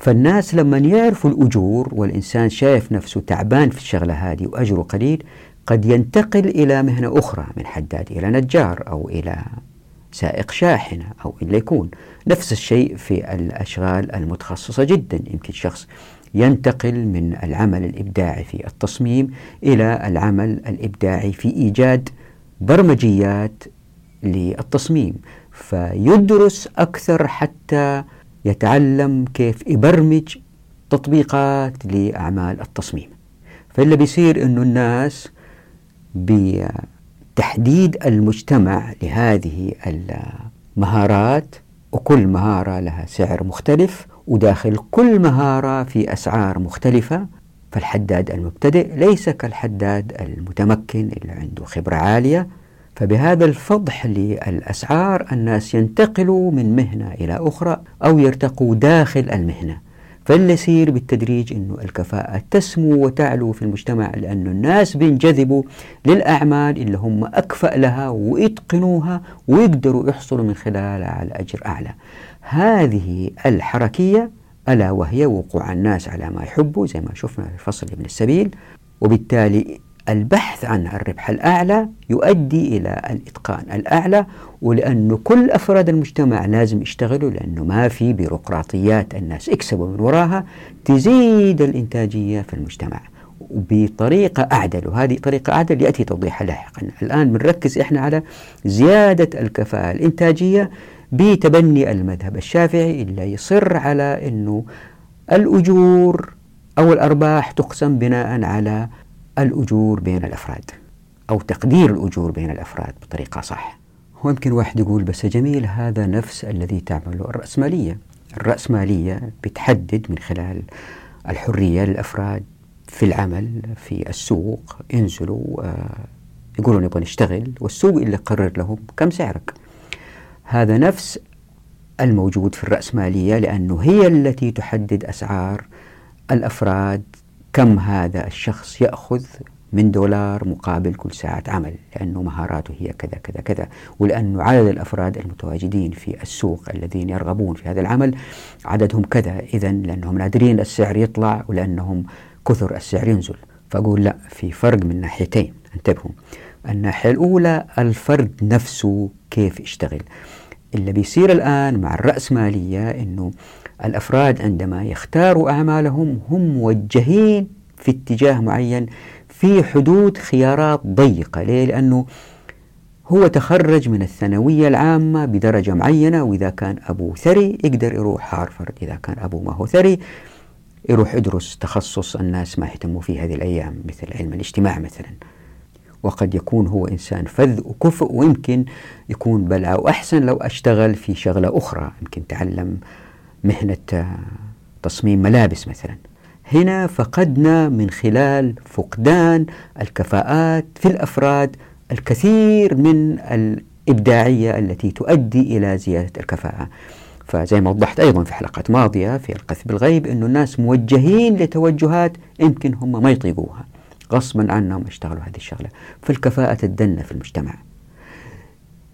فالناس 0.00 0.54
لما 0.54 0.78
يعرفوا 0.78 1.30
الأجور 1.30 1.88
والإنسان 1.92 2.48
شايف 2.50 2.92
نفسه 2.92 3.20
تعبان 3.20 3.70
في 3.70 3.78
الشغلة 3.78 4.14
هذه 4.14 4.46
وأجره 4.46 4.82
قليل 4.82 5.22
قد 5.66 5.84
ينتقل 5.84 6.46
إلى 6.48 6.82
مهنة 6.82 7.18
أخرى 7.18 7.46
من 7.56 7.66
حداد 7.66 8.10
إلى 8.10 8.30
نجار 8.30 8.84
أو 8.88 9.08
إلى 9.08 9.44
سائق 10.12 10.50
شاحنة 10.50 11.04
أو 11.24 11.34
إلا 11.42 11.56
يكون. 11.56 11.90
نفس 12.26 12.52
الشيء 12.52 12.96
في 12.96 13.34
الأشغال 13.34 14.14
المتخصصة 14.14 14.84
جدا. 14.84 15.20
يمكن 15.30 15.52
شخص 15.52 15.86
ينتقل 16.34 16.94
من 17.06 17.36
العمل 17.42 17.84
الإبداعي 17.84 18.44
في 18.44 18.66
التصميم 18.66 19.30
إلى 19.62 20.06
العمل 20.06 20.50
الإبداعي 20.50 21.32
في 21.32 21.48
إيجاد 21.48 22.08
برمجيات 22.60 23.64
للتصميم 24.22 25.14
فيدرس 25.52 26.68
أكثر 26.78 27.28
حتى 27.28 28.04
يتعلم 28.44 29.24
كيف 29.34 29.66
يبرمج 29.66 30.36
تطبيقات 30.90 31.86
لأعمال 31.86 32.60
التصميم. 32.60 33.08
فاللي 33.68 33.96
بيصير 33.96 34.42
أنه 34.42 34.62
الناس 34.62 35.28
بتحديد 36.14 37.96
المجتمع 38.06 38.92
لهذه 39.02 39.72
المهارات 40.76 41.54
وكل 41.92 42.26
مهارة 42.26 42.80
لها 42.80 43.06
سعر 43.06 43.44
مختلف 43.44 44.06
وداخل 44.26 44.76
كل 44.90 45.20
مهارة 45.20 45.84
في 45.84 46.12
أسعار 46.12 46.58
مختلفة. 46.58 47.26
فالحداد 47.72 48.30
المبتدئ 48.30 48.96
ليس 48.96 49.28
كالحداد 49.28 50.12
المتمكن 50.20 51.10
اللي 51.16 51.32
عنده 51.32 51.64
خبرة 51.64 51.94
عالية 51.94 52.48
فبهذا 52.96 53.44
الفضح 53.44 54.06
للأسعار 54.06 55.26
الناس 55.32 55.74
ينتقلوا 55.74 56.50
من 56.50 56.76
مهنة 56.76 57.12
إلى 57.12 57.38
أخرى 57.40 57.80
أو 58.04 58.18
يرتقوا 58.18 58.74
داخل 58.74 59.30
المهنة. 59.32 59.78
فاللي 60.24 60.52
يصير 60.52 60.90
بالتدريج 60.90 61.52
أنه 61.52 61.76
الكفاءة 61.84 62.42
تسمو 62.50 63.06
وتعلو 63.06 63.52
في 63.52 63.62
المجتمع 63.62 64.10
لأن 64.16 64.46
الناس 64.46 64.96
بينجذبوا 64.96 65.62
للأعمال 66.06 66.82
اللي 66.82 66.98
هم 66.98 67.24
أكفأ 67.24 67.76
لها 67.76 68.08
ويتقنوها 68.08 69.22
ويقدروا 69.48 70.08
يحصلوا 70.08 70.44
من 70.44 70.54
خلالها 70.54 71.10
على 71.10 71.30
أجر 71.32 71.60
أعلى. 71.66 71.94
هذه 72.40 73.30
الحركية 73.46 74.30
ألا 74.68 74.90
وهي 74.90 75.26
وقوع 75.26 75.72
الناس 75.72 76.08
على 76.08 76.30
ما 76.30 76.42
يحبوا 76.42 76.86
زي 76.86 77.00
ما 77.00 77.14
شفنا 77.14 77.44
في 77.44 77.64
فصل 77.64 77.86
ابن 77.92 78.04
السبيل 78.04 78.56
وبالتالي 79.00 79.80
البحث 80.10 80.64
عن 80.64 80.86
الربح 80.86 81.30
الأعلى 81.30 81.88
يؤدي 82.10 82.76
إلى 82.76 83.02
الإتقان 83.10 83.64
الأعلى 83.72 84.26
ولأنه 84.62 85.18
كل 85.24 85.50
أفراد 85.50 85.88
المجتمع 85.88 86.46
لازم 86.46 86.82
يشتغلوا 86.82 87.30
لأنه 87.30 87.64
ما 87.64 87.88
في 87.88 88.12
بيروقراطيات 88.12 89.14
الناس. 89.14 89.48
يكسبوا 89.48 89.88
من 89.88 90.00
وراها 90.00 90.44
تزيد 90.84 91.62
الإنتاجية 91.62 92.42
في 92.42 92.54
المجتمع 92.54 93.00
بطريقة 93.50 94.48
أعدل 94.52 94.88
وهذه 94.88 95.18
طريقة 95.18 95.52
أعدل 95.52 95.82
يأتي 95.82 96.04
توضيحها 96.04 96.46
لاحقا. 96.46 96.82
الآن 97.02 97.32
بنركز 97.32 97.78
إحنا 97.78 98.00
على 98.00 98.22
زيادة 98.64 99.40
الكفاءة 99.40 99.92
الإنتاجية 99.92 100.70
بتبني 101.12 101.90
المذهب 101.90 102.36
الشافعي 102.36 103.02
اللي 103.02 103.32
يصر 103.32 103.76
على 103.76 104.28
أنه 104.28 104.64
الأجور 105.32 106.34
أو 106.78 106.92
الأرباح 106.92 107.50
تقسم 107.50 107.98
بناء 107.98 108.44
على 108.44 108.88
الأجور 109.42 110.00
بين 110.00 110.24
الأفراد 110.24 110.70
أو 111.30 111.40
تقدير 111.40 111.90
الأجور 111.90 112.30
بين 112.30 112.50
الأفراد 112.50 112.94
بطريقة 113.02 113.40
صح. 113.40 113.78
ويمكن 114.24 114.52
واحد 114.52 114.80
يقول 114.80 115.02
بس 115.04 115.26
جميل 115.26 115.66
هذا 115.66 116.06
نفس 116.06 116.44
الذي 116.44 116.80
تعمله 116.80 117.24
الرأسمالية. 117.24 117.98
الرأسمالية 118.36 119.32
بتحدد 119.44 120.06
من 120.10 120.18
خلال 120.18 120.62
الحرية 121.28 121.84
للأفراد 121.84 122.44
في 122.86 123.06
العمل 123.06 123.62
في 123.76 124.08
السوق 124.08 124.76
ينزلوا 124.92 125.64
آه 125.64 126.04
يقولوا 126.58 126.80
نبغى 126.80 127.00
نشتغل 127.00 127.52
والسوق 127.60 127.96
اللي 127.96 128.16
قرر 128.16 128.52
لهم 128.56 128.76
كم 128.96 129.10
سعرك. 129.10 129.54
هذا 130.44 130.78
نفس 130.78 131.18
الموجود 132.00 132.54
في 132.54 132.64
الرأسمالية 132.64 133.38
لأنه 133.38 133.80
هي 133.80 134.06
التي 134.06 134.50
تحدد 134.50 135.04
أسعار 135.04 135.64
الأفراد 136.30 137.02
كم 137.52 137.78
هذا 137.78 138.26
الشخص 138.26 138.80
يأخذ 138.82 139.24
من 139.72 139.90
دولار 139.90 140.48
مقابل 140.48 140.94
كل 140.94 141.14
ساعة 141.14 141.42
عمل؟ 141.48 141.74
لأنه 141.96 142.22
مهاراته 142.22 142.74
هي 142.78 142.92
كذا 142.92 143.18
كذا 143.22 143.40
كذا. 143.40 143.68
ولأنه 143.98 144.42
عدد 144.42 144.66
الأفراد 144.66 145.18
المتواجدين 145.18 145.90
في 145.90 146.22
السوق 146.22 146.64
الذين 146.74 147.08
يرغبون 147.08 147.54
في 147.54 147.68
هذا 147.68 147.80
العمل 147.80 148.16
عددهم 148.64 149.02
كذا. 149.02 149.40
إذا 149.54 149.72
لأنهم 149.72 150.18
نادرين 150.18 150.60
السعر 150.60 150.96
يطلع 150.96 151.44
ولأنهم 151.48 152.04
كثر 152.48 152.76
السعر 152.76 153.08
ينزل. 153.08 153.36
فأقول 153.70 154.04
لا 154.04 154.16
في 154.28 154.52
فرق 154.52 154.84
من 154.84 155.00
ناحيتين. 155.00 155.54
انتبهوا. 155.74 156.10
الناحية 156.68 157.10
الأولى 157.10 157.64
الفرد 157.78 158.32
نفسه 158.42 159.10
كيف 159.30 159.60
يشتغل؟ 159.60 160.02
اللي 160.74 160.92
بيصير 160.92 161.32
الآن 161.32 161.80
مع 161.80 161.94
الرأسمالية 161.94 162.90
أنه 162.90 163.30
الأفراد 163.84 164.42
عندما 164.42 164.84
يختاروا 164.84 165.50
أعمالهم 165.50 166.20
هم 166.28 166.40
موجهين 166.40 167.48
في 167.76 167.90
اتجاه 167.90 168.40
معين 168.40 168.86
في 169.28 169.64
حدود 169.64 170.18
خيارات 170.18 170.86
ضيقة 170.86 171.42
ليه؟ 171.42 171.64
لأنه 171.64 172.06
هو 173.08 173.26
تخرج 173.26 173.88
من 173.88 174.02
الثانوية 174.02 174.68
العامة 174.68 175.24
بدرجة 175.24 175.74
معينة 175.74 176.22
وإذا 176.22 176.50
كان 176.50 176.76
أبوه 176.86 177.14
ثري 177.14 177.58
يقدر 177.64 177.94
يروح 177.94 178.34
هارفرد 178.34 178.72
إذا 178.82 178.94
كان 178.94 179.16
أبوه 179.18 179.42
ما 179.42 179.52
هو 179.52 179.66
ثري 179.66 179.98
يروح 180.88 181.14
يدرس 181.14 181.58
تخصص 181.58 182.16
الناس 182.16 182.58
ما 182.58 182.66
يهتموا 182.66 183.00
فيه 183.00 183.24
هذه 183.24 183.34
الأيام 183.34 183.82
مثل 183.88 184.06
علم 184.18 184.32
الاجتماع 184.32 184.78
مثلا 184.78 185.10
وقد 186.02 186.34
يكون 186.34 186.66
هو 186.66 186.86
إنسان 186.86 187.24
فذ 187.24 187.60
وكفء 187.60 188.12
ويمكن 188.12 188.64
يكون 189.08 189.44
بل 189.44 189.64
أو 189.64 189.88
أحسن 189.88 190.22
لو 190.22 190.36
أشتغل 190.36 190.94
في 190.94 191.14
شغلة 191.14 191.58
أخرى 191.58 191.92
يمكن 192.02 192.26
تعلم 192.26 192.78
مهنة 193.44 194.16
تصميم 194.82 195.22
ملابس 195.22 195.68
مثلا 195.68 195.96
هنا 196.52 196.86
فقدنا 196.86 197.68
من 197.68 197.90
خلال 197.90 198.54
فقدان 198.64 199.46
الكفاءات 199.80 200.66
في 200.74 200.88
الأفراد 200.88 201.56
الكثير 201.92 202.76
من 202.76 203.18
الإبداعية 203.18 204.58
التي 204.58 204.90
تؤدي 204.90 205.56
إلى 205.56 205.78
زيادة 205.78 206.20
الكفاءة. 206.20 206.68
فزي 207.26 207.60
ما 207.60 207.70
وضحت 207.70 208.00
أيضا 208.00 208.24
في 208.24 208.34
حلقات 208.34 208.70
ماضية 208.70 209.16
في 209.16 209.32
القذف 209.32 209.68
بالغيب 209.68 210.06
إنه 210.06 210.26
الناس 210.26 210.60
موجهين 210.60 211.36
لتوجهات 211.36 212.16
يمكن 212.40 212.74
هم 212.74 213.02
ما 213.02 213.10
يطيقوها 213.10 213.66
غصبا 214.12 214.52
عنهم 214.52 214.84
يشتغلوا 214.88 215.22
هذه 215.22 215.36
الشغلة، 215.36 215.68
فالكفاءة 216.02 216.54
تدنى 216.54 217.02
في 217.02 217.12
المجتمع. 217.12 217.54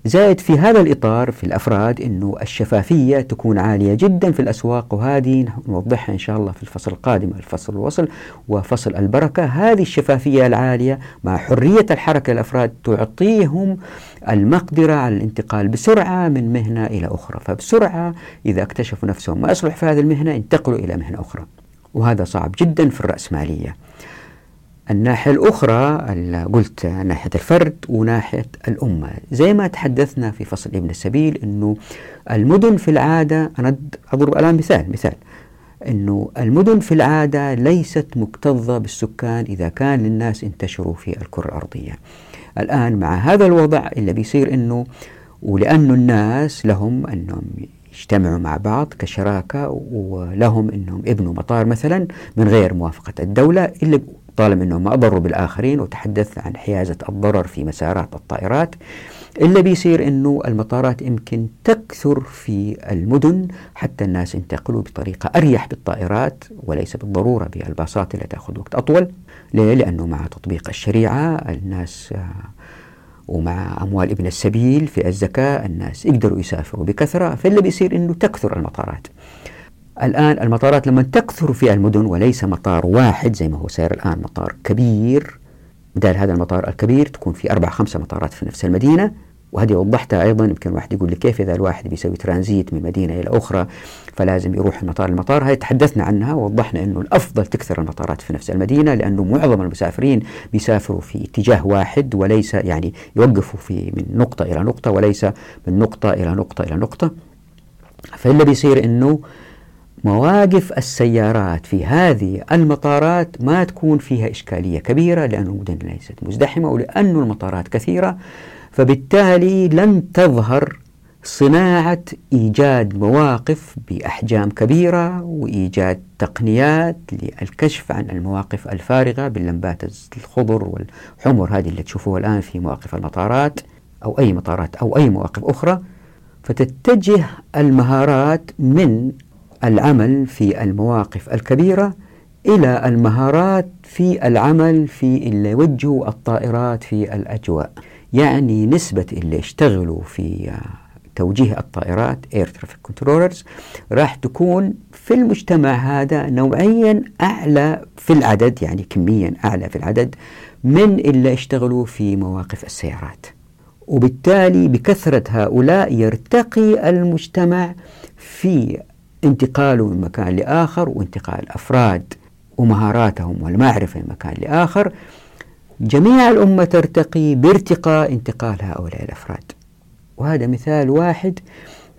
زائد 0.07 0.41
في 0.41 0.59
هذا 0.59 0.81
الإطار 0.81 1.33
في 1.33 1.45
الأفراد 1.45 2.01
أنه 2.01 2.35
الشفافية 2.43 3.21
تكون 3.21 3.59
عالية 3.59 3.95
جدا 3.95 4.33
في 4.33 4.41
الأسواق 4.41 4.95
وهذه 4.95 5.47
نوضحها 5.69 6.13
إن 6.13 6.19
شاء 6.19 6.37
الله 6.37 6.53
في 6.53 6.63
الفصل 6.63 6.91
القادم 6.91 7.31
الفصل 7.37 7.73
الوصل 7.73 8.09
وفصل 8.49 8.95
البركة. 8.97 9.45
هذه 9.45 9.83
الشفافية 9.83 10.47
العالية 10.47 10.99
مع 11.25 11.37
حرية 11.37 11.87
الحركة 11.91 12.33
للأفراد 12.33 12.73
تعطيهم 12.85 13.77
المقدرة 14.29 14.93
على 14.95 15.17
الانتقال 15.17 15.69
بسرعة 15.69 16.29
من 16.29 16.53
مهنة 16.53 16.87
إلى 16.87 17.07
أخرى. 17.07 17.41
فبسرعة 17.45 18.15
إذا 18.47 18.63
اكتشفوا 18.63 19.09
نفسهم 19.09 19.41
ما 19.41 19.51
يصلح 19.53 19.77
في 19.77 19.87
هذه 19.87 20.01
المهنة 20.01 20.31
ينتقلوا 20.31 20.79
إلى 20.79 20.97
مهنة 20.97 21.21
أخرى. 21.21 21.47
وهذا 21.95 22.25
صعب 22.25 22.55
جدا 22.59 22.89
في 22.89 23.01
الرأسمالية. 23.01 23.77
الناحية 24.91 25.31
الأخرى 25.31 25.99
قلت 26.53 26.87
ناحية 26.87 27.31
الفرد 27.35 27.77
وناحية 27.89 28.47
الأمة. 28.69 29.11
زي 29.33 29.55
ما 29.55 29.67
تحدثنا 29.67 30.31
في 30.31 30.45
فصل 30.45 30.71
ابن 30.75 30.91
السبيل 30.91 31.39
أنه 31.43 31.77
المدن 32.31 32.77
في 32.77 32.91
العادة 32.91 33.53
أنا 33.59 33.77
أضرب 34.13 34.37
الآن 34.39 34.57
مثال 34.57 34.91
مثال. 34.93 35.13
أنه 35.89 36.31
المدن 36.39 36.81
في 36.81 36.93
العادة 36.93 37.55
ليست 37.55 38.07
مكتظة 38.17 38.79
بالسكان 38.79 39.45
إذا 39.49 39.69
كان 39.69 40.03
للناس 40.03 40.45
انتشروا 40.45 40.95
في 40.95 41.17
الكرة 41.23 41.47
الأرضية. 41.47 41.93
الآن 42.59 42.97
مع 42.97 43.15
هذا 43.15 43.47
الوضع 43.47 43.91
اللي 43.97 44.13
بيصير 44.13 44.55
أنه 44.55 44.87
ولأنه 45.43 45.95
الناس 45.95 46.67
لهم 46.67 47.07
أنهم 47.07 47.43
يجتمعوا 47.93 48.39
مع 48.39 48.57
بعض 48.57 48.93
كشراكة 48.99 49.69
ولهم 49.93 50.71
أنهم 50.71 51.03
يبنوا 51.07 51.33
مطار 51.33 51.67
مثلا 51.67 52.07
من 52.37 52.49
غير 52.49 52.75
موافقة 52.75 53.13
الدولة 53.21 53.73
اللي 53.83 54.01
طالما 54.37 54.65
أنهم 54.65 54.89
أضروا 54.89 55.21
بالآخرين 55.21 55.81
وتحدث 55.81 56.39
عن 56.39 56.57
حيازة 56.57 56.97
الضرر 57.09 57.47
في 57.47 57.65
مسارات 57.65 58.15
الطائرات. 58.15 58.75
إلا 59.41 59.61
بيصير 59.61 60.09
أنه 60.09 60.41
المطارات 60.47 61.03
يمكن 61.03 61.47
تكثر 61.65 62.21
في 62.21 62.77
المدن 62.93 63.49
حتى 63.75 64.05
الناس 64.05 64.35
ينتقلوا 64.35 64.83
بطريقة 64.83 65.31
أريح 65.37 65.67
بالطائرات 65.69 66.45
وليس 66.63 66.97
بالضرورة 66.97 67.51
بالباصات 67.57 68.15
اللي 68.15 68.27
تأخذ 68.27 68.59
وقت 68.59 68.75
أطول. 68.75 69.09
ليه؟ 69.55 69.75
لأنه 69.75 70.07
مع 70.07 70.27
تطبيق 70.27 70.69
الشريعة 70.69 71.35
الناس 71.35 72.15
ومع 73.29 73.83
أموال 73.83 74.11
ابن 74.11 74.27
السبيل 74.27 74.87
في 74.87 75.09
الزكاة 75.09 75.67
الناس 75.67 76.07
يقدروا 76.07 76.41
يسافروا 76.41 76.85
بكثرة. 76.85 77.35
فاللي 77.35 77.63
بيصير 77.63 77.97
أنه 77.97 78.15
تكثر 78.15 78.57
المطارات. 78.57 79.07
الآن 80.03 80.43
المطارات 80.43 80.87
لما 80.87 81.03
تكثر 81.03 81.53
في 81.53 81.73
المدن 81.73 82.07
وليس 82.07 82.45
مطار 82.45 82.87
واحد 82.87 83.37
زي 83.37 83.49
ما 83.49 83.59
هو 83.59 83.69
سير 83.69 83.93
الآن 83.93 84.19
مطار 84.19 84.55
كبير. 84.65 85.39
بدال 85.97 86.17
هذا 86.17 86.33
المطار 86.33 86.69
الكبير 86.69 87.07
تكون 87.07 87.33
في 87.33 87.53
أربع 87.53 87.71
خمسة 87.71 88.01
مطارات 88.01 88.33
في 88.33 88.47
نفس 88.47 88.65
المدينة. 88.65 89.13
وهذه 89.53 89.75
وضحتها 89.75 90.23
أيضا 90.23 90.45
يمكن 90.45 90.73
واحد 90.73 90.93
يقول 90.93 91.11
لي 91.11 91.17
كيف 91.17 91.41
إذا 91.41 91.55
الواحد 91.55 91.89
بيسوي 91.89 92.17
ترانزيت 92.17 92.75
من 92.75 92.83
مدينة 92.83 93.21
إلى 93.21 93.39
أخرى 93.39 93.67
فلازم 94.17 94.55
يروح 94.55 94.83
المطار. 94.83 95.09
المطار 95.09 95.45
هاي 95.45 95.57
تحدثنا 95.57 96.05
عنها 96.05 96.35
ووضحنا 96.35 96.83
أنه 96.83 97.01
الأفضل 97.01 97.47
تكثر 97.47 97.81
المطارات 97.81 98.21
في 98.21 98.33
نفس 98.33 98.51
المدينة 98.51 98.95
لأنه 98.95 99.25
معظم 99.25 99.63
المسافرين 99.63 100.23
بيسافروا 100.53 101.01
في 101.01 101.25
اتجاه 101.25 101.67
واحد 101.67 102.15
وليس 102.15 102.55
يعني 102.55 102.95
يوقفوا 103.17 103.61
في 103.61 103.93
من 103.97 104.19
نقطة 104.19 104.43
إلى 104.43 104.61
نقطة 104.61 104.91
وليس 104.91 105.25
من 105.67 105.79
نقطة 105.79 106.11
إلى 106.11 106.31
نقطة 106.31 106.63
إلى 106.63 106.77
نقطة. 106.77 107.11
فاللي 108.17 108.45
بيصير 108.45 108.85
أنه 108.85 109.21
مواقف 110.05 110.73
السيارات 110.73 111.67
في 111.67 111.87
هذه 111.87 112.43
المطارات 112.53 113.37
ما 113.41 113.65
تكون 113.65 113.99
فيها 113.99 114.31
إشكالية 114.31 114.79
كبيرة 114.79 115.27
لأن 115.27 115.47
المدن 115.47 115.79
ليست 115.89 116.15
مزدحمة 116.23 116.71
ولأن 116.71 117.11
المطارات 117.11 117.69
كثيرة 117.69 118.19
فبالتالي 118.71 119.69
لن 119.69 120.13
تظهر 120.13 120.79
صناعة 121.23 122.05
إيجاد 122.33 122.99
مواقف 122.99 123.77
بأحجام 123.91 124.51
كبيرة 124.51 125.23
وإيجاد 125.23 126.03
تقنيات 126.19 126.97
للكشف 127.13 127.93
عن 127.93 128.11
المواقف 128.11 128.69
الفارغة 128.69 129.29
باللمبات 129.29 129.83
الخضر 130.17 130.65
والحمر 130.65 131.59
هذه 131.59 131.69
اللي 131.69 131.83
تشوفوها 131.83 132.21
الآن 132.21 132.41
في 132.41 132.59
مواقف 132.59 132.95
المطارات 132.95 133.61
أو 134.05 134.19
أي 134.19 134.33
مطارات 134.33 134.77
أو 134.77 134.97
أي 134.97 135.11
مواقف 135.11 135.45
أخرى. 135.45 135.81
فتتجه 136.43 137.25
المهارات 137.57 138.51
من 138.59 139.13
العمل 139.65 140.27
في 140.27 140.63
المواقف 140.63 141.35
الكبيرة 141.35 141.95
إلى 142.47 142.83
المهارات 142.89 143.69
في 143.83 144.27
العمل 144.27 144.89
في 144.89 145.17
اللي 145.17 145.51
يوجهوا 145.51 146.09
الطائرات 146.09 146.85
في 146.85 147.15
الأجواء. 147.15 147.73
يعني 148.13 148.67
نسبة 148.67 149.07
اللي 149.13 149.39
يشتغلوا 149.39 150.03
في 150.03 150.51
توجيه 151.17 151.59
الطائرات 151.59 152.19
Air 152.35 152.47
Traffic 152.47 152.91
Controllers 152.91 153.45
راح 153.93 154.15
تكون 154.15 154.75
في 154.93 155.15
المجتمع 155.15 155.73
هذا 155.73 156.31
نوعيا 156.31 157.03
أعلى 157.21 157.85
في 157.97 158.13
العدد 158.13 158.63
يعني 158.63 158.87
كميا 158.91 159.35
أعلى 159.45 159.69
في 159.69 159.77
العدد 159.77 160.15
من 160.65 160.99
اللي 161.01 161.33
يشتغلوا 161.33 161.85
في 161.85 162.17
مواقف 162.17 162.65
السيارات. 162.65 163.27
وبالتالي 163.87 164.69
بكثرة 164.69 165.25
هؤلاء 165.29 165.93
يرتقي 165.93 166.91
المجتمع 166.91 167.75
في 168.17 168.81
انتقاله 169.25 169.87
من 169.89 170.01
مكان 170.01 170.37
لآخر 170.37 170.89
وانتقال 170.89 171.53
أفراد 171.53 172.15
ومهاراتهم 172.57 173.43
والمعرفة 173.43 174.01
من 174.01 174.07
مكان 174.09 174.35
لآخر 174.39 174.93
جميع 175.81 176.31
الأمة 176.31 176.65
ترتقي 176.65 177.35
بارتقاء 177.35 178.13
انتقال 178.13 178.57
هؤلاء 178.63 179.05
الأفراد. 179.05 179.53
وهذا 180.17 180.47
مثال 180.47 180.91
واحد 180.91 181.39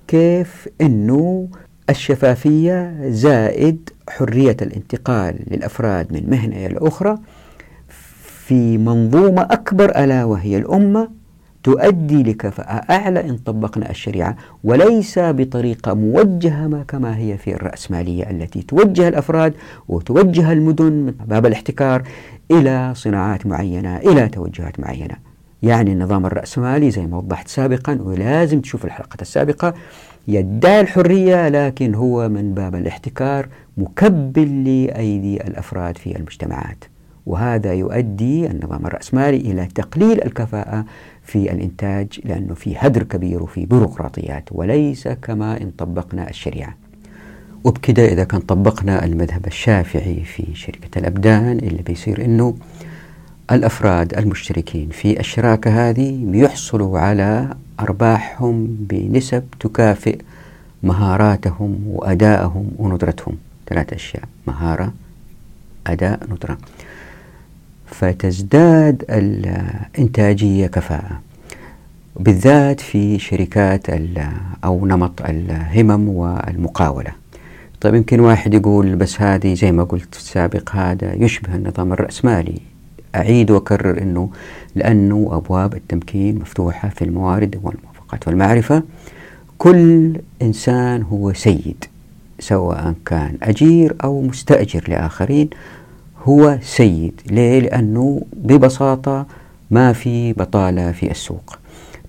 كيف 0.07 0.68
أنه 0.82 1.47
الشفافية 1.89 3.09
زائد 3.09 3.89
حرية 4.09 4.57
الانتقال 4.61 5.39
للأفراد 5.47 6.13
من 6.13 6.30
مهنة 6.30 6.65
إلى 6.65 6.78
أخرى 6.78 7.18
في 8.47 8.78
منظومة 8.78 9.41
أكبر 9.41 9.89
ألا 10.03 10.24
وهي 10.24 10.57
الأمة 10.57 11.09
تؤدي 11.68 12.24
لكفاءة. 12.24 12.91
أعلى 12.91 13.30
إن 13.30 13.38
طبقنا 13.38 13.89
الشريعة 13.89 14.36
وليس 14.63 15.20
بطريقة 15.20 15.93
موجهة 15.93 16.84
كما 16.88 17.18
هي 17.18 17.38
في 17.38 17.55
الرأسمالية 17.55 18.30
التي 18.30 18.61
توجه 18.61 19.07
الأفراد 19.07 19.53
وتوجه 19.88 20.51
المدن 20.51 20.93
من 20.93 21.13
باب 21.26 21.45
الاحتكار 21.45 22.03
إلى 22.51 22.93
صناعات 22.95 23.45
معينة 23.45 23.97
إلى 23.97 24.28
توجهات 24.28 24.80
معينة. 24.80 25.15
يعني 25.63 25.91
النظام 25.91 26.26
الرأسمالي 26.26 26.91
زي 26.91 27.05
ما 27.05 27.18
وضحت 27.18 27.47
سابقا 27.47 27.99
ولازم 28.01 28.61
تشوف 28.61 28.86
الحلقة 28.86 29.18
السابقة 29.22 29.74
يدعي 30.28 30.82
الحرية 30.82 31.49
لكن 31.49 31.95
هو 31.95 32.30
من 32.30 32.53
باب 32.53 32.76
الاحتكار 32.76 33.47
مكبل 33.78 34.63
لأيدي 34.63 35.41
الأفراد 35.43 35.97
في 35.97 36.15
المجتمعات. 36.15 36.84
وهذا 37.26 37.74
يؤدي 37.74 38.47
النظام 38.51 38.86
الرأسمالي 38.86 39.38
إلى 39.38 39.65
تقليل 39.76 40.24
الكفاءة 40.24 40.86
في 41.28 41.51
الإنتاج 41.51 42.19
لأنه 42.23 42.53
في 42.53 42.75
هدر 42.78 43.03
كبير 43.03 43.43
وفي 43.43 43.65
بيروقراطيات 43.65 44.43
وليس 44.51 45.07
كما 45.07 45.61
إن 45.61 45.71
طبقنا 45.78 46.30
الشريعة. 46.30 46.75
وبكده 47.63 48.05
إذا 48.05 48.23
كان 48.23 48.41
طبقنا 48.41 49.05
المذهب 49.05 49.47
الشافعي 49.47 50.23
في 50.23 50.55
شركة 50.55 50.99
الأبدان 50.99 51.57
اللي 51.57 51.82
بيصير 51.82 52.25
أنه 52.25 52.55
الأفراد 53.51 54.17
المشتركين 54.17 54.89
في 54.89 55.19
الشراكة 55.19 55.89
هذه 55.89 56.25
بيحصلوا 56.25 56.99
على 56.99 57.55
أرباحهم 57.80 58.78
بنسب 58.80 59.43
تكافئ 59.59 60.17
مهاراتهم 60.84 61.84
وأدائهم 61.88 62.71
وندرتهم 62.78 63.38
ثلاث 63.67 63.93
أشياء. 63.93 64.23
مهارة 64.47 64.93
أداء 65.88 66.19
ندرة 66.32 66.57
فتزداد 67.88 69.05
الإنتاجية 69.09 70.67
كفاءة 70.67 71.21
بالذات 72.19 72.79
في 72.79 73.19
شركات 73.19 73.81
أو 74.63 74.85
نمط 74.85 75.21
الهمم 75.21 76.09
والمقاولة. 76.09 77.11
طيب 77.81 77.95
يمكن 77.95 78.19
واحد 78.19 78.53
يقول 78.53 78.95
بس 78.95 79.21
هذه 79.21 79.53
زي 79.53 79.71
ما 79.71 79.83
قلت 79.83 80.15
في 80.15 80.21
السابق 80.21 80.75
هذا 80.75 81.13
يشبه 81.13 81.55
النظام 81.55 81.93
الرأسمالي. 81.93 82.61
أعيد 83.15 83.51
وأكرر 83.51 84.01
أنه 84.01 84.29
لأنه 84.75 85.29
أبواب 85.31 85.73
التمكين 85.73 86.39
مفتوحة 86.39 86.89
في 86.89 87.01
الموارد 87.01 87.55
والموافقات 87.63 88.27
والمعرفة. 88.27 88.83
كل 89.57 90.19
إنسان 90.41 91.03
هو 91.03 91.33
سيد 91.33 91.85
سواء 92.39 92.93
كان 93.05 93.38
أجير 93.43 93.95
أو 94.03 94.21
مستأجر 94.21 94.83
لآخرين. 94.88 95.49
هو 96.28 96.57
سيد 96.61 97.21
ليه؟ 97.32 97.59
لأنه 97.59 98.21
ببساطة 98.34 99.25
ما 99.71 99.93
في 99.93 100.34
بطالة 100.34 100.91
في 100.91 101.11
السوق 101.11 101.59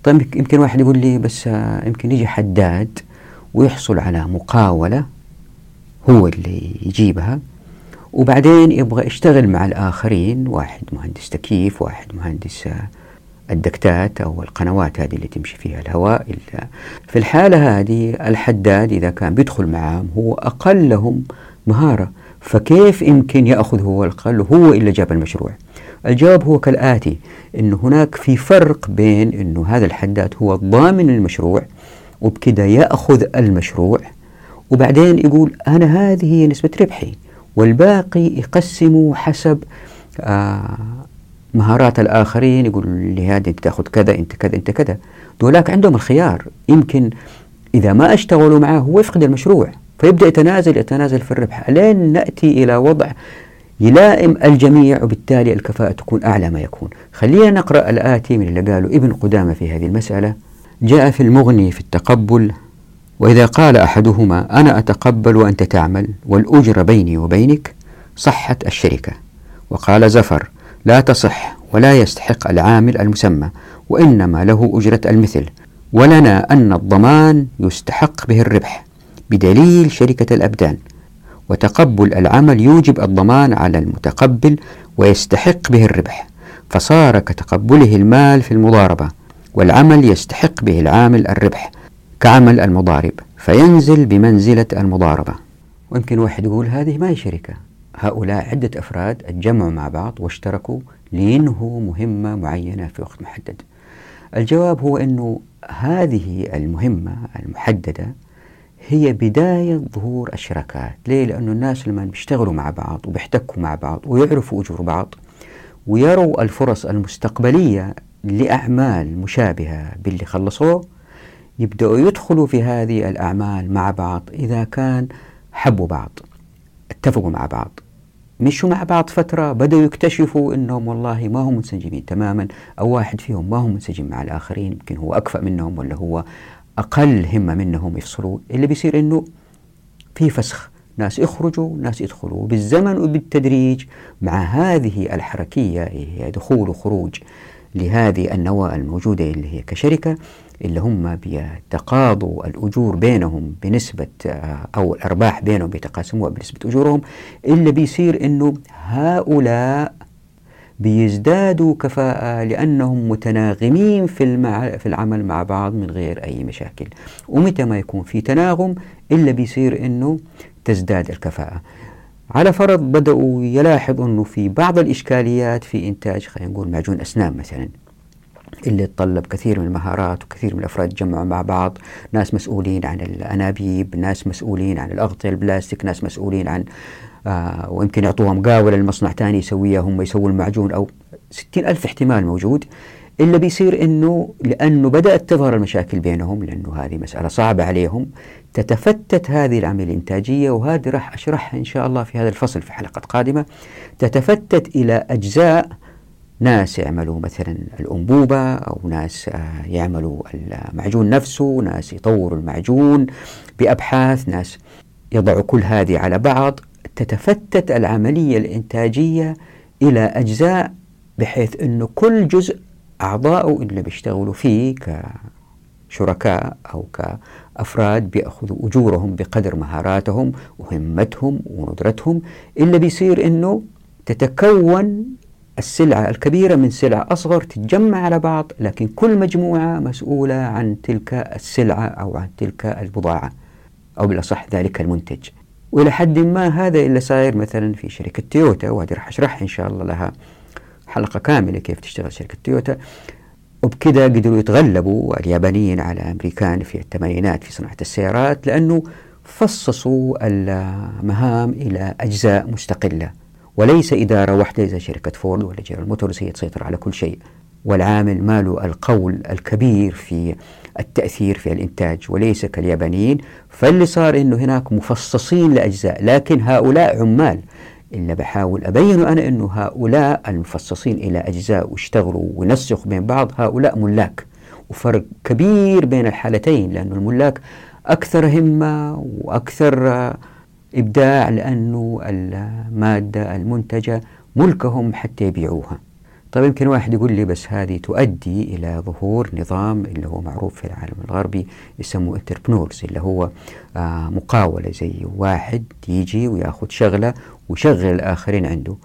طيب 0.03 0.35
يمكن 0.35 0.59
واحد 0.59 0.79
يقول 0.79 0.97
لي 0.97 1.17
بس 1.17 1.47
يمكن 1.85 2.11
يجي 2.11 2.27
حداد 2.27 2.99
ويحصل 3.53 3.99
على 3.99 4.25
مقاولة 4.25 5.05
هو 6.09 6.27
اللي 6.27 6.75
يجيبها 6.81 7.39
وبعدين 8.13 8.71
يبغى 8.71 9.07
يشتغل 9.07 9.47
مع 9.47 9.65
الآخرين 9.65 10.47
واحد 10.47 10.81
مهندس 10.91 11.29
تكييف 11.29 11.81
واحد 11.81 12.15
مهندس 12.15 12.69
الدكتات 13.51 14.21
أو 14.21 14.43
القنوات 14.43 14.99
هذه 14.99 15.15
اللي 15.15 15.27
تمشي 15.27 15.57
فيها 15.57 15.79
الهواء 15.79 16.27
في 17.07 17.19
الحالة 17.19 17.79
هذه 17.79 18.09
الحداد 18.09 18.91
إذا 18.91 19.09
كان 19.09 19.35
بيدخل 19.35 19.67
معهم 19.67 20.07
هو 20.17 20.33
أقلهم 20.33 21.23
مهارة 21.67 22.11
فكيف 22.41 23.01
يمكن 23.01 23.47
يأخذ 23.47 23.81
هو 23.81 24.03
القل 24.03 24.41
هو 24.41 24.73
إلا 24.73 24.91
جاب 24.91 25.11
المشروع. 25.11 25.51
الجواب 26.05 26.43
هو 26.43 26.59
كالآتي 26.59 27.17
أن 27.59 27.73
هناك 27.73 28.15
في 28.15 28.37
فرق 28.37 28.89
بين 28.89 29.33
أنه 29.33 29.65
هذا 29.67 29.85
الحداد 29.85 30.33
هو 30.41 30.55
ضامن 30.55 31.09
المشروع 31.09 31.61
وبكده 32.21 32.63
يأخذ 32.63 33.23
المشروع 33.35 33.99
وبعدين 34.69 35.19
يقول 35.19 35.51
أنا 35.67 35.85
هذه 35.85 36.25
هي 36.25 36.47
نسبة 36.47 36.69
ربحي 36.81 37.11
والباقي 37.55 38.27
يقسمه 38.27 39.15
حسب 39.15 39.63
آه 40.19 40.77
مهارات 41.53 41.99
الآخرين 41.99 42.65
يقول 42.65 43.15
لهذا 43.15 43.49
أنت 43.49 43.59
تأخذ 43.59 43.83
كذا 43.83 44.15
أنت 44.15 44.35
كذا 44.35 44.55
أنت 44.55 44.71
كذا. 44.71 44.97
دولاك 45.41 45.69
عندهم 45.69 45.95
الخيار 45.95 46.45
يمكن 46.69 47.09
إذا 47.75 47.93
ما 47.93 48.13
اشتغلوا 48.13 48.59
معه 48.59 48.79
هو 48.79 48.99
يفقد 48.99 49.23
المشروع. 49.23 49.71
فيبدأ 49.99 50.27
يتنازل 50.27 50.77
يتنازل 50.77 51.19
في 51.19 51.31
الربح. 51.31 51.69
لين 51.69 52.13
نأتي 52.13 52.63
إلى 52.63 52.75
وضع 52.75 53.11
يلائم 53.79 54.37
الجميع 54.43 55.03
وبالتالي 55.03 55.53
الكفاءة 55.53 55.91
تكون 55.91 56.23
أعلى 56.23 56.49
ما 56.49 56.59
يكون. 56.59 56.89
خلينا 57.13 57.51
نقرأ 57.51 57.89
الآتي 57.89 58.37
من 58.37 58.47
اللي 58.47 58.73
قاله 58.73 58.87
ابن 58.87 59.13
قدامة 59.13 59.53
في 59.53 59.71
هذه 59.71 59.85
المسألة. 59.85 60.33
جاء 60.81 61.11
في 61.11 61.23
المغني 61.23 61.71
في 61.71 61.79
التقبل 61.79 62.51
وإذا 63.19 63.45
قال 63.45 63.77
أحدهما 63.77 64.59
أنا 64.59 64.79
أتقبل 64.79 65.35
وأنت 65.35 65.63
تعمل 65.63 66.07
والأجر 66.25 66.83
بيني 66.83 67.17
وبينك 67.17 67.75
صحت 68.15 68.67
الشركة. 68.67 69.11
وقال 69.69 70.09
زفر 70.09 70.49
لا 70.85 70.99
تصح 70.99 71.57
ولا 71.73 71.93
يستحق 71.93 72.49
العامل 72.49 72.97
المسمى 72.97 73.49
وإنما 73.89 74.45
له 74.45 74.71
أجرة 74.73 75.01
المثل 75.05 75.45
ولنا 75.93 76.53
أن 76.53 76.73
الضمان 76.73 77.45
يستحق 77.59 78.27
به 78.27 78.41
الربح. 78.41 78.88
بدليل 79.29 79.91
شركة 79.91 80.33
الأبدان. 80.33 80.77
وتقبل 81.49 82.13
العمل 82.13 82.61
يوجب 82.61 82.99
الضمان 82.99 83.53
على 83.53 83.77
المتقبل 83.77 84.59
ويستحق 84.97 85.71
به 85.71 85.85
الربح 85.85 86.27
فصار 86.69 87.19
كتقبله 87.19 87.95
المال 87.95 88.41
في 88.41 88.51
المضاربة 88.51 89.09
والعمل 89.53 90.05
يستحق 90.05 90.63
به 90.63 90.79
العامل 90.79 91.27
الربح 91.27 91.71
كعمل 92.19 92.59
المضارب 92.59 93.11
فينزل 93.37 94.05
بمنزلة 94.05 94.65
المضاربة. 94.73 95.33
ويمكن 95.91 96.19
واحد 96.19 96.45
يقول 96.45 96.65
هذه 96.65 96.97
ما 96.97 97.09
هي 97.09 97.15
شركة؟ 97.15 97.53
هؤلاء 97.95 98.49
عدة 98.49 98.79
أفراد 98.79 99.23
اتجمعوا 99.25 99.71
مع 99.71 99.87
بعض 99.87 100.13
واشتركوا 100.19 100.79
لينهوا 101.11 101.81
مهمة 101.81 102.35
معينة 102.35 102.87
في 102.87 103.01
وقت 103.01 103.21
محدد. 103.21 103.61
الجواب 104.37 104.81
هو 104.81 104.97
أنه 104.97 105.39
هذه 105.69 106.49
المهمة 106.53 107.15
المحددة 107.45 108.15
هي 108.91 109.13
بداية 109.13 109.81
ظهور 109.95 110.29
الشراكات 110.33 110.97
ليه؟ 111.07 111.25
لأنه 111.25 111.51
الناس 111.51 111.87
لما 111.87 112.05
بيشتغلوا 112.05 112.53
مع 112.53 112.69
بعض 112.69 113.07
وبيحتكوا 113.07 113.61
مع 113.61 113.75
بعض 113.75 114.01
ويعرفوا 114.05 114.61
أجور 114.61 114.81
بعض 114.81 115.15
ويروا 115.87 116.41
الفرص 116.41 116.85
المستقبلية 116.85 117.95
لأعمال 118.23 119.17
مشابهة 119.17 119.91
باللي 120.03 120.25
خلصوه 120.25 120.85
يبدأوا 121.59 121.97
يدخلوا 121.97 122.47
في 122.47 122.63
هذه 122.63 123.09
الأعمال 123.09 123.73
مع 123.73 123.91
بعض 123.91 124.29
إذا 124.33 124.63
كان 124.63 125.07
حبوا 125.51 125.87
بعض 125.87 126.19
اتفقوا 126.91 127.29
مع 127.29 127.45
بعض 127.45 127.79
مشوا 128.39 128.69
مع 128.69 128.83
بعض 128.83 129.09
فترة 129.09 129.51
بدأوا 129.51 129.81
يكتشفوا 129.81 130.53
أنهم 130.53 130.87
والله 130.87 131.27
ما 131.27 131.39
هم 131.39 131.55
منسجمين 131.55 132.05
تماما 132.05 132.47
أو 132.79 132.89
واحد 132.89 133.21
فيهم 133.21 133.49
ما 133.49 133.57
هو 133.57 133.67
منسجم 133.67 134.05
مع 134.05 134.21
الآخرين 134.21 134.71
يمكن 134.71 134.97
هو 134.97 135.13
أكفأ 135.13 135.41
منهم 135.41 135.77
ولا 135.77 135.95
هو 135.95 136.23
أقل 136.79 137.25
همة 137.25 137.55
منهم 137.55 137.97
يفصلوا. 137.97 138.37
اللي 138.51 138.67
بيصير 138.67 138.99
أنه 138.99 139.25
في 140.15 140.29
فسخ. 140.29 140.69
ناس 140.97 141.19
يخرجوا 141.19 141.77
ناس 141.77 142.01
يدخلوا. 142.01 142.47
بالزمن 142.47 142.97
وبالتدريج 142.97 143.85
مع 144.21 144.41
هذه 144.41 145.15
الحركية 145.15 145.83
هي 145.83 146.31
دخول 146.31 146.69
وخروج 146.69 147.15
لهذه 147.75 148.33
النواة 148.33 148.75
الموجودة 148.75 149.23
اللي 149.31 149.53
هي 149.53 149.61
كشركة 149.61 150.17
اللي 150.65 150.79
هم 150.79 151.15
بيتقاضوا 151.15 152.47
الأجور 152.47 152.95
بينهم 152.95 153.55
بنسبة 153.63 154.07
آه، 154.25 154.67
أو 154.77 154.95
الأرباح 154.95 155.41
بينهم 155.41 155.69
بيتقاسموها 155.69 156.29
بنسبة 156.29 156.59
أجورهم. 156.65 157.01
اللي 157.45 157.71
بيصير 157.71 158.25
أنه 158.25 158.53
هؤلاء 158.69 159.93
بيزدادوا 160.79 161.75
كفاءة 161.75 162.43
لأنهم 162.43 163.09
متناغمين 163.09 164.07
في, 164.07 164.23
المع... 164.23 164.69
في 164.77 164.85
العمل 164.85 165.25
مع 165.25 165.43
بعض 165.43 165.73
من 165.73 165.91
غير 165.91 166.23
أي 166.23 166.43
مشاكل. 166.43 166.85
ومتى 167.27 167.65
ما 167.65 167.79
يكون 167.79 168.03
في 168.03 168.21
تناغم 168.21 168.75
إلا 169.11 169.31
بيصير 169.31 169.85
أنه 169.85 170.19
تزداد 170.65 171.09
الكفاءة. 171.09 171.61
على 172.31 172.53
فرض 172.53 172.79
بدأوا 172.79 173.43
يلاحظوا 173.43 174.05
أنه 174.05 174.23
في 174.23 174.49
بعض 174.49 174.79
الإشكاليات 174.79 175.63
في 175.63 175.87
إنتاج 175.87 176.25
خلينا 176.25 176.51
نقول 176.51 176.69
معجون 176.69 177.01
أسنان 177.01 177.37
مثلا 177.37 177.69
اللي 178.67 178.83
يتطلب 178.83 179.25
كثير 179.27 179.59
من 179.59 179.65
المهارات 179.65 180.23
وكثير 180.23 180.53
من 180.53 180.59
الأفراد 180.59 180.91
يتجمعوا 180.91 181.23
مع 181.25 181.41
بعض، 181.41 181.77
ناس 182.11 182.33
مسؤولين 182.33 182.85
عن 182.85 183.01
الأنابيب، 183.01 183.95
ناس 183.95 184.27
مسؤولين 184.27 184.79
عن 184.79 184.91
الأغطية 184.91 185.29
البلاستيك، 185.29 185.85
ناس 185.85 186.03
مسؤولين 186.03 186.47
عن 186.47 186.63
آه 187.27 187.71
ويمكن 187.71 188.03
يعطوها 188.03 188.33
مقاولة 188.33 188.77
لمصنع 188.77 189.11
ثاني 189.11 189.37
يسويها 189.37 189.81
هم 189.81 190.01
يسووا 190.01 190.29
المعجون 190.29 190.71
أو 190.71 190.87
ستين 191.31 191.65
ألف 191.65 191.85
احتمال 191.85 192.25
موجود. 192.25 192.65
إلا 193.19 193.37
بيصير 193.37 193.83
أنه 193.83 194.33
لأنه 194.41 194.89
بدأت 194.89 195.29
تظهر 195.29 195.55
المشاكل 195.55 195.99
بينهم 195.99 196.43
لأنه 196.43 196.75
هذه 196.75 196.97
مسألة 196.97 197.27
صعبة 197.27 197.63
عليهم 197.63 198.09
تتفتت 198.53 199.31
هذه 199.31 199.59
العملية 199.59 199.83
الإنتاجية 199.83 200.51
وهذه 200.51 200.89
راح 200.89 201.13
أشرحها 201.13 201.59
إن 201.59 201.63
شاء 201.63 201.87
الله 201.87 202.03
في 202.03 202.17
هذا 202.17 202.29
الفصل 202.29 202.61
في 202.61 202.73
حلقة 202.73 202.99
قادمة. 202.99 203.45
تتفتت 203.99 204.75
إلى 204.75 205.05
أجزاء 205.09 205.69
ناس 206.39 206.79
يعملوا 206.79 207.19
مثلا 207.19 207.57
الأنبوبة 207.79 208.53
أو 208.55 208.89
ناس 208.89 209.29
آه، 209.29 209.65
يعملوا 209.65 210.21
المعجون 210.33 211.09
نفسه 211.09 211.61
ناس 211.61 211.93
يطوروا 211.93 212.39
المعجون 212.39 213.05
بأبحاث 213.59 214.29
ناس 214.29 214.57
يضعوا 215.11 215.41
كل 215.41 215.63
هذه 215.63 215.97
على 215.97 216.19
بعض. 216.19 216.59
تتفتت 216.95 217.71
العملية 217.71 218.37
الإنتاجية 218.37 219.33
إلى 219.81 219.99
أجزاء 219.99 220.73
بحيث 221.17 221.61
أنه 221.61 221.89
كل 221.95 222.27
جزء 222.27 222.59
أعضاؤه 223.01 223.61
اللي 223.61 223.81
بيشتغلوا 223.81 224.33
فيه 224.33 224.75
كشركاء 225.89 226.57
أو 226.73 226.85
كأفراد 226.93 228.11
بيأخذوا 228.11 228.57
أجورهم 228.67 229.15
بقدر 229.15 229.55
مهاراتهم 229.55 230.31
وهمتهم 230.59 231.39
وندرتهم 231.45 232.21
اللي 232.59 232.79
بيصير 232.79 233.25
أنه 233.25 233.61
تتكون 234.05 235.05
السلعة 235.59 236.09
الكبيرة 236.09 236.55
من 236.55 236.69
سلعة 236.69 237.07
أصغر 237.11 237.41
تتجمع 237.41 237.97
على 237.97 238.19
بعض 238.19 238.51
لكن 238.59 238.87
كل 238.87 239.19
مجموعة 239.19 239.79
مسؤولة 239.79 240.33
عن 240.35 240.81
تلك 240.81 241.13
السلعة 241.13 241.85
أو 241.85 242.17
عن 242.17 242.29
تلك 242.37 242.65
البضاعة 242.65 243.31
أو 243.99 244.07
بالأصح 244.07 244.45
ذلك 244.53 244.81
المنتج. 244.81 245.29
وإلى 245.71 245.91
حد 245.91 246.19
ما 246.19 246.47
هذا 246.47 246.79
اللي 246.79 246.99
صاير 246.99 247.37
مثلا 247.37 247.73
في 247.73 247.89
شركة 247.89 248.23
تويوتا 248.31 248.69
وهذه 248.69 248.93
راح 248.93 249.07
أشرحها 249.07 249.41
إن 249.41 249.47
شاء 249.47 249.67
الله 249.67 249.83
لها 249.85 250.11
حلقة 250.87 251.19
كاملة 251.19 251.59
كيف 251.59 251.79
تشتغل 251.79 252.13
شركة 252.13 252.37
تويوتا. 252.43 252.77
وبكذا 253.63 254.03
قدروا 254.03 254.37
يتغلبوا 254.37 255.19
اليابانيين 255.19 255.79
على 255.79 256.01
الامريكان 256.01 256.63
في 256.63 256.77
الثمانينات 256.77 257.43
في 257.43 257.51
صناعة 257.53 257.77
السيارات 257.81 258.47
لأنه 258.47 258.83
فصصوا 259.23 260.27
المهام 260.27 261.49
إلى 261.49 261.95
أجزاء 261.99 262.51
مستقلة 262.51 263.11
وليس 263.57 263.93
إدارة 263.93 264.35
واحدة 264.35 264.65
زي 264.65 264.79
شركة 264.79 265.11
فورد 265.11 265.43
ولا 265.43 265.61
جنرال 265.61 265.89
موتورز 265.89 266.23
هي 266.23 266.31
تسيطر 266.31 266.63
على 266.63 266.77
كل 266.77 266.93
شيء. 266.93 267.19
والعامل 267.65 268.23
ما 268.23 268.41
له 268.41 268.65
القول 268.65 269.21
الكبير 269.29 269.91
في 269.91 270.35
التأثير 270.79 271.37
في 271.37 271.51
الإنتاج 271.53 272.05
وليس 272.09 272.45
كاليابانيين 272.45 273.17
فاللي 273.49 273.85
صار 273.85 274.17
أنه 274.17 274.35
هناك 274.35 274.73
مفصصين 274.73 275.53
لأجزاء 275.53 276.05
لكن 276.05 276.41
هؤلاء 276.41 277.01
عمال. 277.01 277.39
إلا 277.93 278.13
بحاول 278.13 278.65
أبين 278.65 279.01
أنا 279.05 279.27
أنه 279.27 279.49
هؤلاء 279.53 280.21
المفصصين 280.27 280.97
إلى 280.97 281.19
أجزاء 281.19 281.71
واشتغلوا 281.71 282.29
ونسخوا 282.35 282.85
بين 282.89 283.05
بعض 283.05 283.31
هؤلاء 283.37 283.79
ملاك. 283.79 284.25
وفرق 284.69 285.03
كبير 285.23 285.85
بين 285.85 286.07
الحالتين 286.07 286.71
لأن 286.71 286.91
الملاك 286.91 287.41
أكثر 287.85 288.27
همة 288.27 289.03
وأكثر 289.21 290.13
إبداع 290.75 291.29
لأنه 291.29 291.99
المادة 292.03 293.35
المنتجة 293.35 294.01
ملكهم 294.35 294.93
حتى 294.93 295.23
يبيعوها. 295.23 295.88
طيب 296.31 296.43
يمكن 296.43 296.67
واحد 296.67 296.93
يقول 296.93 297.11
لي 297.11 297.25
بس 297.25 297.47
هذه 297.49 297.77
تؤدي 297.77 298.55
إلى 298.55 298.83
ظهور 298.85 299.29
نظام 299.33 299.85
اللي 299.85 300.07
هو 300.07 300.21
معروف 300.21 300.55
في 300.55 300.65
العالم 300.67 300.93
الغربي 301.05 301.47
يسموه 301.79 302.15
انتربنورز 302.17 302.81
اللي 302.83 302.99
هو 303.01 303.29
آه 303.77 304.09
مقاولة 304.09 304.71
زي 304.71 304.93
واحد 305.17 305.63
يجي 305.87 306.27
وياخذ 306.27 306.67
شغلة 306.69 307.13
ويشغل 307.49 307.85
الآخرين 307.85 308.45
عنده. 308.45 308.75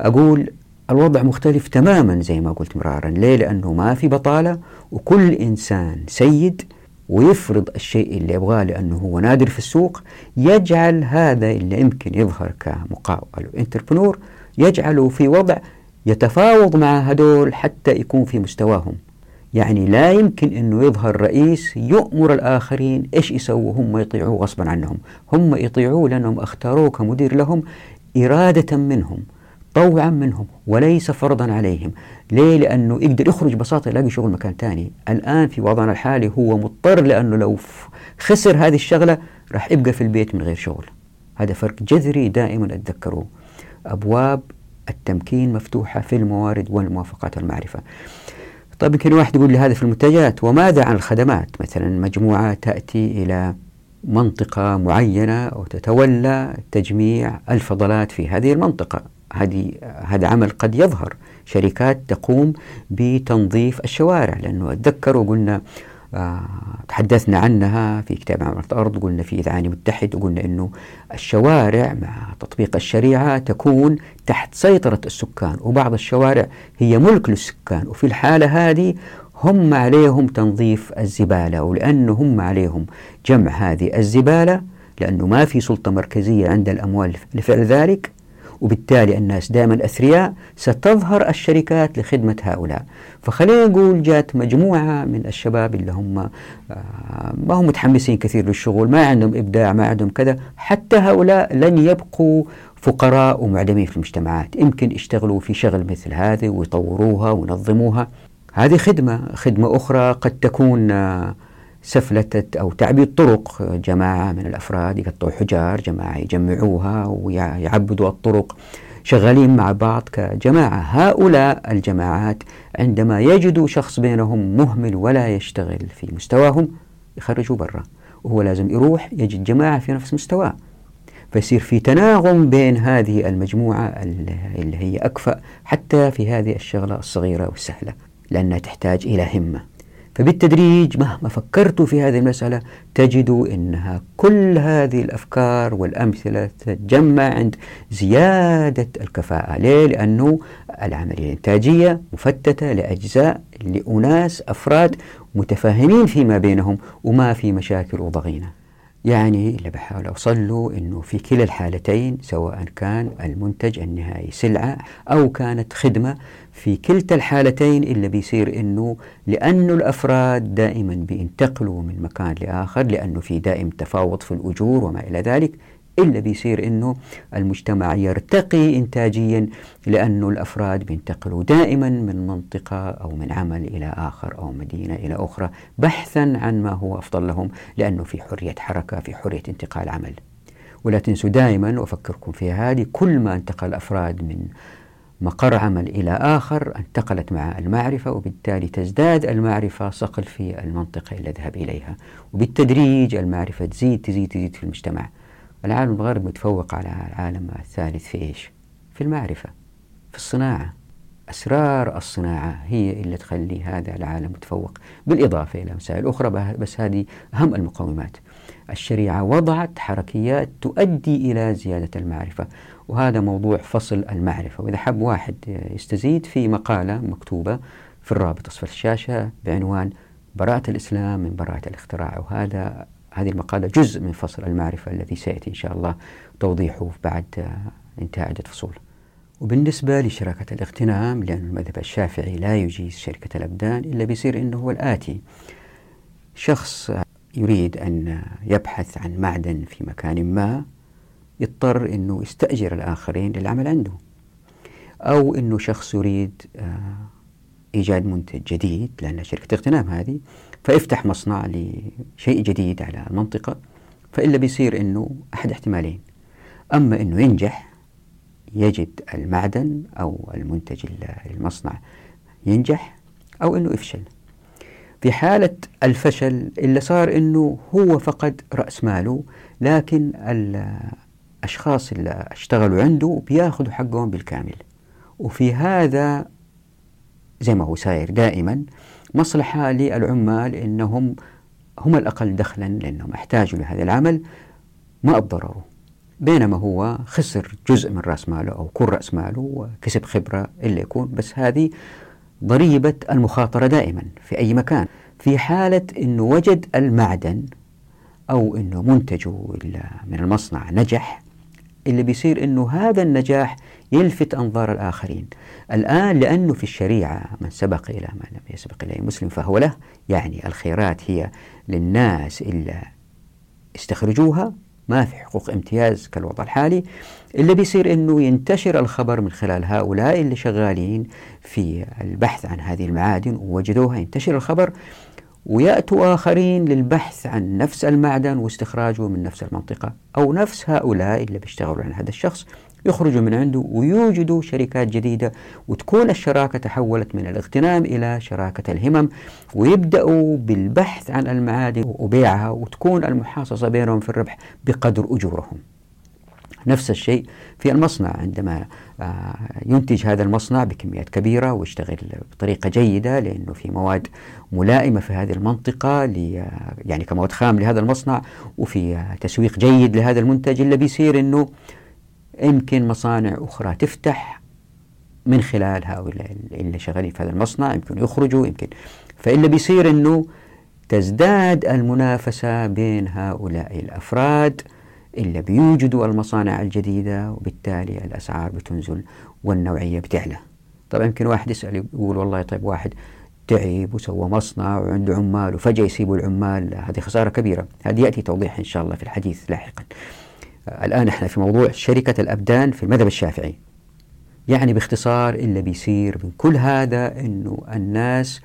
أقول 0.00 0.50
الوضع 0.90 1.22
مختلف 1.22 1.68
تماما 1.68 2.20
زي 2.20 2.40
ما 2.40 2.52
قلت 2.52 2.76
مرارا. 2.76 3.10
ليه؟ 3.10 3.36
لأنه 3.36 3.72
ما 3.72 3.94
في 3.94 4.08
بطالة 4.08 4.58
وكل 4.92 5.32
إنسان 5.32 6.00
سيد 6.08 6.62
ويفرض 7.08 7.68
الشيء 7.74 8.16
اللي 8.18 8.34
يبغاه 8.34 8.62
لأنه 8.62 8.96
هو 8.96 9.20
نادر 9.20 9.46
في 9.48 9.58
السوق 9.58 10.02
يجعل 10.36 11.04
هذا 11.04 11.50
اللي 11.50 11.80
يمكن 11.80 12.18
يظهر 12.20 12.52
كمقاول 12.60 13.48
انتربنور 13.58 14.18
يجعله 14.58 15.08
في 15.08 15.28
وضع 15.28 15.56
يتفاوض 16.06 16.76
مع 16.76 16.98
هدول 16.98 17.54
حتى 17.54 17.90
يكون 17.90 18.24
في 18.24 18.38
مستواهم. 18.38 18.92
يعني 19.54 19.86
لا 19.86 20.12
يمكن 20.12 20.52
أنه 20.52 20.84
يظهر 20.84 21.20
رئيس 21.20 21.76
يؤمر 21.76 22.32
الآخرين 22.32 23.02
إيش 23.14 23.30
يسووا 23.30 23.72
هم 23.72 23.98
يطيعوه 23.98 24.42
غصبا 24.42 24.70
عنهم. 24.70 24.98
هم 25.32 25.56
يطيعوه 25.56 26.08
لأنهم 26.08 26.40
اختاروه 26.40 26.90
كمدير 26.90 27.36
لهم 27.36 27.62
إرادة 28.16 28.76
منهم 28.76 29.18
طوعا 29.74 30.10
منهم 30.10 30.46
وليس 30.66 31.10
فرضا 31.10 31.52
عليهم. 31.52 31.92
ليه؟ 32.32 32.58
لأنه 32.58 32.98
يقدر 33.02 33.28
يخرج 33.28 33.54
ببساطة 33.54 33.88
يلاقي 33.88 34.10
شغل 34.10 34.30
مكان 34.30 34.54
ثاني 34.58 34.92
الآن 35.08 35.48
في 35.48 35.60
وضعنا 35.60 35.92
الحالي 35.92 36.30
هو 36.38 36.58
مضطر 36.58 37.00
لأنه 37.00 37.36
لو 37.36 37.56
خسر 38.18 38.56
هذه 38.56 38.74
الشغلة 38.74 39.18
راح 39.52 39.72
يبقى 39.72 39.92
في 39.92 40.00
البيت 40.00 40.34
من 40.34 40.42
غير 40.42 40.56
شغل. 40.56 40.86
هذا 41.34 41.54
فرق 41.54 41.82
جذري 41.82 42.28
دائما 42.28 42.66
أتذكروه 42.74 43.26
أبواب 43.86 44.40
التمكين 44.88 45.52
مفتوحة 45.52 46.00
في 46.00 46.16
الموارد 46.16 46.66
والموافقات 46.70 47.36
والمعرفة 47.36 47.80
طيب 48.78 48.94
يمكن 48.94 49.12
واحد 49.12 49.36
يقول 49.36 49.52
لي 49.52 49.58
هذا 49.58 49.74
في 49.74 49.82
المنتجات 49.82 50.44
وماذا 50.44 50.84
عن 50.84 50.94
الخدمات؟ 50.94 51.50
مثلا 51.60 51.88
مجموعة 51.88 52.54
تأتي 52.54 53.22
إلى 53.22 53.54
منطقة 54.04 54.76
معينة 54.76 55.50
وتتولى 55.56 56.56
تجميع 56.72 57.40
الفضلات 57.50 58.12
في 58.12 58.28
هذه 58.28 58.52
المنطقة. 58.52 59.02
هذه 59.32 59.72
هذا 60.04 60.26
عمل 60.26 60.50
قد 60.50 60.74
يظهر. 60.74 61.16
شركات 61.44 62.00
تقوم 62.08 62.52
بتنظيف 62.90 63.80
الشوارع 63.80 64.38
لأنه 64.38 64.72
أتذكر 64.72 65.16
وقلنا 65.16 65.60
تحدثنا 66.88 67.38
عنها 67.38 68.00
في 68.00 68.14
كتاب 68.14 68.42
عمارة 68.42 68.66
الأرض 68.72 68.98
قلنا 68.98 69.22
في 69.22 69.38
إذعان 69.40 69.68
متحد 69.68 70.14
وقلنا 70.14 70.44
أنه 70.44 70.70
الشوارع 71.14 71.96
مع 72.02 72.34
تطبيق 72.40 72.76
الشريعة 72.76 73.38
تكون 73.38 73.96
تحت 74.26 74.54
سيطرة 74.54 75.00
السكان 75.06 75.56
وبعض 75.60 75.92
الشوارع 75.92 76.46
هي 76.78 76.98
ملك 76.98 77.30
للسكان 77.30 77.86
وفي 77.86 78.04
الحالة 78.04 78.46
هذه 78.46 78.94
هم 79.44 79.74
عليهم 79.74 80.26
تنظيف 80.26 80.92
الزبالة 80.98 81.62
ولأنه 81.62 82.12
هم 82.12 82.40
عليهم 82.40 82.86
جمع 83.26 83.50
هذه 83.50 83.98
الزبالة 83.98 84.62
لأنه 85.00 85.26
ما 85.26 85.44
في 85.44 85.60
سلطة 85.60 85.90
مركزية 85.90 86.48
عند 86.48 86.68
الأموال 86.68 87.16
لفعل 87.34 87.64
ذلك. 87.64 88.12
وبالتالي 88.60 89.18
الناس 89.18 89.52
دائما 89.52 89.84
أثرياء 89.84 90.34
ستظهر 90.56 91.28
الشركات 91.28 91.98
لخدمة 91.98 92.36
هؤلاء. 92.42 92.84
فخلينا 93.22 93.66
نقول 93.66 94.02
جات 94.02 94.36
مجموعة 94.36 95.04
من 95.04 95.22
الشباب 95.26 95.74
اللي 95.74 95.92
هم 95.92 96.18
آه، 96.18 96.30
ما 97.46 97.54
هم 97.54 97.66
متحمسين 97.66 98.16
كثير 98.16 98.46
للشغل 98.46 98.88
ما 98.88 99.06
عندهم 99.06 99.36
إبداع 99.36 99.72
ما 99.72 99.86
عندهم 99.86 100.08
كذا 100.08 100.38
حتى 100.56 100.96
هؤلاء 100.96 101.56
لن 101.56 101.78
يبقوا 101.78 102.44
فقراء 102.76 103.44
ومعدمين 103.44 103.86
في 103.86 103.96
المجتمعات. 103.96 104.56
يمكن 104.56 104.92
يشتغلوا 104.92 105.40
في 105.40 105.54
شغل 105.54 105.86
مثل 105.90 106.14
هذه 106.14 106.48
ويطوروها 106.48 107.30
وينظموها. 107.30 108.08
هذه 108.52 108.76
خدمة 108.76 109.20
خدمة 109.34 109.76
أخرى 109.76 110.12
قد 110.12 110.30
تكون 110.30 110.90
آه، 110.90 111.34
سفلتة 111.84 112.60
أو 112.60 112.72
تعبيد 112.72 113.14
طرق 113.14 113.62
جماعة 113.62 114.32
من 114.32 114.46
الأفراد 114.46 114.98
يقطعوا 114.98 115.32
حجار 115.32 115.80
جماعة 115.80 116.18
يجمعوها 116.18 117.06
ويعبدوا 117.06 118.08
الطرق 118.08 118.56
شغالين 119.02 119.56
مع 119.56 119.72
بعض 119.72 120.08
كجماعة. 120.12 120.78
هؤلاء 120.78 121.72
الجماعات 121.72 122.42
عندما 122.78 123.20
يجدوا 123.20 123.66
شخص 123.66 124.00
بينهم 124.00 124.56
مهمل 124.56 124.96
ولا 124.96 125.28
يشتغل 125.28 125.86
في 125.94 126.08
مستواهم 126.14 126.68
يخرجوا 127.16 127.56
برا. 127.56 127.82
وهو 128.24 128.42
لازم 128.42 128.70
يروح 128.70 129.12
يجد 129.12 129.44
جماعة 129.44 129.78
في 129.78 129.92
نفس 129.92 130.14
مستواه. 130.14 130.56
فيصير 131.32 131.60
في 131.60 131.80
تناغم 131.80 132.50
بين 132.50 132.76
هذه 132.76 133.28
المجموعة 133.28 133.86
اللي 134.58 134.76
هي 134.76 134.96
أكفأ 134.96 135.40
حتى 135.64 136.10
في 136.10 136.30
هذه 136.30 136.54
الشغلة 136.54 136.98
الصغيرة 136.98 137.48
والسهلة 137.48 137.94
لأنها 138.30 138.58
تحتاج 138.58 139.06
إلى 139.06 139.26
همة. 139.34 139.73
فبالتدريج 140.14 140.98
مهما 140.98 141.28
فكرتوا 141.28 141.86
في 141.86 142.02
هذه 142.02 142.18
المسألة 142.18 142.60
تجدوا 142.94 143.46
أنها 143.46 144.02
كل 144.16 144.58
هذه 144.58 145.02
الأفكار 145.02 145.74
والأمثلة 145.74 146.50
تتجمع 146.58 147.22
عند 147.22 147.56
زيادة 147.90 148.88
الكفاءة 149.00 149.58
ليه؟ 149.58 149.86
لأنه 149.86 150.38
العملية 150.82 151.24
الإنتاجية 151.24 152.00
مفتتة 152.12 152.72
لأجزاء 152.72 153.40
لأناس 153.64 154.42
أفراد 154.48 154.96
متفاهمين 155.34 156.06
فيما 156.06 156.38
بينهم 156.38 156.78
وما 157.04 157.32
في 157.32 157.52
مشاكل 157.52 158.00
وضغينة 158.00 158.63
يعني 159.04 159.56
اللي 159.56 159.70
بحاول 159.70 160.06
أوصل 160.06 160.48
له 160.48 160.72
أنه 160.78 161.00
في 161.00 161.18
كلا 161.18 161.44
الحالتين 161.44 162.18
سواء 162.22 162.64
كان 162.76 163.10
المنتج 163.24 163.78
النهائي 163.78 164.30
سلعة 164.30 164.78
أو 165.08 165.28
كانت 165.28 165.72
خدمة 165.72 166.16
في 166.52 166.76
كلتا 166.76 167.14
الحالتين 167.14 167.82
اللي 167.82 168.08
بيصير 168.08 168.60
أنه 168.60 168.96
لأنه 169.26 169.74
الأفراد 169.74 170.54
دائما 170.54 170.94
بينتقلوا 170.94 171.82
من 171.82 172.02
مكان 172.02 172.34
لآخر 172.40 172.82
لأنه 172.82 173.20
في 173.20 173.38
دائم 173.38 173.70
تفاوض 173.70 174.22
في 174.22 174.32
الأجور 174.34 174.84
وما 174.84 175.00
إلى 175.00 175.20
ذلك. 175.20 175.52
إلا 175.98 176.20
بيصير 176.20 176.66
أنه 176.66 176.96
المجتمع 177.34 177.94
يرتقي 177.94 178.76
إنتاجيا 178.76 179.48
لأنه 179.86 180.28
الأفراد 180.28 180.84
بينتقلوا 180.84 181.42
دائما 181.42 181.88
من 181.88 182.26
منطقة 182.26 182.90
أو 182.90 183.10
من 183.10 183.32
عمل 183.32 183.64
إلى 183.64 183.94
آخر 183.96 184.38
أو 184.38 184.52
مدينة 184.52 184.94
إلى 184.94 185.14
أخرى 185.14 185.50
بحثا 185.78 186.32
عن 186.36 186.62
ما 186.62 186.70
هو 186.70 186.98
أفضل 186.98 187.26
لهم 187.26 187.48
لأنه 187.76 188.04
في 188.04 188.22
حرية 188.22 188.54
حركة 188.58 189.00
في 189.00 189.14
حرية 189.14 189.42
انتقال 189.48 189.88
عمل. 189.88 190.14
ولا 190.84 190.98
تنسوا 190.98 191.30
دائما 191.30 191.80
وأفكركم 191.80 192.32
في 192.32 192.52
هذه 192.52 192.86
كل 192.92 193.18
ما 193.18 193.34
انتقل 193.34 193.68
الأفراد 193.68 194.22
من 194.22 194.46
مقر 195.20 195.54
عمل 195.54 195.88
إلى 195.88 196.10
آخر 196.10 196.76
انتقلت 196.76 197.32
مع 197.32 197.58
المعرفة 197.58 198.12
وبالتالي 198.12 198.68
تزداد 198.68 199.24
المعرفة 199.24 199.90
صقل 199.90 200.22
في 200.22 200.64
المنطقة 200.64 201.16
اللي 201.16 201.30
ذهب 201.30 201.56
إليها. 201.56 201.96
وبالتدريج 202.32 203.14
المعرفة 203.14 203.66
تزيد 203.66 204.00
تزيد 204.00 204.28
تزيد 204.28 204.56
في 204.56 204.62
المجتمع. 204.62 205.08
العالم 205.64 205.92
الغربي 205.92 206.26
متفوق 206.26 206.74
على 206.74 206.88
العالم 206.88 207.50
الثالث 207.58 208.06
في 208.06 208.22
إيش؟ 208.22 208.52
في 208.94 209.00
المعرفة 209.00 209.48
في 210.10 210.16
الصناعة. 210.16 210.74
أسرار 211.28 211.96
الصناعة 211.96 212.62
هي 212.66 213.00
اللي 213.00 213.16
تخلي 213.16 213.62
هذا 213.62 213.96
العالم 213.96 214.30
متفوق. 214.32 214.78
بالإضافة 215.06 215.62
إلى 215.62 215.74
مسائل 215.74 216.08
أخرى 216.08 216.30
بس 216.58 216.80
هذه 216.80 217.04
أهم 217.34 217.54
المقومات. 217.54 218.16
الشريعة 218.70 219.22
وضعت 219.22 219.78
حركيات 219.78 220.50
تؤدي 220.60 221.32
إلى 221.32 221.54
زيادة 221.54 222.00
المعرفة 222.00 222.46
وهذا 222.88 223.20
موضوع 223.20 223.56
فصل 223.56 224.04
المعرفة. 224.10 224.64
وإذا 224.64 224.76
حب 224.76 225.00
واحد 225.00 225.34
يستزيد 225.70 226.26
في 226.26 226.48
مقالة 226.48 226.98
مكتوبة 226.98 227.58
في 228.02 228.12
الرابط 228.12 228.48
أسفل 228.48 228.66
الشاشة 228.66 229.30
بعنوان 229.44 229.90
براءة 230.34 230.70
الإسلام 230.70 231.20
من 231.20 231.36
براءة 231.36 231.68
الاختراع 231.68 232.18
وهذا 232.18 232.86
هذه 233.14 233.28
المقالة 233.28 233.66
جزء 233.66 234.00
من 234.00 234.12
فصل 234.12 234.44
المعرفة 234.44 234.92
الذي 234.92 235.16
سيأتي 235.16 235.50
إن 235.50 235.54
شاء 235.54 235.72
الله 235.72 235.94
توضيحه 236.40 236.90
بعد 237.04 237.24
انتهاء 238.02 238.28
عدة 238.28 238.44
فصول. 238.46 238.74
وبالنسبة 239.40 240.00
لشراكة 240.00 240.54
الاغتنام 240.54 241.24
لأن 241.24 241.38
المذهب 241.38 241.78
الشافعي 241.78 242.36
لا 242.36 242.56
يجيز 242.56 242.96
شركة 242.96 243.36
الأبدان 243.36 243.84
إلا 243.84 244.04
بيصير 244.04 244.38
أنه 244.38 244.58
هو 244.58 244.70
الآتي. 244.70 245.20
شخص 246.34 246.90
يريد 247.36 247.76
أن 247.76 248.22
يبحث 248.46 248.98
عن 248.98 249.16
معدن 249.16 249.64
في 249.68 249.84
مكان 249.84 250.34
ما 250.34 250.64
يضطر 251.40 251.86
أنه 251.86 252.22
يستأجر 252.22 252.74
الآخرين 252.74 253.32
للعمل 253.32 253.68
عنده. 253.68 253.92
أو 255.00 255.34
أنه 255.34 255.58
شخص 255.58 255.94
يريد 255.94 256.42
آه، 256.56 256.96
إيجاد 257.74 258.06
منتج 258.06 258.42
جديد 258.42 258.90
لأن 259.02 259.24
شركة 259.24 259.54
اغتنام 259.54 259.88
هذه 259.88 260.18
فيفتح 260.64 261.06
مصنع 261.06 261.46
لشيء 261.46 262.42
جديد 262.42 262.82
على 262.82 263.06
المنطقة 263.10 263.56
فإلا 264.12 264.36
بيصير 264.36 264.80
أنه 264.80 265.10
أحد 265.34 265.50
احتمالين. 265.50 266.00
أما 266.74 267.00
أنه 267.00 267.20
ينجح 267.22 267.70
يجد 268.54 269.00
المعدن 269.14 269.82
أو 270.00 270.30
المنتج 270.34 270.86
المصنع 271.30 271.80
ينجح 272.46 272.96
أو 273.42 273.56
أنه 273.56 273.72
يفشل. 273.72 274.00
في 275.00 275.12
حالة 275.12 275.56
الفشل 275.82 276.52
اللي 276.58 276.80
صار 276.80 277.16
أنه 277.16 277.58
هو 277.74 277.98
فقد 277.98 278.40
رأس 278.54 278.84
ماله 278.84 279.24
لكن 279.60 280.12
الأشخاص 281.42 281.92
اللي 281.92 282.28
اشتغلوا 282.30 282.82
عنده 282.82 283.22
بياخذوا 283.26 283.72
حقهم 283.72 284.10
بالكامل. 284.10 284.56
وفي 285.18 285.54
هذا 285.54 286.26
زي 287.40 287.54
ما 287.54 287.64
هو 287.64 287.76
ساير 287.76 288.10
دائما 288.10 288.64
مصلحة 289.14 289.72
للعمال 289.72 290.54
أنهم 290.54 291.16
هم 291.78 291.96
الأقل 291.96 292.36
دخلا 292.36 292.68
لأنهم 292.68 293.12
احتاجوا 293.12 293.58
لهذا 293.58 293.82
العمل 293.82 294.22
ما 295.02 295.16
أضرروا 295.16 295.62
بينما 296.20 296.56
هو 296.56 296.98
خسر 297.06 297.54
جزء 297.68 297.90
من 297.90 297.98
رأس 297.98 298.28
ماله 298.28 298.52
أو 298.52 298.68
كل 298.74 298.84
رأس 298.84 299.14
ماله 299.14 299.40
وكسب 299.40 300.04
خبرة 300.04 300.48
اللي 300.62 300.80
يكون. 300.80 301.10
بس 301.14 301.38
هذه 301.38 301.70
ضريبة 302.44 302.94
المخاطرة 303.10 303.66
دائما 303.66 304.02
في 304.20 304.38
أي 304.38 304.54
مكان. 304.54 304.86
في 305.18 305.38
حالة 305.38 305.86
أنه 305.98 306.22
وجد 306.22 306.66
المعدن 306.74 307.42
أو 308.30 308.56
أنه 308.56 308.82
منتجه 308.82 309.32
من 310.06 310.20
المصنع 310.20 310.70
نجح 310.70 311.22
اللي 311.86 312.02
بيصير 312.02 312.44
أنه 312.44 312.70
هذا 312.70 313.02
النجاح 313.02 313.56
يلفت 313.94 314.34
أنظار 314.34 314.72
الآخرين. 314.72 315.26
الآن 315.72 316.20
لأنه 316.20 316.54
في 316.54 316.62
الشريعة 316.62 317.24
من 317.40 317.50
سبق 317.50 317.90
إلى 317.90 318.08
ما 318.14 318.24
لم 318.32 318.40
يسبق 318.54 318.84
إليه 318.84 319.00
مسلم 319.00 319.28
فهو 319.28 319.58
له 319.58 319.74
يعني 320.08 320.46
الخيرات 320.46 321.10
هي 321.10 321.30
للناس 321.68 322.42
إلا 322.42 322.74
استخرجوها 323.76 324.52
ما 324.88 325.04
في 325.04 325.16
حقوق 325.16 325.50
امتياز 325.50 326.08
كالوضع 326.08 326.44
الحالي. 326.44 326.82
اللي 327.34 327.54
بيصير 327.54 327.92
إنه 327.92 328.22
ينتشر 328.22 328.78
الخبر 328.78 329.20
من 329.20 329.30
خلال 329.30 329.64
هؤلاء 329.64 330.20
اللي 330.20 330.36
شغالين 330.36 331.06
في 331.40 331.86
البحث 332.00 332.46
عن 332.46 332.60
هذه 332.60 332.86
المعادن 332.86 333.36
ووجدوها 333.36 333.98
ينتشر 333.98 334.36
الخبر 334.36 334.72
ويأتوا 335.46 336.14
آخرين 336.14 336.64
للبحث 336.64 337.26
عن 337.26 337.58
نفس 337.58 337.84
المعدن 337.84 338.36
واستخراجه 338.36 339.08
من 339.08 339.22
نفس 339.22 339.42
المنطقة 339.42 339.92
أو 340.16 340.32
نفس 340.32 340.70
هؤلاء 340.70 341.22
اللي 341.22 341.38
بيشتغلوا 341.38 341.84
عن 341.84 341.92
هذا 341.92 342.08
الشخص. 342.08 342.46
يخرجوا 342.84 343.20
من 343.20 343.34
عنده 343.34 343.64
ويوجدوا 343.68 344.42
شركات 344.42 344.88
جديدة 344.88 345.32
وتكون 345.68 346.10
الشراكة 346.10 346.58
تحولت 346.58 347.14
من 347.14 347.26
الاغتنام 347.26 347.84
إلى 347.84 348.20
شراكة 348.20 348.72
الهمم 348.72 349.08
ويبدأوا 349.54 350.36
بالبحث 350.36 351.10
عن 351.10 351.26
المعادن 351.26 351.82
وبيعها 351.86 352.50
وتكون 352.50 353.04
المحاصصة 353.04 353.68
بينهم 353.68 354.00
في 354.00 354.08
الربح 354.08 354.38
بقدر 354.64 355.06
أجورهم. 355.10 355.58
نفس 356.66 356.90
الشيء 356.90 357.26
في 357.58 357.72
المصنع 357.72 358.16
عندما 358.18 358.66
آه، 359.00 359.34
ينتج 359.66 360.06
هذا 360.06 360.22
المصنع 360.22 360.64
بكميات 360.64 361.08
كبيرة 361.08 361.52
ويشتغل 361.52 361.96
بطريقة 362.32 362.68
جيدة 362.68 363.18
لأنه 363.18 363.52
في 363.52 363.70
مواد 363.70 364.08
ملائمة 364.52 365.00
في 365.00 365.12
هذه 365.12 365.32
المنطقة 365.32 366.02
يعني 366.86 367.04
كمواد 367.04 367.32
خام 367.32 367.58
لهذا 367.58 367.80
المصنع 367.80 368.22
وفي 368.58 369.04
تسويق 369.20 369.58
جيد 369.58 369.96
لهذا 369.96 370.20
المنتج 370.20 370.60
اللي 370.60 370.76
بيصير 370.76 371.20
أنه 371.20 371.48
يمكن 372.42 372.88
مصانع 372.88 373.36
أخرى 373.40 373.74
تفتح 373.74 374.40
من 375.26 375.40
خلال 375.40 375.82
هؤلاء 375.86 376.36
اللي 376.52 376.78
شغالين 376.78 377.10
في 377.10 377.22
هذا 377.22 377.30
المصنع 377.30 377.74
يمكن 377.74 377.98
يخرجوا 377.98 378.46
يمكن. 378.46 378.66
فإلا 379.16 379.48
بيصير 379.48 379.90
أنه 379.90 380.26
تزداد 380.88 381.64
المنافسة 381.64 382.66
بين 382.66 383.08
هؤلاء 383.08 383.78
الأفراد 383.78 384.60
اللي 385.18 385.42
بيوجدوا 385.42 386.06
المصانع 386.06 386.62
الجديدة 386.62 387.32
وبالتالي 387.32 387.98
الأسعار 387.98 388.50
بتنزل 388.50 389.04
والنوعية 389.44 390.00
بتعلى. 390.00 390.36
طبعا 390.90 391.06
يمكن 391.06 391.26
واحد 391.26 391.50
يسأل 391.50 391.76
يقول 391.76 392.16
والله 392.16 392.42
طيب 392.42 392.64
واحد 392.64 392.94
تعب 393.46 393.94
وسوى 393.94 394.28
مصنع 394.28 394.78
وعنده 394.78 395.14
عمال 395.14 395.54
وفجأة 395.54 395.84
يسيبوا 395.84 396.16
العمال 396.16 396.74
هذه 396.74 397.00
خسارة 397.00 397.28
كبيرة. 397.28 397.66
هذه 397.84 398.00
يأتي 398.00 398.22
توضيح 398.22 398.58
إن 398.58 398.64
شاء 398.64 398.82
الله 398.82 398.94
في 398.94 399.02
الحديث 399.02 399.50
لاحقا. 399.50 399.84
الآن 400.68 401.08
إحنا 401.08 401.28
في 401.28 401.40
موضوع 401.40 401.70
شركة 401.70 402.20
الأبدان 402.20 402.70
في 402.70 402.82
المذهب 402.82 403.06
الشافعي. 403.06 403.54
يعني 404.48 404.72
باختصار 404.72 405.34
اللي 405.34 405.62
بيصير 405.62 406.18
من 406.24 406.30
كل 406.38 406.56
هذا 406.56 407.20
أنه 407.20 407.58
الناس 407.74 408.40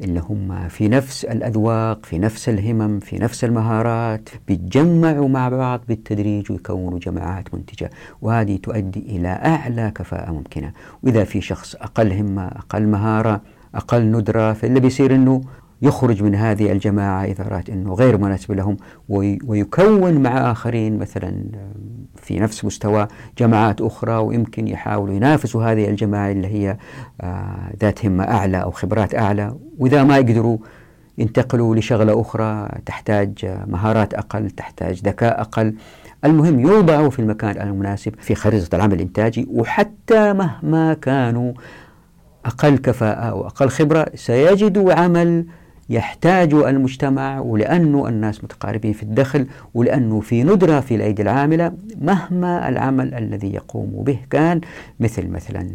اللي 0.00 0.20
هم 0.20 0.68
في 0.68 0.88
نفس 0.88 1.24
الأذواق 1.24 2.06
في 2.06 2.18
نفس 2.18 2.48
الهمم 2.48 3.00
في 3.00 3.18
نفس 3.18 3.44
المهارات 3.44 4.28
بيتجمعوا 4.48 5.28
مع 5.28 5.48
بعض 5.48 5.80
بالتدريج 5.88 6.52
ويكونوا 6.52 6.98
جماعات 6.98 7.54
منتجة. 7.54 7.90
وهذه 8.22 8.56
تؤدي 8.56 9.00
إلى 9.00 9.28
أعلى 9.28 9.92
كفاءة 9.94 10.32
ممكنة. 10.32 10.72
وإذا 11.02 11.24
في 11.24 11.40
شخص 11.40 11.74
أقل 11.74 12.12
همة 12.12 12.46
أقل 12.46 12.86
مهارة 12.86 13.40
أقل 13.74 14.02
ندرة 14.02 14.52
فاللي 14.52 14.80
بيصير 14.80 15.14
أنه 15.14 15.40
يخرج 15.82 16.22
من 16.22 16.34
هذه 16.34 16.72
الجماعة 16.72 17.24
إذا 17.24 17.44
رأت 17.44 17.70
أنه 17.70 17.94
غير 17.94 18.18
مناسب 18.18 18.52
لهم 18.52 18.76
ويكون 19.44 20.22
مع 20.22 20.50
آخرين 20.50 20.98
مثلا 20.98 21.44
في 22.16 22.40
نفس 22.40 22.64
مستوى 22.64 23.08
جماعات 23.38 23.80
أخرى 23.80 24.16
ويمكن 24.16 24.68
يحاولوا 24.68 25.14
ينافسوا 25.14 25.64
هذه 25.64 25.88
الجماعة 25.88 26.30
اللي 26.30 26.48
هي 26.48 26.76
آه، 27.20 27.72
ذات 27.80 28.06
همة 28.06 28.24
أعلى 28.24 28.62
أو 28.62 28.70
خبرات 28.70 29.14
أعلى. 29.14 29.54
وإذا 29.78 30.02
ما 30.02 30.18
يقدروا 30.18 30.58
ينتقلوا 31.18 31.76
لشغلة 31.76 32.20
أخرى 32.20 32.68
تحتاج 32.86 33.58
مهارات 33.66 34.14
أقل 34.14 34.50
تحتاج 34.50 35.00
ذكاء 35.04 35.40
أقل. 35.40 35.74
المهم 36.24 36.60
يوضعوا 36.60 37.10
في 37.10 37.18
المكان 37.18 37.68
المناسب 37.68 38.14
في 38.18 38.34
خريطة 38.34 38.76
العمل 38.76 38.94
الإنتاجي 38.94 39.46
وحتى 39.50 40.32
مهما 40.32 40.94
كانوا 40.94 41.52
أقل 42.44 42.78
كفاءة 42.78 43.20
أو 43.20 43.46
أقل 43.46 43.68
خبرة 43.68 44.06
سيجدوا 44.14 44.94
عمل 44.94 45.46
يحتاج 45.88 46.54
المجتمع 46.54 47.40
ولأنه 47.40 48.08
الناس 48.08 48.44
متقاربين 48.44 48.92
في 48.92 49.02
الدخل 49.02 49.46
ولأنه 49.74 50.20
في 50.20 50.42
ندرة 50.42 50.80
في 50.80 50.94
الأيدي 50.94 51.22
العاملة 51.22 51.72
مهما 52.00 52.68
العمل 52.68 53.14
الذي 53.14 53.54
يقوم 53.54 53.90
به 53.90 54.18
كان 54.30 54.60
مثل 55.00 55.28
مثلا 55.28 55.66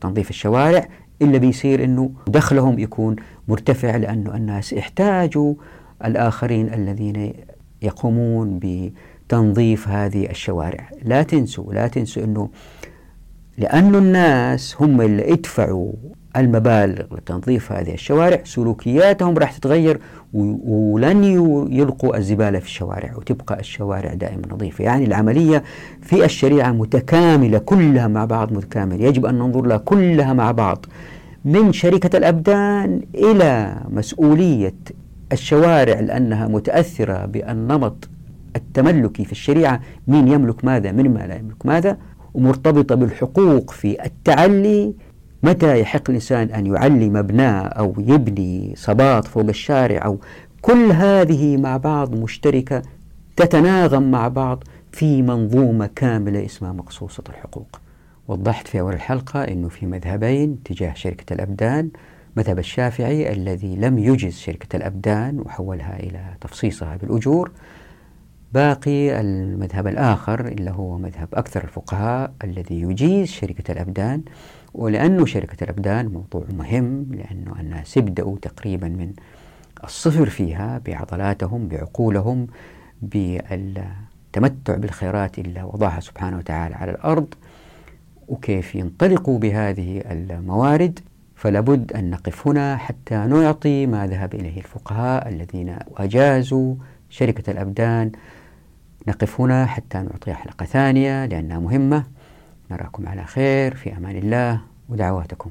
تنظيف 0.00 0.30
الشوارع 0.30 0.88
إلا 1.22 1.38
بيصير 1.38 1.84
أنه 1.84 2.10
دخلهم 2.26 2.78
يكون 2.78 3.16
مرتفع 3.48 3.96
لأنه 3.96 4.34
الناس 4.34 4.72
يحتاجوا 4.72 5.54
الآخرين 6.04 6.74
الذين 6.74 7.32
يقومون 7.82 8.60
بتنظيف 8.62 9.88
هذه 9.88 10.30
الشوارع. 10.30 10.90
لا 11.02 11.22
تنسوا 11.22 11.72
لا 11.72 11.88
تنسوا 11.88 12.24
أنه 12.24 12.48
لأن 13.58 13.94
الناس 13.94 14.76
هم 14.80 15.00
اللي 15.00 15.32
ادفعوا 15.32 15.92
المبالغ 16.36 17.04
لتنظيف 17.16 17.72
هذه 17.72 17.94
الشوارع 17.94 18.40
سلوكياتهم 18.44 19.38
راح 19.38 19.52
تتغير 19.58 20.00
ولن 20.34 21.24
يلقوا 21.72 22.16
الزبالة 22.16 22.58
في 22.58 22.66
الشوارع 22.66 23.16
وتبقى 23.16 23.60
الشوارع 23.60 24.14
دائما 24.14 24.42
نظيفة. 24.50 24.84
يعني 24.84 25.04
العملية 25.04 25.62
في 26.02 26.24
الشريعة 26.24 26.72
متكاملة 26.72 27.58
كلها 27.58 28.08
مع 28.08 28.24
بعض 28.24 28.52
متكاملة. 28.52 29.04
يجب 29.04 29.26
أن 29.26 29.34
ننظر 29.34 29.62
لها 29.66 29.76
كلها 29.76 30.32
مع 30.32 30.50
بعض. 30.50 30.86
من 31.44 31.72
شركة 31.72 32.16
الأبدان 32.16 33.00
إلى 33.14 33.76
مسؤولية 33.90 34.74
الشوارع 35.32 36.00
لأنها 36.00 36.48
متأثرة 36.48 37.26
بالنمط 37.26 38.08
التملكي 38.56 39.24
في 39.24 39.32
الشريعة 39.32 39.80
مين 40.08 40.28
يملك 40.28 40.64
ماذا 40.64 40.92
من 40.92 41.14
ما 41.14 41.26
لا 41.26 41.36
يملك 41.36 41.66
ماذا 41.66 41.96
ومرتبطة 42.34 42.94
بالحقوق 42.94 43.70
في 43.70 44.04
التعلي 44.04 44.94
متى 45.42 45.80
يحق 45.80 46.02
الإنسان 46.08 46.50
أن 46.50 46.66
يعلي 46.66 47.08
مبناه 47.08 47.62
أو 47.62 47.94
يبني 47.98 48.74
صباط 48.76 49.26
فوق 49.26 49.44
الشارع 49.48 50.04
أو 50.04 50.18
كل 50.60 50.92
هذه 50.92 51.56
مع 51.56 51.76
بعض 51.76 52.14
مشتركة 52.14 52.82
تتناغم 53.36 54.10
مع 54.10 54.28
بعض 54.28 54.64
في 54.92 55.22
منظومة 55.22 55.90
كاملة 55.96 56.44
اسمها 56.44 56.72
مقصوصة 56.72 57.22
الحقوق. 57.28 57.80
وضحت 58.28 58.68
في 58.68 58.80
أول 58.80 58.94
الحلقة 58.94 59.44
أنه 59.44 59.68
في 59.68 59.86
مذهبين 59.86 60.62
تجاه 60.62 60.94
شركة 60.94 61.34
الأبدان 61.34 61.90
مذهب 62.36 62.58
الشافعي 62.58 63.32
الذي 63.32 63.76
لم 63.76 63.98
يجز 63.98 64.34
شركة 64.34 64.76
الأبدان 64.76 65.40
وحولها 65.40 66.00
إلى 66.00 66.20
تفصيصها 66.40 66.96
بالأجور. 66.96 67.50
باقي 68.52 69.20
المذهب 69.20 69.86
الآخر 69.86 70.48
اللي 70.48 70.70
هو 70.70 70.98
مذهب 70.98 71.28
أكثر 71.34 71.64
الفقهاء 71.64 72.32
الذي 72.44 72.80
يجيز 72.80 73.28
شركة 73.28 73.72
الأبدان 73.72 74.22
ولأنه 74.74 75.26
شركة 75.26 75.64
الأبدان 75.64 76.06
موضوع 76.06 76.44
مهم 76.58 77.06
لأنه 77.10 77.60
الناس 77.60 77.96
يبدأوا 77.96 78.36
تقريبا 78.42 78.88
من 78.88 79.12
الصفر 79.84 80.28
فيها 80.28 80.80
بعضلاتهم 80.86 81.68
بعقولهم 81.68 82.46
بالتمتع 83.02 84.76
بالخيرات 84.76 85.38
اللي 85.38 85.62
وضعها 85.62 86.00
سبحانه 86.00 86.38
وتعالى 86.38 86.74
على 86.74 86.90
الأرض. 86.90 87.34
وكيف 88.28 88.74
ينطلقوا 88.74 89.38
بهذه 89.38 90.02
الموارد 90.10 91.00
فلا 91.34 91.60
بد 91.60 91.92
أن 91.92 92.10
نقف 92.10 92.48
هنا 92.48 92.76
حتى 92.76 93.14
نعطي 93.14 93.86
ما 93.86 94.06
ذهب 94.06 94.34
إليه 94.34 94.58
الفقهاء 94.58 95.28
الذين 95.28 95.76
أجازوا 95.96 96.74
شركة 97.10 97.50
الأبدان. 97.50 98.12
نقف 99.08 99.40
هنا 99.40 99.66
حتى 99.66 99.98
نعطيها 99.98 100.34
حلقة 100.34 100.66
ثانية 100.66 101.26
لأنها 101.26 101.58
مهمة. 101.58 102.04
نراكم 102.70 103.08
على 103.08 103.24
خير 103.24 103.74
في 103.74 103.96
أمان 103.96 104.16
الله 104.16 104.60
ودعواتكم. 104.88 105.50